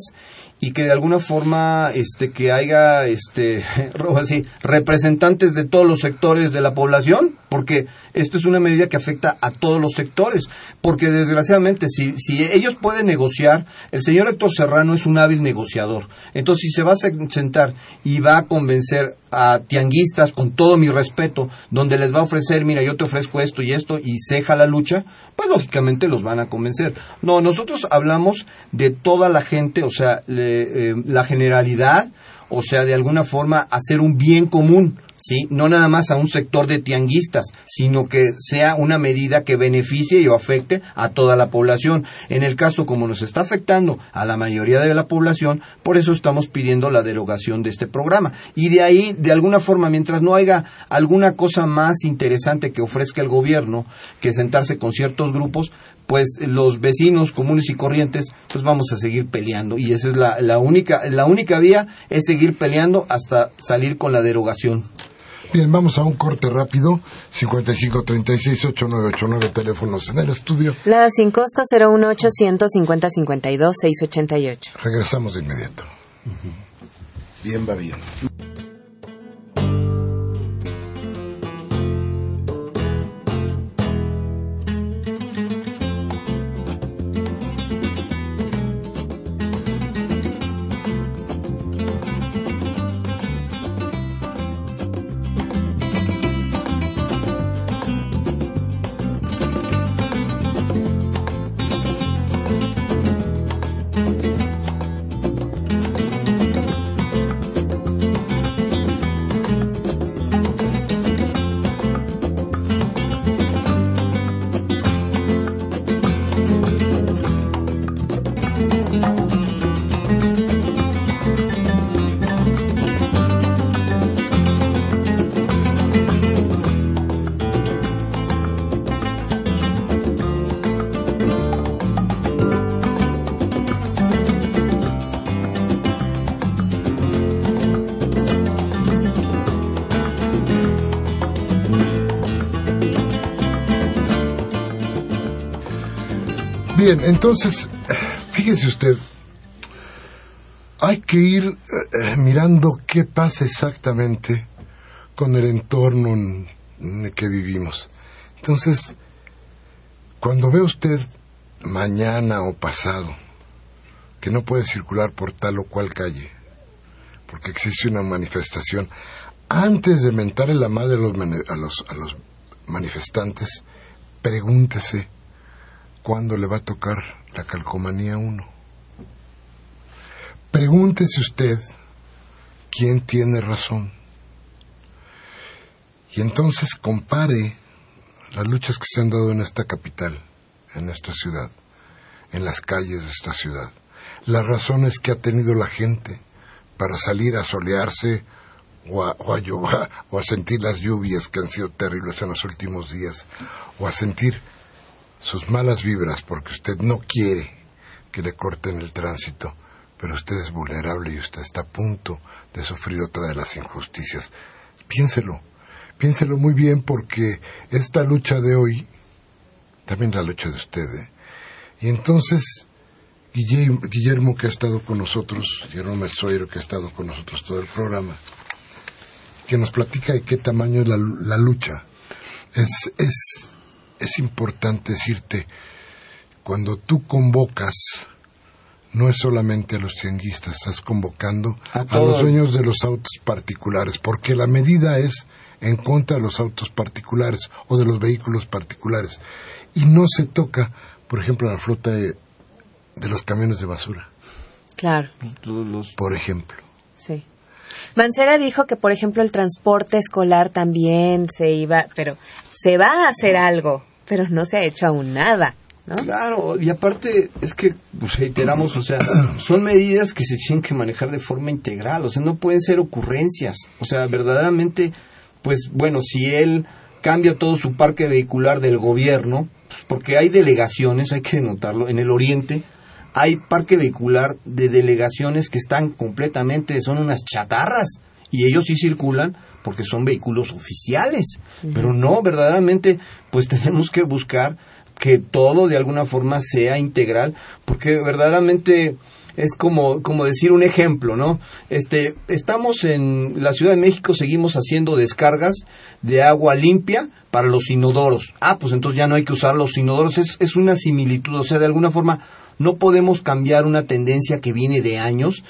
y 0.61 0.71
que 0.71 0.83
de 0.83 0.93
alguna 0.93 1.19
forma 1.19 1.91
este 1.93 2.31
que 2.31 2.53
haya 2.53 3.05
este 3.05 3.61
así 4.17 4.45
representantes 4.61 5.53
de 5.53 5.65
todos 5.65 5.85
los 5.85 5.99
sectores 5.99 6.53
de 6.53 6.61
la 6.61 6.73
población 6.73 7.35
porque 7.55 7.87
esto 8.13 8.37
es 8.37 8.43
una 8.43 8.59
medida 8.59 8.89
que 8.89 8.97
afecta 8.97 9.37
a 9.39 9.49
todos 9.49 9.79
los 9.79 9.93
sectores. 9.93 10.49
Porque 10.81 11.09
desgraciadamente 11.09 11.87
si, 11.87 12.17
si 12.17 12.43
ellos 12.43 12.75
pueden 12.75 13.05
negociar 13.05 13.65
el 13.91 14.01
señor 14.01 14.27
Héctor 14.27 14.51
Serrano 14.53 14.93
es 14.93 15.05
un 15.05 15.17
hábil 15.17 15.41
negociador. 15.41 16.09
Entonces 16.33 16.63
si 16.63 16.69
se 16.71 16.83
va 16.83 16.91
a 16.91 17.29
sentar 17.29 17.73
y 18.03 18.19
va 18.19 18.39
a 18.39 18.45
convencer 18.47 19.15
a 19.35 19.59
tianguistas 19.59 20.31
con 20.31 20.51
todo 20.51 20.77
mi 20.77 20.89
respeto 20.89 21.49
donde 21.69 21.97
les 21.97 22.13
va 22.13 22.19
a 22.19 22.23
ofrecer 22.23 22.65
mira 22.65 22.81
yo 22.83 22.95
te 22.95 23.03
ofrezco 23.03 23.41
esto 23.41 23.61
y 23.61 23.71
esto 23.71 23.99
y 24.03 24.17
ceja 24.19 24.55
la 24.55 24.65
lucha 24.65 25.03
pues 25.35 25.49
lógicamente 25.49 26.07
los 26.07 26.23
van 26.23 26.39
a 26.39 26.47
convencer 26.47 26.93
no 27.21 27.41
nosotros 27.41 27.87
hablamos 27.91 28.45
de 28.71 28.89
toda 28.91 29.29
la 29.29 29.41
gente 29.41 29.83
o 29.83 29.89
sea 29.89 30.23
eh, 30.27 30.93
la 31.05 31.23
generalidad, 31.23 32.09
o 32.49 32.61
sea, 32.61 32.85
de 32.85 32.93
alguna 32.93 33.23
forma 33.23 33.67
hacer 33.69 33.99
un 33.99 34.17
bien 34.17 34.45
común. 34.45 34.99
¿Sí? 35.25 35.47
No 35.49 35.67
nada 35.69 35.87
más 35.87 36.11
a 36.11 36.17
un 36.17 36.29
sector 36.29 36.67
de 36.67 36.77
tianguistas, 36.77 37.47
sino 37.65 38.07
que 38.07 38.25
sea 38.37 38.75
una 38.75 38.99
medida 38.99 39.43
que 39.43 39.55
beneficie 39.55 40.29
o 40.29 40.35
afecte 40.35 40.83
a 40.93 41.09
toda 41.09 41.35
la 41.35 41.49
población. 41.49 42.05
En 42.29 42.43
el 42.43 42.55
caso 42.55 42.85
como 42.85 43.07
nos 43.07 43.23
está 43.23 43.41
afectando 43.41 43.97
a 44.11 44.23
la 44.25 44.37
mayoría 44.37 44.81
de 44.81 44.93
la 44.93 45.07
población, 45.07 45.63
por 45.81 45.97
eso 45.97 46.11
estamos 46.11 46.45
pidiendo 46.47 46.91
la 46.91 47.01
derogación 47.01 47.63
de 47.63 47.71
este 47.71 47.87
programa. 47.87 48.33
Y 48.53 48.69
de 48.69 48.83
ahí, 48.83 49.15
de 49.17 49.31
alguna 49.31 49.59
forma, 49.59 49.89
mientras 49.89 50.21
no 50.21 50.35
haya 50.35 50.65
alguna 50.89 51.31
cosa 51.31 51.65
más 51.65 52.03
interesante 52.03 52.71
que 52.71 52.83
ofrezca 52.83 53.21
el 53.21 53.27
gobierno 53.27 53.87
que 54.19 54.31
sentarse 54.31 54.77
con 54.77 54.91
ciertos 54.91 55.33
grupos, 55.33 55.71
pues 56.05 56.37
los 56.45 56.81
vecinos 56.81 57.31
comunes 57.31 57.67
y 57.71 57.73
corrientes 57.73 58.27
pues 58.53 58.63
vamos 58.63 58.91
a 58.93 58.97
seguir 58.97 59.25
peleando 59.25 59.79
y 59.79 59.91
esa 59.91 60.07
es 60.07 60.15
la, 60.15 60.39
la 60.39 60.59
única 60.59 61.01
la 61.09 61.25
única 61.25 61.57
vía 61.57 61.87
es 62.11 62.25
seguir 62.27 62.59
peleando 62.59 63.07
hasta 63.09 63.49
salir 63.57 63.97
con 63.97 64.13
la 64.13 64.21
derogación 64.21 64.83
Bien, 65.55 65.71
vamos 65.71 65.97
a 65.97 66.03
un 66.03 66.15
corte 66.15 66.49
rápido. 66.49 66.99
5536-8989 67.33 69.53
teléfonos 69.53 70.09
en 70.09 70.19
el 70.19 70.31
estudio. 70.31 70.75
La 70.83 71.09
sin 71.09 71.31
costo 71.31 71.61
01800-5052-688. 71.71 74.59
Regresamos 74.83 75.35
de 75.35 75.43
inmediato. 75.43 75.85
Bien, 77.41 77.65
va 77.65 77.75
bien. 77.75 77.95
Bien, 146.85 147.01
entonces, 147.03 147.67
fíjese 148.31 148.67
usted, 148.67 148.95
hay 150.79 151.01
que 151.01 151.17
ir 151.17 151.43
eh, 151.43 152.15
mirando 152.15 152.77
qué 152.85 153.05
pasa 153.05 153.43
exactamente 153.43 154.45
con 155.15 155.35
el 155.35 155.45
entorno 155.45 156.09
en, 156.09 156.47
el 156.79 157.11
que 157.15 157.27
vivimos. 157.27 157.89
Entonces, 158.35 158.95
cuando 160.19 160.51
ve 160.51 160.61
usted 160.61 160.99
mañana 161.61 162.43
o 162.43 162.53
pasado 162.53 163.15
que 164.21 164.29
no 164.29 164.43
puede 164.43 164.63
circular 164.63 165.11
por 165.11 165.31
tal 165.31 165.57
o 165.57 165.63
cual 165.63 165.91
calle, 165.91 166.29
porque 167.25 167.49
existe 167.49 167.89
una 167.89 168.03
manifestación, 168.03 168.87
antes 169.49 170.03
de 170.03 170.11
mentarle 170.11 170.53
la 170.53 170.69
madre 170.69 170.97
a 170.97 170.99
los, 170.99 171.15
a 171.49 171.55
los, 171.55 171.85
a 171.89 171.95
los 171.95 172.15
manifestantes, 172.67 173.63
pregúntese 174.21 175.14
cuándo 176.05 176.37
le 176.37 176.45
va 176.45 176.57
a 176.57 176.63
tocar 176.63 176.97
la 177.33 177.43
calcomanía 177.45 178.15
1. 178.15 178.47
Pregúntese 180.51 181.19
usted 181.19 181.59
quién 182.69 183.01
tiene 183.01 183.41
razón. 183.41 183.91
Y 186.11 186.21
entonces 186.21 186.75
compare 186.75 187.57
las 188.35 188.47
luchas 188.47 188.77
que 188.77 188.85
se 188.87 189.01
han 189.01 189.09
dado 189.09 189.31
en 189.31 189.41
esta 189.41 189.63
capital, 189.63 190.21
en 190.75 190.91
esta 190.91 191.11
ciudad, 191.11 191.49
en 192.31 192.45
las 192.45 192.61
calles 192.61 193.01
de 193.01 193.09
esta 193.09 193.33
ciudad, 193.33 193.71
las 194.27 194.45
razones 194.45 194.99
que 194.99 195.09
ha 195.09 195.15
tenido 195.15 195.55
la 195.55 195.65
gente 195.65 196.21
para 196.77 196.97
salir 196.97 197.35
a 197.35 197.43
solearse 197.43 198.23
o 198.91 199.03
a, 199.03 199.39
llover, 199.39 199.89
o 200.11 200.19
a 200.19 200.23
sentir 200.23 200.61
las 200.61 200.77
lluvias 200.77 201.29
que 201.29 201.39
han 201.39 201.49
sido 201.49 201.69
terribles 201.69 202.21
en 202.21 202.29
los 202.29 202.45
últimos 202.45 202.91
días, 202.91 203.25
o 203.79 203.87
a 203.87 203.91
sentir 203.91 204.39
sus 205.19 205.49
malas 205.49 205.83
vibras 205.83 206.21
porque 206.21 206.51
usted 206.51 206.77
no 206.77 206.99
quiere 206.99 207.49
que 208.11 208.21
le 208.21 208.33
corten 208.33 208.77
el 208.77 208.93
tránsito, 208.93 209.53
pero 209.99 210.13
usted 210.13 210.37
es 210.37 210.51
vulnerable 210.51 211.11
y 211.11 211.19
usted 211.19 211.41
está 211.41 211.61
a 211.61 211.67
punto 211.67 212.19
de 212.53 212.63
sufrir 212.63 213.01
otra 213.01 213.27
de 213.27 213.35
las 213.35 213.55
injusticias. 213.57 214.31
Piénselo, 214.87 215.41
piénselo 215.97 216.37
muy 216.37 216.53
bien 216.53 216.81
porque 216.81 217.39
esta 217.71 218.03
lucha 218.03 218.39
de 218.39 218.55
hoy, 218.55 218.87
también 219.85 220.11
la 220.11 220.21
lucha 220.21 220.49
de 220.49 220.55
usted, 220.55 220.95
¿eh? 220.95 221.09
y 221.81 221.89
entonces 221.89 222.67
Guillermo, 223.33 224.35
que 224.35 224.45
ha 224.45 224.49
estado 224.49 224.79
con 224.79 224.97
nosotros, 224.97 225.65
Guillermo 225.69 225.97
Mesoiro 225.97 226.47
que 226.47 226.59
ha 226.59 226.61
estado 226.61 226.89
con 226.91 227.07
nosotros 227.07 227.43
todo 227.43 227.59
el 227.59 227.67
programa, 227.67 228.15
que 229.45 229.57
nos 229.57 229.71
platica 229.71 230.13
de 230.13 230.21
qué 230.21 230.37
tamaño 230.37 230.81
es 230.81 230.87
la, 230.87 230.97
la 230.97 231.37
lucha. 231.37 231.83
Es, 232.53 232.91
es, 232.97 233.49
es 233.99 234.19
importante 234.19 234.93
decirte, 234.93 235.47
cuando 236.43 236.77
tú 236.77 237.05
convocas, 237.05 237.73
no 238.93 239.09
es 239.09 239.17
solamente 239.17 239.75
a 239.75 239.79
los 239.79 239.95
tianguistas, 239.95 240.55
estás 240.55 240.79
convocando 240.81 241.57
A 241.73 241.83
los 241.99 242.21
dueños 242.21 242.53
de 242.53 242.63
los 242.63 242.83
autos 242.83 243.19
particulares, 243.23 243.97
porque 243.97 244.35
la 244.35 244.47
medida 244.47 244.97
es 244.99 245.25
en 245.61 245.75
contra 245.77 246.17
de 246.17 246.23
los 246.23 246.39
autos 246.39 246.69
particulares 246.69 247.49
o 247.67 247.77
de 247.77 247.85
los 247.85 247.99
vehículos 247.99 248.45
particulares. 248.45 249.19
Y 249.73 249.85
no 249.85 250.05
se 250.07 250.25
toca, 250.25 250.71
por 251.07 251.19
ejemplo, 251.19 251.49
la 251.51 251.57
flota 251.57 251.91
de, 251.91 252.15
de 252.95 253.09
los 253.09 253.23
camiones 253.23 253.59
de 253.59 253.65
basura, 253.65 254.09
Claro, 254.77 255.09
Todos 255.41 255.65
los- 255.67 255.93
por 255.93 256.15
ejemplo. 256.15 256.57
sí. 256.97 257.23
Mancera 257.95 258.37
dijo 258.37 258.65
que, 258.67 258.75
por 258.77 258.91
ejemplo, 258.93 259.21
el 259.21 259.31
transporte 259.31 259.97
escolar 259.97 260.49
también 260.49 261.27
se 261.29 261.51
iba, 261.51 261.87
pero 261.95 262.17
se 262.61 262.77
va 262.77 263.05
a 263.05 263.09
hacer 263.09 263.35
algo, 263.35 263.83
pero 264.07 264.27
no 264.29 264.45
se 264.45 264.57
ha 264.57 264.63
hecho 264.63 264.87
aún 264.87 265.13
nada, 265.13 265.55
¿no? 265.85 265.95
Claro, 265.95 266.59
y 266.59 266.69
aparte 266.69 267.29
es 267.41 267.53
que, 267.53 267.73
pues 267.99 268.17
reiteramos, 268.17 268.75
o 268.77 268.83
sea, 268.83 268.97
son 269.37 269.63
medidas 269.63 270.13
que 270.13 270.25
se 270.25 270.37
tienen 270.37 270.61
que 270.61 270.73
manejar 270.73 271.11
de 271.11 271.19
forma 271.19 271.51
integral, 271.51 272.05
o 272.05 272.09
sea, 272.09 272.21
no 272.21 272.35
pueden 272.35 272.61
ser 272.61 272.79
ocurrencias, 272.79 273.57
o 273.79 273.85
sea, 273.85 274.07
verdaderamente, 274.07 274.93
pues 275.41 275.69
bueno, 275.71 276.01
si 276.01 276.33
él 276.33 276.65
cambia 277.01 277.37
todo 277.37 277.55
su 277.55 277.75
parque 277.75 278.07
vehicular 278.07 278.61
del 278.61 278.77
gobierno, 278.77 279.47
pues, 279.67 279.85
porque 279.87 280.17
hay 280.17 280.29
delegaciones, 280.29 281.11
hay 281.11 281.21
que 281.21 281.41
notarlo, 281.41 281.89
en 281.89 281.99
el 281.99 282.09
oriente 282.09 282.63
hay 283.17 283.37
parque 283.37 283.77
vehicular 283.77 284.35
de 284.43 284.67
delegaciones 284.67 285.47
que 285.47 285.57
están 285.57 285.89
completamente, 285.91 286.81
son 286.81 286.97
unas 286.97 287.23
chatarras, 287.23 288.01
y 288.29 288.45
ellos 288.45 288.65
sí 288.65 288.75
circulan 288.75 289.37
porque 289.65 289.83
son 289.83 290.05
vehículos 290.05 290.51
oficiales, 290.51 291.39
pero 291.73 291.91
no, 291.91 292.21
verdaderamente, 292.21 292.99
pues 293.31 293.47
tenemos 293.49 293.89
que 293.89 294.03
buscar 294.03 294.57
que 294.99 295.17
todo 295.17 295.67
de 295.67 295.75
alguna 295.75 296.05
forma 296.05 296.39
sea 296.39 296.77
integral, 296.77 297.33
porque 297.65 297.97
verdaderamente 297.97 298.95
es 299.37 299.55
como, 299.57 300.03
como 300.03 300.23
decir 300.23 300.51
un 300.51 300.61
ejemplo, 300.61 301.17
¿no? 301.17 301.39
Este, 301.71 302.13
estamos 302.27 302.83
en 302.83 303.43
la 303.43 303.53
Ciudad 303.53 303.71
de 303.71 303.81
México, 303.81 304.13
seguimos 304.13 304.53
haciendo 304.53 304.95
descargas 304.95 305.55
de 306.03 306.21
agua 306.21 306.53
limpia 306.53 307.09
para 307.31 307.47
los 307.47 307.71
inodoros. 307.71 308.35
Ah, 308.39 308.59
pues 308.59 308.71
entonces 308.71 308.99
ya 308.99 309.07
no 309.07 309.15
hay 309.15 309.25
que 309.25 309.33
usar 309.33 309.55
los 309.55 309.77
inodoros, 309.79 310.19
es, 310.19 310.37
es 310.39 310.55
una 310.55 310.75
similitud, 310.75 311.39
o 311.39 311.43
sea, 311.43 311.57
de 311.57 311.65
alguna 311.65 311.89
forma 311.89 312.19
no 312.59 312.75
podemos 312.75 313.21
cambiar 313.21 313.65
una 313.65 313.87
tendencia 313.87 314.39
que 314.39 314.53
viene 314.53 314.81
de 314.81 314.99
años 314.99 315.43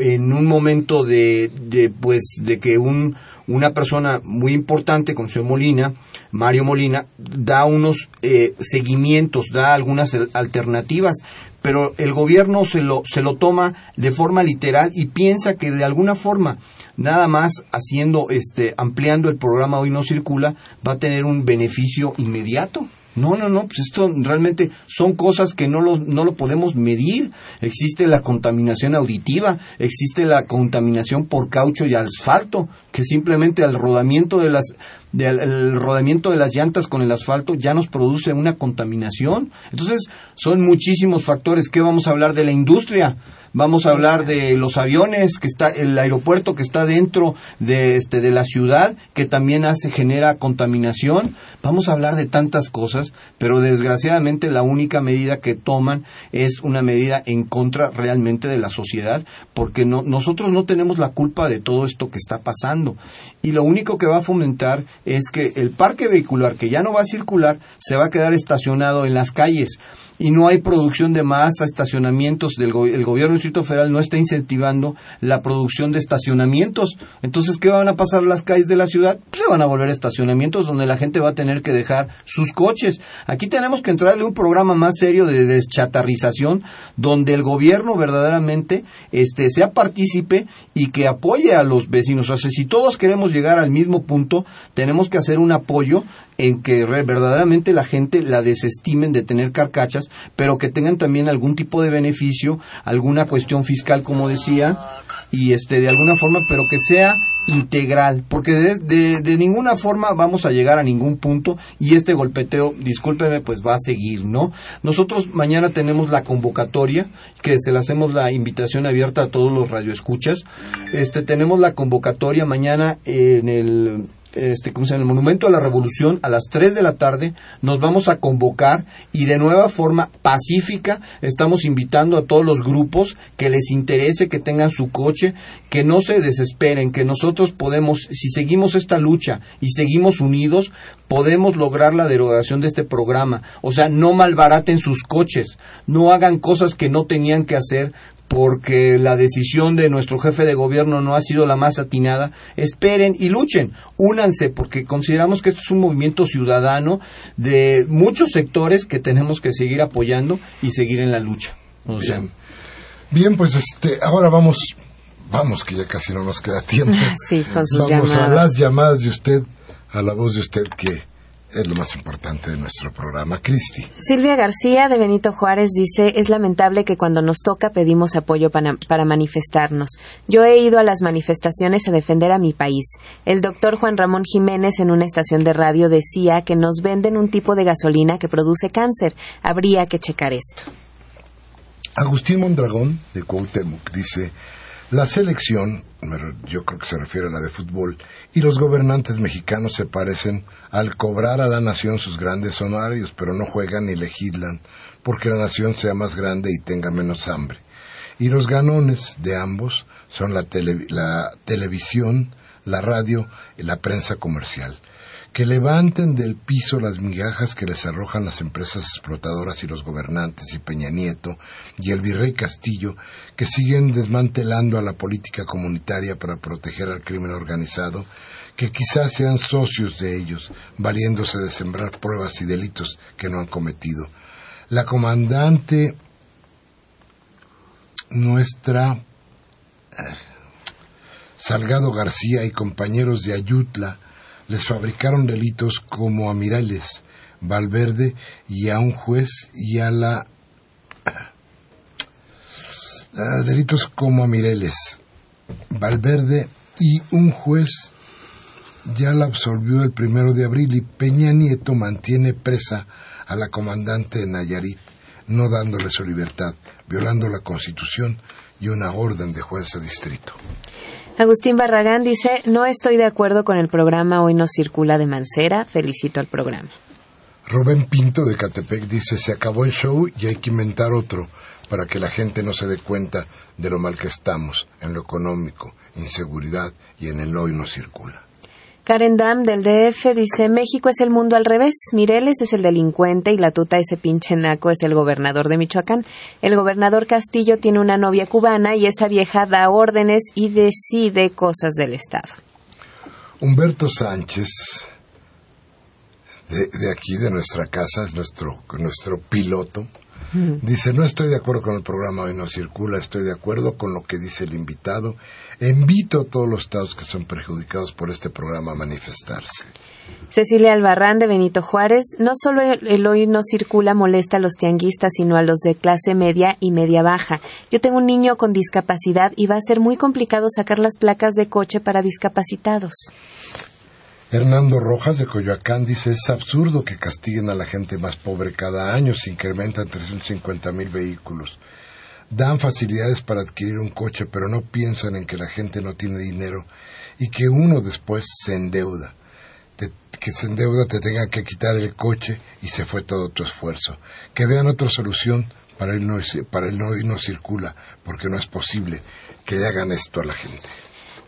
en 0.00 0.32
un 0.32 0.46
momento 0.46 1.04
de, 1.04 1.50
de 1.66 1.90
pues 1.90 2.22
de 2.42 2.58
que 2.58 2.78
un 2.78 3.16
una 3.46 3.72
persona 3.72 4.20
muy 4.22 4.52
importante 4.54 5.12
como 5.14 5.28
señor 5.28 5.48
Molina, 5.48 5.92
Mario 6.30 6.62
Molina, 6.62 7.06
da 7.18 7.64
unos 7.64 8.08
eh, 8.22 8.54
seguimientos, 8.60 9.46
da 9.52 9.74
algunas 9.74 10.14
al- 10.14 10.30
alternativas, 10.34 11.16
pero 11.60 11.92
el 11.98 12.12
gobierno 12.12 12.64
se 12.64 12.80
lo, 12.80 13.02
se 13.04 13.22
lo 13.22 13.34
toma 13.34 13.74
de 13.96 14.12
forma 14.12 14.44
literal 14.44 14.92
y 14.94 15.06
piensa 15.06 15.54
que 15.56 15.72
de 15.72 15.82
alguna 15.82 16.14
forma, 16.14 16.58
nada 16.96 17.26
más 17.26 17.64
haciendo, 17.72 18.28
este, 18.30 18.74
ampliando 18.76 19.28
el 19.28 19.36
programa 19.36 19.80
Hoy 19.80 19.90
No 19.90 20.04
Circula, 20.04 20.54
va 20.86 20.92
a 20.92 20.98
tener 20.98 21.24
un 21.24 21.44
beneficio 21.44 22.12
inmediato. 22.18 22.86
No, 23.20 23.36
no, 23.36 23.48
no, 23.48 23.66
pues 23.66 23.80
esto 23.80 24.10
realmente 24.16 24.70
son 24.86 25.14
cosas 25.14 25.54
que 25.54 25.68
no 25.68 25.80
lo, 25.80 25.96
no 25.98 26.24
lo 26.24 26.34
podemos 26.34 26.74
medir. 26.74 27.30
Existe 27.60 28.06
la 28.06 28.22
contaminación 28.22 28.94
auditiva, 28.94 29.58
existe 29.78 30.24
la 30.24 30.46
contaminación 30.46 31.26
por 31.26 31.48
caucho 31.48 31.86
y 31.86 31.94
asfalto, 31.94 32.68
que 32.92 33.04
simplemente 33.04 33.62
al 33.62 33.74
rodamiento 33.74 34.38
de 34.38 34.50
las 34.50 34.74
del 35.12 35.40
el 35.40 35.80
rodamiento 35.80 36.30
de 36.30 36.36
las 36.36 36.54
llantas 36.54 36.86
con 36.86 37.02
el 37.02 37.12
asfalto 37.12 37.54
ya 37.54 37.74
nos 37.74 37.88
produce 37.88 38.32
una 38.32 38.56
contaminación. 38.56 39.50
Entonces, 39.70 40.08
son 40.34 40.60
muchísimos 40.60 41.24
factores. 41.24 41.68
¿Qué 41.68 41.80
vamos 41.80 42.06
a 42.06 42.10
hablar 42.10 42.34
de 42.34 42.44
la 42.44 42.52
industria? 42.52 43.16
Vamos 43.52 43.84
a 43.84 43.90
hablar 43.90 44.26
de 44.26 44.56
los 44.56 44.76
aviones, 44.76 45.38
que 45.40 45.48
está 45.48 45.70
el 45.70 45.98
aeropuerto 45.98 46.54
que 46.54 46.62
está 46.62 46.86
dentro 46.86 47.34
de 47.58 47.96
este 47.96 48.20
de 48.20 48.30
la 48.30 48.44
ciudad, 48.44 48.94
que 49.12 49.24
también 49.24 49.64
hace 49.64 49.90
genera 49.90 50.36
contaminación. 50.36 51.34
Vamos 51.60 51.88
a 51.88 51.92
hablar 51.92 52.14
de 52.14 52.26
tantas 52.26 52.70
cosas, 52.70 53.12
pero 53.38 53.58
desgraciadamente 53.58 54.52
la 54.52 54.62
única 54.62 55.00
medida 55.00 55.38
que 55.38 55.56
toman 55.56 56.04
es 56.30 56.60
una 56.60 56.80
medida 56.80 57.24
en 57.26 57.42
contra 57.42 57.90
realmente 57.90 58.46
de 58.46 58.58
la 58.58 58.68
sociedad, 58.68 59.24
porque 59.52 59.84
no, 59.84 60.02
nosotros 60.02 60.52
no 60.52 60.64
tenemos 60.64 61.00
la 61.00 61.08
culpa 61.08 61.48
de 61.48 61.58
todo 61.58 61.86
esto 61.86 62.08
que 62.08 62.18
está 62.18 62.38
pasando. 62.42 62.94
Y 63.42 63.50
lo 63.50 63.64
único 63.64 63.98
que 63.98 64.06
va 64.06 64.18
a 64.18 64.22
fomentar 64.22 64.84
es 65.04 65.30
que 65.30 65.52
el 65.56 65.70
parque 65.70 66.08
vehicular 66.08 66.56
que 66.56 66.70
ya 66.70 66.82
no 66.82 66.92
va 66.92 67.02
a 67.02 67.04
circular 67.04 67.58
se 67.78 67.96
va 67.96 68.06
a 68.06 68.10
quedar 68.10 68.34
estacionado 68.34 69.06
en 69.06 69.14
las 69.14 69.30
calles 69.30 69.78
y 70.20 70.30
no 70.30 70.46
hay 70.46 70.58
producción 70.58 71.14
de 71.14 71.22
más 71.22 71.60
estacionamientos. 71.62 72.52
Del 72.56 72.68
el 72.68 73.04
gobierno 73.04 73.32
del 73.32 73.38
Distrito 73.38 73.64
Federal 73.64 73.90
no 73.90 73.98
está 73.98 74.18
incentivando 74.18 74.94
la 75.20 75.40
producción 75.40 75.92
de 75.92 75.98
estacionamientos. 75.98 76.96
Entonces, 77.22 77.56
¿qué 77.56 77.70
van 77.70 77.88
a 77.88 77.96
pasar 77.96 78.22
las 78.22 78.42
calles 78.42 78.68
de 78.68 78.76
la 78.76 78.86
ciudad? 78.86 79.18
Pues 79.30 79.42
se 79.42 79.48
van 79.48 79.62
a 79.62 79.66
volver 79.66 79.88
estacionamientos 79.88 80.66
donde 80.66 80.84
la 80.84 80.98
gente 80.98 81.20
va 81.20 81.30
a 81.30 81.34
tener 81.34 81.62
que 81.62 81.72
dejar 81.72 82.08
sus 82.26 82.52
coches. 82.52 83.00
Aquí 83.26 83.46
tenemos 83.46 83.80
que 83.80 83.90
entrarle 83.90 84.22
un 84.22 84.34
programa 84.34 84.74
más 84.74 84.98
serio 84.98 85.24
de 85.24 85.46
deschatarrización 85.46 86.62
donde 86.96 87.32
el 87.32 87.42
gobierno 87.42 87.96
verdaderamente 87.96 88.84
este, 89.12 89.48
sea 89.48 89.70
partícipe 89.70 90.46
y 90.74 90.90
que 90.90 91.08
apoye 91.08 91.54
a 91.54 91.62
los 91.62 91.88
vecinos. 91.88 92.28
O 92.28 92.36
sea, 92.36 92.50
si 92.50 92.66
todos 92.66 92.98
queremos 92.98 93.32
llegar 93.32 93.58
al 93.58 93.70
mismo 93.70 94.02
punto, 94.02 94.44
tenemos 94.74 95.08
que 95.08 95.16
hacer 95.16 95.38
un 95.38 95.52
apoyo 95.52 96.04
en 96.42 96.62
que 96.62 96.84
verdaderamente 96.86 97.72
la 97.72 97.84
gente 97.84 98.22
la 98.22 98.40
desestimen 98.42 99.12
de 99.12 99.22
tener 99.22 99.52
carcachas, 99.52 100.08
pero 100.36 100.56
que 100.58 100.70
tengan 100.70 100.96
también 100.96 101.28
algún 101.28 101.54
tipo 101.54 101.82
de 101.82 101.90
beneficio, 101.90 102.58
alguna 102.84 103.26
cuestión 103.26 103.64
fiscal, 103.64 104.02
como 104.02 104.28
decía, 104.28 104.78
y 105.30 105.52
este 105.52 105.80
de 105.80 105.88
alguna 105.90 106.16
forma, 106.16 106.38
pero 106.48 106.62
que 106.70 106.78
sea 106.78 107.14
integral, 107.46 108.24
porque 108.28 108.52
de, 108.52 108.78
de- 108.78 109.20
de 109.20 109.36
ninguna 109.36 109.76
forma 109.76 110.12
vamos 110.14 110.46
a 110.46 110.50
llegar 110.50 110.78
a 110.78 110.82
ningún 110.82 111.16
punto 111.18 111.58
y 111.78 111.94
este 111.94 112.14
golpeteo, 112.14 112.74
discúlpeme, 112.78 113.40
pues 113.40 113.60
va 113.66 113.74
a 113.74 113.78
seguir, 113.78 114.24
¿no? 114.24 114.52
Nosotros 114.82 115.26
mañana 115.34 115.70
tenemos 115.70 116.10
la 116.10 116.22
convocatoria, 116.22 117.06
que 117.42 117.58
se 117.58 117.72
le 117.72 117.78
hacemos 117.78 118.14
la 118.14 118.32
invitación 118.32 118.86
abierta 118.86 119.22
a 119.22 119.28
todos 119.28 119.52
los 119.52 119.70
radioescuchas. 119.70 120.40
Este 120.92 121.22
tenemos 121.22 121.58
la 121.60 121.74
convocatoria 121.74 122.44
mañana 122.46 122.98
en 123.04 123.48
el 123.48 124.04
este, 124.34 124.72
¿cómo 124.72 124.86
se 124.86 124.92
llama? 124.92 125.02
el 125.02 125.08
Monumento 125.08 125.46
a 125.46 125.50
la 125.50 125.60
Revolución 125.60 126.20
a 126.22 126.28
las 126.28 126.44
3 126.50 126.74
de 126.74 126.82
la 126.82 126.94
tarde. 126.94 127.34
Nos 127.62 127.80
vamos 127.80 128.08
a 128.08 128.16
convocar 128.16 128.84
y 129.12 129.24
de 129.24 129.38
nueva 129.38 129.68
forma 129.68 130.10
pacífica 130.22 131.00
estamos 131.22 131.64
invitando 131.64 132.16
a 132.16 132.24
todos 132.24 132.44
los 132.44 132.60
grupos 132.60 133.16
que 133.36 133.50
les 133.50 133.70
interese 133.70 134.28
que 134.28 134.38
tengan 134.38 134.70
su 134.70 134.90
coche, 134.90 135.34
que 135.68 135.84
no 135.84 136.00
se 136.00 136.20
desesperen, 136.20 136.92
que 136.92 137.04
nosotros 137.04 137.52
podemos, 137.52 138.08
si 138.10 138.28
seguimos 138.30 138.74
esta 138.74 138.98
lucha 138.98 139.40
y 139.60 139.70
seguimos 139.70 140.20
unidos, 140.20 140.72
podemos 141.08 141.56
lograr 141.56 141.92
la 141.92 142.06
derogación 142.06 142.60
de 142.60 142.68
este 142.68 142.84
programa. 142.84 143.42
O 143.62 143.72
sea, 143.72 143.88
no 143.88 144.12
malbaraten 144.12 144.78
sus 144.78 145.02
coches, 145.02 145.58
no 145.86 146.12
hagan 146.12 146.38
cosas 146.38 146.74
que 146.74 146.88
no 146.88 147.06
tenían 147.06 147.44
que 147.44 147.56
hacer 147.56 147.92
porque 148.30 148.96
la 148.96 149.16
decisión 149.16 149.74
de 149.74 149.90
nuestro 149.90 150.16
jefe 150.20 150.44
de 150.44 150.54
gobierno 150.54 151.00
no 151.00 151.16
ha 151.16 151.20
sido 151.20 151.46
la 151.46 151.56
más 151.56 151.80
atinada, 151.80 152.30
esperen 152.56 153.16
y 153.18 153.28
luchen, 153.28 153.72
únanse, 153.96 154.50
porque 154.50 154.84
consideramos 154.84 155.42
que 155.42 155.48
esto 155.48 155.62
es 155.64 155.70
un 155.72 155.80
movimiento 155.80 156.24
ciudadano 156.26 157.00
de 157.36 157.84
muchos 157.88 158.30
sectores 158.30 158.84
que 158.84 159.00
tenemos 159.00 159.40
que 159.40 159.52
seguir 159.52 159.82
apoyando 159.82 160.38
y 160.62 160.70
seguir 160.70 161.00
en 161.00 161.10
la 161.10 161.18
lucha. 161.18 161.56
Bien. 161.84 162.30
Bien, 163.10 163.36
pues 163.36 163.56
este, 163.56 163.98
ahora 164.00 164.28
vamos, 164.28 164.76
vamos 165.28 165.64
que 165.64 165.74
ya 165.74 165.86
casi 165.86 166.14
no 166.14 166.22
nos 166.22 166.40
queda 166.40 166.62
tiempo. 166.62 166.94
Sí, 167.28 167.42
con 167.52 167.66
sus 167.66 167.90
vamos 167.90 168.14
a 168.14 168.28
las 168.28 168.56
llamadas 168.56 169.00
de 169.00 169.08
usted, 169.08 169.42
a 169.90 170.02
la 170.02 170.12
voz 170.12 170.34
de 170.34 170.40
usted 170.40 170.68
que 170.76 171.02
es 171.52 171.66
lo 171.68 171.74
más 171.74 171.94
importante 171.94 172.50
de 172.50 172.56
nuestro 172.56 172.92
programa. 172.92 173.38
Cristi. 173.42 173.86
Silvia 174.00 174.36
García 174.36 174.88
de 174.88 174.98
Benito 174.98 175.32
Juárez 175.32 175.70
dice, 175.70 176.12
es 176.16 176.28
lamentable 176.28 176.84
que 176.84 176.96
cuando 176.96 177.22
nos 177.22 177.38
toca 177.38 177.70
pedimos 177.70 178.16
apoyo 178.16 178.50
para, 178.50 178.74
para 178.88 179.04
manifestarnos. 179.04 179.90
Yo 180.28 180.44
he 180.44 180.58
ido 180.58 180.78
a 180.78 180.84
las 180.84 181.02
manifestaciones 181.02 181.88
a 181.88 181.92
defender 181.92 182.32
a 182.32 182.38
mi 182.38 182.52
país. 182.52 182.96
El 183.24 183.40
doctor 183.40 183.76
Juan 183.76 183.96
Ramón 183.96 184.22
Jiménez 184.24 184.78
en 184.78 184.90
una 184.90 185.04
estación 185.04 185.44
de 185.44 185.52
radio 185.52 185.88
decía 185.88 186.42
que 186.42 186.56
nos 186.56 186.80
venden 186.82 187.16
un 187.16 187.30
tipo 187.30 187.54
de 187.54 187.64
gasolina 187.64 188.18
que 188.18 188.28
produce 188.28 188.70
cáncer. 188.70 189.14
Habría 189.42 189.86
que 189.86 189.98
checar 189.98 190.32
esto. 190.32 190.70
Agustín 191.96 192.40
Mondragón, 192.40 193.00
de 193.14 193.22
Cuauhtémoc, 193.22 193.90
dice, 193.92 194.30
la 194.90 195.06
selección, 195.06 195.84
yo 196.46 196.64
creo 196.64 196.78
que 196.78 196.86
se 196.86 196.98
refiere 196.98 197.26
a 197.28 197.30
la 197.30 197.40
de 197.40 197.48
fútbol, 197.48 197.96
y 198.32 198.40
los 198.42 198.58
gobernantes 198.58 199.18
mexicanos 199.18 199.74
se 199.74 199.86
parecen 199.86 200.44
al 200.70 200.96
cobrar 200.96 201.40
a 201.40 201.48
la 201.48 201.60
nación 201.60 201.98
sus 201.98 202.18
grandes 202.18 202.60
honorarios, 202.60 203.12
pero 203.16 203.34
no 203.34 203.44
juegan 203.44 203.86
ni 203.86 203.96
legislan, 203.96 204.60
porque 205.02 205.30
la 205.30 205.36
nación 205.36 205.74
sea 205.76 205.94
más 205.94 206.14
grande 206.14 206.50
y 206.52 206.60
tenga 206.60 206.90
menos 206.90 207.26
hambre. 207.28 207.58
Y 208.18 208.28
los 208.28 208.46
ganones 208.46 209.16
de 209.18 209.36
ambos 209.36 209.86
son 210.08 210.34
la, 210.34 210.42
tele- 210.44 210.86
la 210.90 211.30
televisión, 211.44 212.34
la 212.64 212.80
radio 212.80 213.26
y 213.56 213.62
la 213.62 213.76
prensa 213.76 214.16
comercial 214.16 214.78
que 215.32 215.46
levanten 215.46 216.14
del 216.16 216.34
piso 216.34 216.80
las 216.80 216.98
migajas 216.98 217.54
que 217.54 217.66
les 217.66 217.86
arrojan 217.86 218.24
las 218.24 218.40
empresas 218.40 218.82
explotadoras 218.82 219.62
y 219.62 219.68
los 219.68 219.84
gobernantes 219.84 220.52
y 220.52 220.58
Peña 220.58 220.90
Nieto 220.90 221.38
y 221.78 221.92
el 221.92 222.00
virrey 222.00 222.32
Castillo, 222.32 222.96
que 223.36 223.46
siguen 223.46 223.92
desmantelando 223.92 224.78
a 224.78 224.82
la 224.82 224.94
política 224.94 225.44
comunitaria 225.44 226.16
para 226.16 226.36
proteger 226.36 226.88
al 226.88 227.02
crimen 227.02 227.30
organizado, 227.30 228.04
que 228.56 228.72
quizás 228.72 229.12
sean 229.12 229.38
socios 229.38 229.98
de 229.98 230.16
ellos, 230.16 230.52
valiéndose 230.78 231.38
de 231.38 231.50
sembrar 231.50 231.98
pruebas 232.00 232.40
y 232.40 232.44
delitos 232.44 232.98
que 233.16 233.28
no 233.28 233.38
han 233.38 233.46
cometido. 233.46 234.08
La 234.68 234.84
comandante 234.84 235.94
nuestra 238.10 238.92
eh, 238.92 240.16
Salgado 241.36 241.92
García 241.92 242.44
y 242.44 242.50
compañeros 242.50 243.22
de 243.22 243.32
Ayutla 243.32 243.98
les 244.50 244.66
fabricaron 244.66 245.26
delitos 245.26 245.78
como 245.78 246.28
a 246.30 246.34
Valverde 247.40 248.14
y 248.48 248.68
a 248.68 248.80
un 248.80 248.92
juez 248.92 249.50
y 249.54 249.78
a 249.78 249.90
la... 249.90 250.26
Ah, 253.12 253.42
delitos 253.44 253.88
como 253.88 254.22
a 254.22 254.28
Valverde 255.68 256.48
y 256.78 257.02
un 257.10 257.32
juez 257.32 257.90
ya 258.96 259.10
la 259.12 259.24
absolvió 259.24 259.82
el 259.82 259.90
primero 259.90 260.32
de 260.32 260.44
abril 260.44 260.74
y 260.76 260.80
Peña 260.80 261.32
Nieto 261.32 261.74
mantiene 261.74 262.34
presa 262.34 262.86
a 263.26 263.34
la 263.34 263.48
comandante 263.48 264.20
de 264.20 264.26
Nayarit, 264.26 264.78
no 265.26 265.48
dándole 265.48 265.90
su 265.90 266.04
libertad, 266.04 266.54
violando 266.86 267.28
la 267.28 267.40
Constitución 267.40 268.16
y 268.60 268.68
una 268.68 268.92
orden 268.92 269.32
de 269.32 269.40
juez 269.40 269.72
de 269.74 269.80
distrito. 269.80 270.34
Agustín 271.20 271.56
Barragán 271.56 272.02
dice, 272.02 272.40
no 272.46 272.64
estoy 272.64 272.96
de 272.96 273.04
acuerdo 273.04 273.44
con 273.44 273.58
el 273.58 273.68
programa 273.68 274.24
Hoy 274.24 274.32
no 274.32 274.46
circula 274.46 274.96
de 274.96 275.06
Mancera. 275.06 275.66
Felicito 275.66 276.18
al 276.18 276.28
programa. 276.28 276.70
Rubén 277.46 277.84
Pinto 277.84 278.24
de 278.24 278.38
Catepec 278.38 278.84
dice, 278.84 279.18
se 279.18 279.32
acabó 279.32 279.66
el 279.66 279.70
show 279.70 280.08
y 280.18 280.28
hay 280.28 280.36
que 280.36 280.48
inventar 280.48 280.94
otro 280.94 281.28
para 281.68 281.84
que 281.84 282.00
la 282.00 282.08
gente 282.08 282.42
no 282.42 282.54
se 282.54 282.66
dé 282.66 282.78
cuenta 282.78 283.26
de 283.58 283.68
lo 283.68 283.78
mal 283.78 283.98
que 283.98 284.08
estamos 284.08 284.66
en 284.80 284.94
lo 284.94 285.02
económico, 285.02 285.74
inseguridad 285.94 286.72
y 286.98 287.08
en 287.08 287.20
el 287.20 287.36
hoy 287.36 287.52
no 287.52 287.66
circula. 287.66 288.22
Karen 288.90 289.16
Dam 289.16 289.44
del 289.44 289.62
DF 289.62 290.16
dice, 290.16 290.48
México 290.48 290.88
es 290.88 290.98
el 290.98 291.10
mundo 291.10 291.36
al 291.36 291.44
revés, 291.44 291.74
Mireles 291.92 292.40
es 292.40 292.52
el 292.54 292.62
delincuente 292.62 293.30
y 293.30 293.38
la 293.38 293.52
tuta 293.52 293.78
ese 293.78 293.96
pinche 293.96 294.34
naco 294.34 294.68
es 294.68 294.82
el 294.82 294.94
gobernador 294.94 295.48
de 295.48 295.58
Michoacán. 295.58 296.04
El 296.42 296.56
gobernador 296.56 297.06
Castillo 297.06 297.60
tiene 297.60 297.78
una 297.78 297.96
novia 297.96 298.26
cubana 298.26 298.74
y 298.74 298.86
esa 298.86 299.06
vieja 299.06 299.46
da 299.46 299.70
órdenes 299.70 300.24
y 300.34 300.48
decide 300.48 301.30
cosas 301.30 301.74
del 301.74 301.94
Estado. 301.94 302.34
Humberto 303.38 303.88
Sánchez, 303.88 304.48
de, 306.48 306.66
de 306.76 306.90
aquí, 306.90 307.16
de 307.16 307.30
nuestra 307.30 307.66
casa, 307.66 308.02
es 308.02 308.12
nuestro, 308.12 308.64
nuestro 308.76 309.20
piloto, 309.20 309.86
dice, 310.32 310.92
no 310.92 311.04
estoy 311.04 311.28
de 311.28 311.36
acuerdo 311.36 311.62
con 311.62 311.74
el 311.74 311.82
programa 311.82 312.22
Hoy 312.22 312.34
no 312.34 312.46
circula, 312.46 312.98
estoy 312.98 313.22
de 313.22 313.32
acuerdo 313.32 313.76
con 313.76 313.94
lo 313.94 314.02
que 314.02 314.18
dice 314.18 314.44
el 314.44 314.54
invitado. 314.54 315.16
Invito 315.60 316.22
a 316.22 316.24
todos 316.24 316.48
los 316.48 316.60
estados 316.62 316.94
que 316.94 317.04
son 317.04 317.26
perjudicados 317.26 317.92
por 317.92 318.10
este 318.10 318.30
programa 318.30 318.72
a 318.72 318.76
manifestarse. 318.76 319.64
Cecilia 320.30 320.72
Albarrán 320.72 321.18
de 321.18 321.26
Benito 321.26 321.60
Juárez, 321.60 322.16
no 322.18 322.32
solo 322.34 322.62
el, 322.62 323.06
hoy 323.06 323.26
no 323.26 323.40
circula 323.42 323.92
molesta 323.92 324.38
a 324.38 324.40
los 324.40 324.52
tianguistas, 324.54 325.10
sino 325.14 325.36
a 325.36 325.42
los 325.42 325.58
de 325.58 325.74
clase 325.74 326.14
media 326.14 326.56
y 326.60 326.72
media 326.72 327.02
baja. 327.02 327.40
Yo 327.70 327.78
tengo 327.78 327.98
un 327.98 328.06
niño 328.06 328.36
con 328.36 328.54
discapacidad 328.54 329.32
y 329.36 329.48
va 329.48 329.56
a 329.56 329.60
ser 329.60 329.80
muy 329.80 329.98
complicado 329.98 330.46
sacar 330.48 330.78
las 330.78 330.96
placas 330.98 331.34
de 331.34 331.48
coche 331.48 331.78
para 331.78 332.00
discapacitados. 332.00 332.92
Hernando 334.32 334.80
Rojas 334.80 335.18
de 335.18 335.26
Coyoacán 335.26 335.84
dice, 335.84 336.12
es 336.12 336.30
absurdo 336.30 336.84
que 336.84 336.96
castiguen 336.96 337.50
a 337.50 337.54
la 337.54 337.66
gente 337.66 337.98
más 337.98 338.16
pobre 338.16 338.52
cada 338.52 338.94
año, 338.94 339.12
se 339.12 339.30
incrementan 339.30 339.88
350 339.88 340.72
mil 340.72 340.88
vehículos. 340.88 341.58
Dan 342.30 342.60
facilidades 342.60 343.22
para 343.22 343.40
adquirir 343.40 343.78
un 343.78 343.90
coche, 343.90 344.24
pero 344.26 344.48
no 344.48 344.62
piensan 344.62 345.16
en 345.16 345.26
que 345.26 345.36
la 345.36 345.48
gente 345.48 345.82
no 345.82 345.94
tiene 345.94 346.20
dinero 346.20 346.64
y 347.18 347.28
que 347.28 347.48
uno 347.48 347.80
después 347.80 348.24
se 348.44 348.54
endeuda. 348.54 349.14
Que 349.76 350.32
se 350.32 350.46
endeuda 350.46 350.84
te 350.86 351.00
tenga 351.00 351.28
que 351.28 351.44
quitar 351.44 351.76
el 351.76 351.94
coche 351.94 352.38
y 352.62 352.68
se 352.68 352.84
fue 352.84 353.02
todo 353.02 353.30
tu 353.30 353.42
esfuerzo. 353.42 353.96
Que 354.34 354.46
vean 354.46 354.66
otra 354.66 354.90
solución 354.90 355.50
para 355.78 355.94
el 355.94 356.06
no, 356.06 356.18
para 356.50 356.68
el 356.68 356.76
no 356.76 356.96
y 356.96 357.04
no 357.04 357.18
circula, 357.18 357.74
porque 358.04 358.28
no 358.28 358.36
es 358.36 358.46
posible 358.46 359.00
que 359.46 359.56
le 359.56 359.66
hagan 359.66 359.92
esto 359.92 360.20
a 360.20 360.26
la 360.26 360.34
gente. 360.34 360.68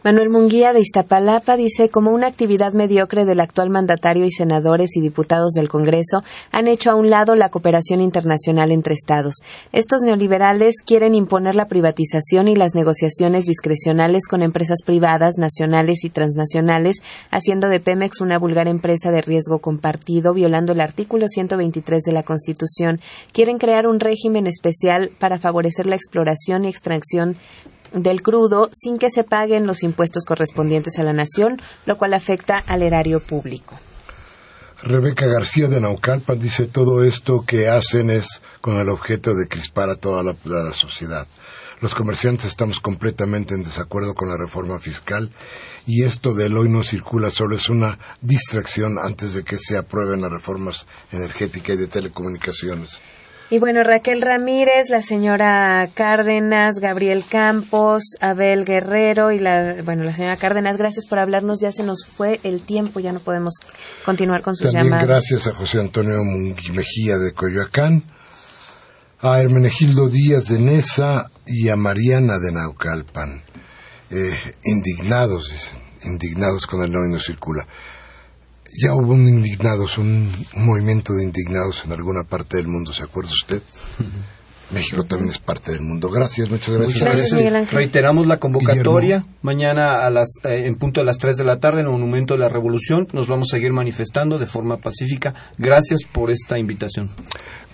Manuel 0.05 0.31
Munguía 0.31 0.73
de 0.73 0.81
Iztapalapa 0.81 1.57
dice, 1.57 1.89
como 1.89 2.11
una 2.11 2.27
actividad 2.27 2.73
mediocre 2.73 3.25
del 3.25 3.39
actual 3.39 3.71
mandatario 3.71 4.25
y 4.25 4.33
senadores 4.33 4.97
y 4.97 5.01
diputados 5.01 5.53
del 5.53 5.69
Congreso 5.69 6.25
han 6.51 6.67
hecho 6.67 6.91
a 6.91 6.97
un 6.97 7.09
lado 7.09 7.37
la 7.37 7.51
cooperación 7.51 8.01
internacional 8.01 8.73
entre 8.73 8.95
Estados. 8.95 9.37
Estos 9.71 10.03
neoliberales 10.03 10.83
quieren 10.85 11.15
imponer 11.15 11.55
la 11.55 11.67
privatización 11.67 12.49
y 12.49 12.57
las 12.57 12.75
negociaciones 12.75 13.45
discrecionales 13.45 14.27
con 14.27 14.43
empresas 14.43 14.81
privadas, 14.85 15.35
nacionales 15.39 16.05
y 16.05 16.11
transnacionales, 16.11 16.97
haciendo 17.31 17.69
de 17.69 17.79
Pemex 17.79 18.21
una 18.21 18.41
vulgar 18.41 18.67
empresa 18.67 19.13
de 19.13 19.23
riesgo 19.23 19.61
compartido, 19.61 20.35
violando 20.35 20.73
el 20.73 20.81
artículo 20.81 21.29
123 21.29 22.03
de 22.03 22.13
la 22.13 22.25
Constitución. 22.25 23.01
Quieren 23.33 23.59
crear 23.59 23.87
un 23.87 24.01
régimen 24.01 24.49
especial 24.49 25.13
para 25.21 25.39
favorecer 25.39 25.87
la 25.87 25.95
exploración 25.95 26.65
y 26.65 26.69
extracción 26.71 27.37
del 27.95 28.23
crudo 28.23 28.71
sin 28.73 28.99
que 28.99 29.11
se 29.11 29.25
paguen 29.25 29.67
los 29.67 29.83
impuestos 29.83 30.25
correspondientes 30.25 30.99
a 30.99 31.03
la 31.03 31.13
nación, 31.13 31.61
lo 31.87 31.97
cual 31.97 32.15
afecta 32.15 32.63
al 32.67 32.83
erario 32.83 33.21
público. 33.21 33.79
Rebeca 34.83 35.27
García 35.27 35.69
de 35.69 35.81
Naucalpan 35.81 36.41
dice 36.41 36.67
todo 36.67 37.05
esto 37.05 37.45
que 37.47 37.69
hacen 37.69 38.11
es 38.11 38.43
con 38.61 38.79
el 38.79 38.89
objeto 38.89 39.33
de 39.33 39.47
crispar 39.47 39.89
a 39.89 39.95
toda 39.95 40.25
la, 40.25 40.75
sociedad. 40.75 41.29
Los 41.81 41.95
comerciantes 41.95 42.47
estamos 42.47 42.81
completamente 42.81 43.55
en 43.55 43.63
desacuerdo 43.63 44.15
con 44.15 44.29
la 44.29 44.37
reforma 44.37 44.81
fiscal 44.81 45.31
y 45.87 46.03
esto 46.03 46.35
del 46.35 46.57
hoy 46.57 46.69
no 46.69 46.83
circula 46.83 47.31
solo 47.31 47.55
es 47.55 47.69
una 47.69 47.97
distracción 48.21 48.99
antes 48.99 49.35
de 49.35 49.45
que 49.45 49.57
se 49.57 49.79
aprueben 49.79 50.21
las 50.21 50.33
reformas 50.33 50.87
energéticas 51.13 51.77
y 51.77 51.79
de 51.79 51.87
telecomunicaciones. 51.87 53.01
Y 53.53 53.59
bueno, 53.59 53.83
Raquel 53.83 54.23
Ramírez, 54.23 54.89
la 54.89 55.03
señora 55.03 55.87
Cárdenas, 55.93 56.77
Gabriel 56.81 57.23
Campos, 57.29 58.17
Abel 58.19 58.65
Guerrero 58.65 59.31
y 59.31 59.41
la, 59.41 59.83
bueno, 59.85 60.05
la 60.05 60.15
señora 60.15 60.39
Cárdenas, 60.39 60.79
gracias 60.79 61.05
por 61.05 61.19
hablarnos. 61.19 61.61
Ya 61.61 61.71
se 61.71 61.83
nos 61.83 62.07
fue 62.07 62.41
el 62.45 62.63
tiempo, 62.63 62.99
ya 62.99 63.13
no 63.13 63.21
podemos 63.21 63.57
continuar 64.07 64.41
con 64.41 64.57
sus 64.57 64.73
También 64.73 64.85
llamadas. 64.87 65.07
gracias 65.07 65.49
a 65.49 65.53
José 65.53 65.81
Antonio 65.81 66.17
Mejía 66.73 67.19
de 67.19 67.35
Coyoacán, 67.35 68.05
a 69.21 69.39
Hermenegildo 69.39 70.09
Díaz 70.09 70.49
de 70.49 70.59
Nesa 70.59 71.31
y 71.45 71.69
a 71.69 71.77
Mariana 71.77 72.39
de 72.39 72.53
Naucalpan. 72.53 73.43
Eh, 74.09 74.35
indignados, 74.65 75.53
dicen, 75.53 75.79
indignados 76.05 76.67
con 76.67 76.83
el 76.85 76.91
no 76.91 77.07
y 77.07 77.13
no 77.13 77.19
circula. 77.19 77.67
Ya 78.81 78.95
hubo 78.95 79.13
un 79.13 79.29
indignados, 79.29 79.99
un, 79.99 80.31
un 80.57 80.65
movimiento 80.65 81.13
de 81.13 81.25
indignados 81.25 81.85
en 81.85 81.93
alguna 81.93 82.25
parte 82.25 82.57
del 82.57 82.69
mundo, 82.69 82.93
¿se 82.93 83.03
acuerda 83.03 83.31
usted? 83.31 83.63
México 84.73 85.05
también 85.05 85.31
es 85.31 85.39
parte 85.39 85.73
del 85.73 85.83
mundo. 85.83 86.09
Gracias, 86.11 86.51
muchas 86.51 86.75
gracias. 86.75 87.33
Muchas. 87.33 87.73
Reiteramos 87.73 88.27
la 88.27 88.39
convocatoria 88.39 89.19
Guillermo. 89.19 89.39
mañana 89.43 90.07
a 90.07 90.11
las, 90.11 90.29
eh, 90.45 90.65
en 90.67 90.77
punto 90.77 91.01
de 91.01 91.07
las 91.07 91.19
3 91.19 91.37
de 91.37 91.45
la 91.45 91.61
tarde 91.61 91.81
en 91.81 91.87
el 91.87 91.93
Monumento 91.93 92.35
de 92.35 92.41
la 92.41 92.49
Revolución. 92.49 93.07
Nos 93.13 93.29
vamos 93.29 93.49
a 93.53 93.57
seguir 93.57 93.73
manifestando 93.73 94.39
de 94.39 94.47
forma 94.47 94.79
pacífica. 94.79 95.35
Gracias 95.59 96.05
por 96.11 96.31
esta 96.31 96.59
invitación. 96.59 97.11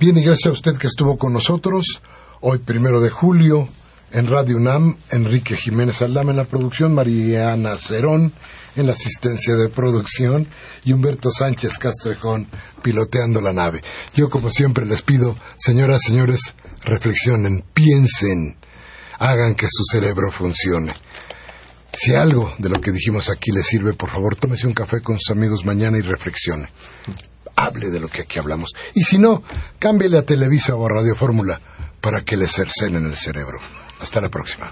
Bien, 0.01 0.17
y 0.19 0.23
gracias 0.23 0.47
a 0.47 0.53
usted 0.53 0.77
que 0.77 0.89
estuvo 0.89 1.17
con 1.17 1.33
nosotros 1.33 2.03
hoy, 2.41 2.59
primero 2.59 3.01
de 3.01 3.11
julio, 3.11 3.69
en 4.11 4.27
Radio 4.27 4.57
UNAM, 4.57 4.97
Enrique 5.11 5.57
Jiménez 5.57 6.03
Aldama 6.03 6.31
en 6.31 6.39
la 6.39 6.45
producción, 6.45 6.95
Mariana 6.95 7.77
Cerón 7.77 8.33
en 8.79 8.87
la 8.87 8.93
asistencia 8.93 9.55
de 9.57 9.69
producción 9.69 10.47
y 10.85 10.93
Humberto 10.93 11.31
Sánchez 11.31 11.79
Castrejón 11.79 12.47
piloteando 12.83 13.41
la 13.41 13.53
nave. 13.53 13.83
Yo, 14.15 14.31
como 14.31 14.51
siempre, 14.51 14.87
les 14.87 15.03
pido, 15.03 15.37
señoras, 15.57 16.03
señores, 16.03 16.55
reflexionen, 16.83 17.65
piensen, 17.75 18.57
hagan 19.19 19.55
que 19.55 19.67
su 19.69 19.85
cerebro 19.85 20.31
funcione. 20.33 20.95
Si 21.93 22.15
algo 22.15 22.53
de 22.59 22.69
lo 22.69 22.81
que 22.81 22.93
dijimos 22.93 23.29
aquí 23.31 23.51
les 23.51 23.67
sirve, 23.67 23.95
por 23.95 24.11
favor, 24.11 24.37
tómese 24.37 24.67
un 24.67 24.75
café 24.75 25.01
con 25.01 25.19
sus 25.19 25.31
amigos 25.31 25.65
mañana 25.65 25.99
y 25.99 26.03
reflexione 26.03 26.69
hable 27.59 27.91
de 27.91 28.01
lo 28.01 28.09
que 28.09 28.23
aquí 28.23 28.39
hablamos. 28.39 28.71
Y 28.95 29.03
si 29.03 29.19
no, 29.19 29.43
cámbiele 29.79 30.19
a 30.19 30.23
Televisa 30.23 30.77
o 30.77 30.87
a 30.87 30.91
Radio 30.91 31.17
Fórmula 31.17 31.61
para 32.01 32.23
que 32.23 32.37
le 32.37 32.47
cercenen 32.47 33.05
el 33.07 33.17
cerebro. 33.17 33.59
Hasta 34.01 34.21
la 34.21 34.29
próxima. 34.29 34.71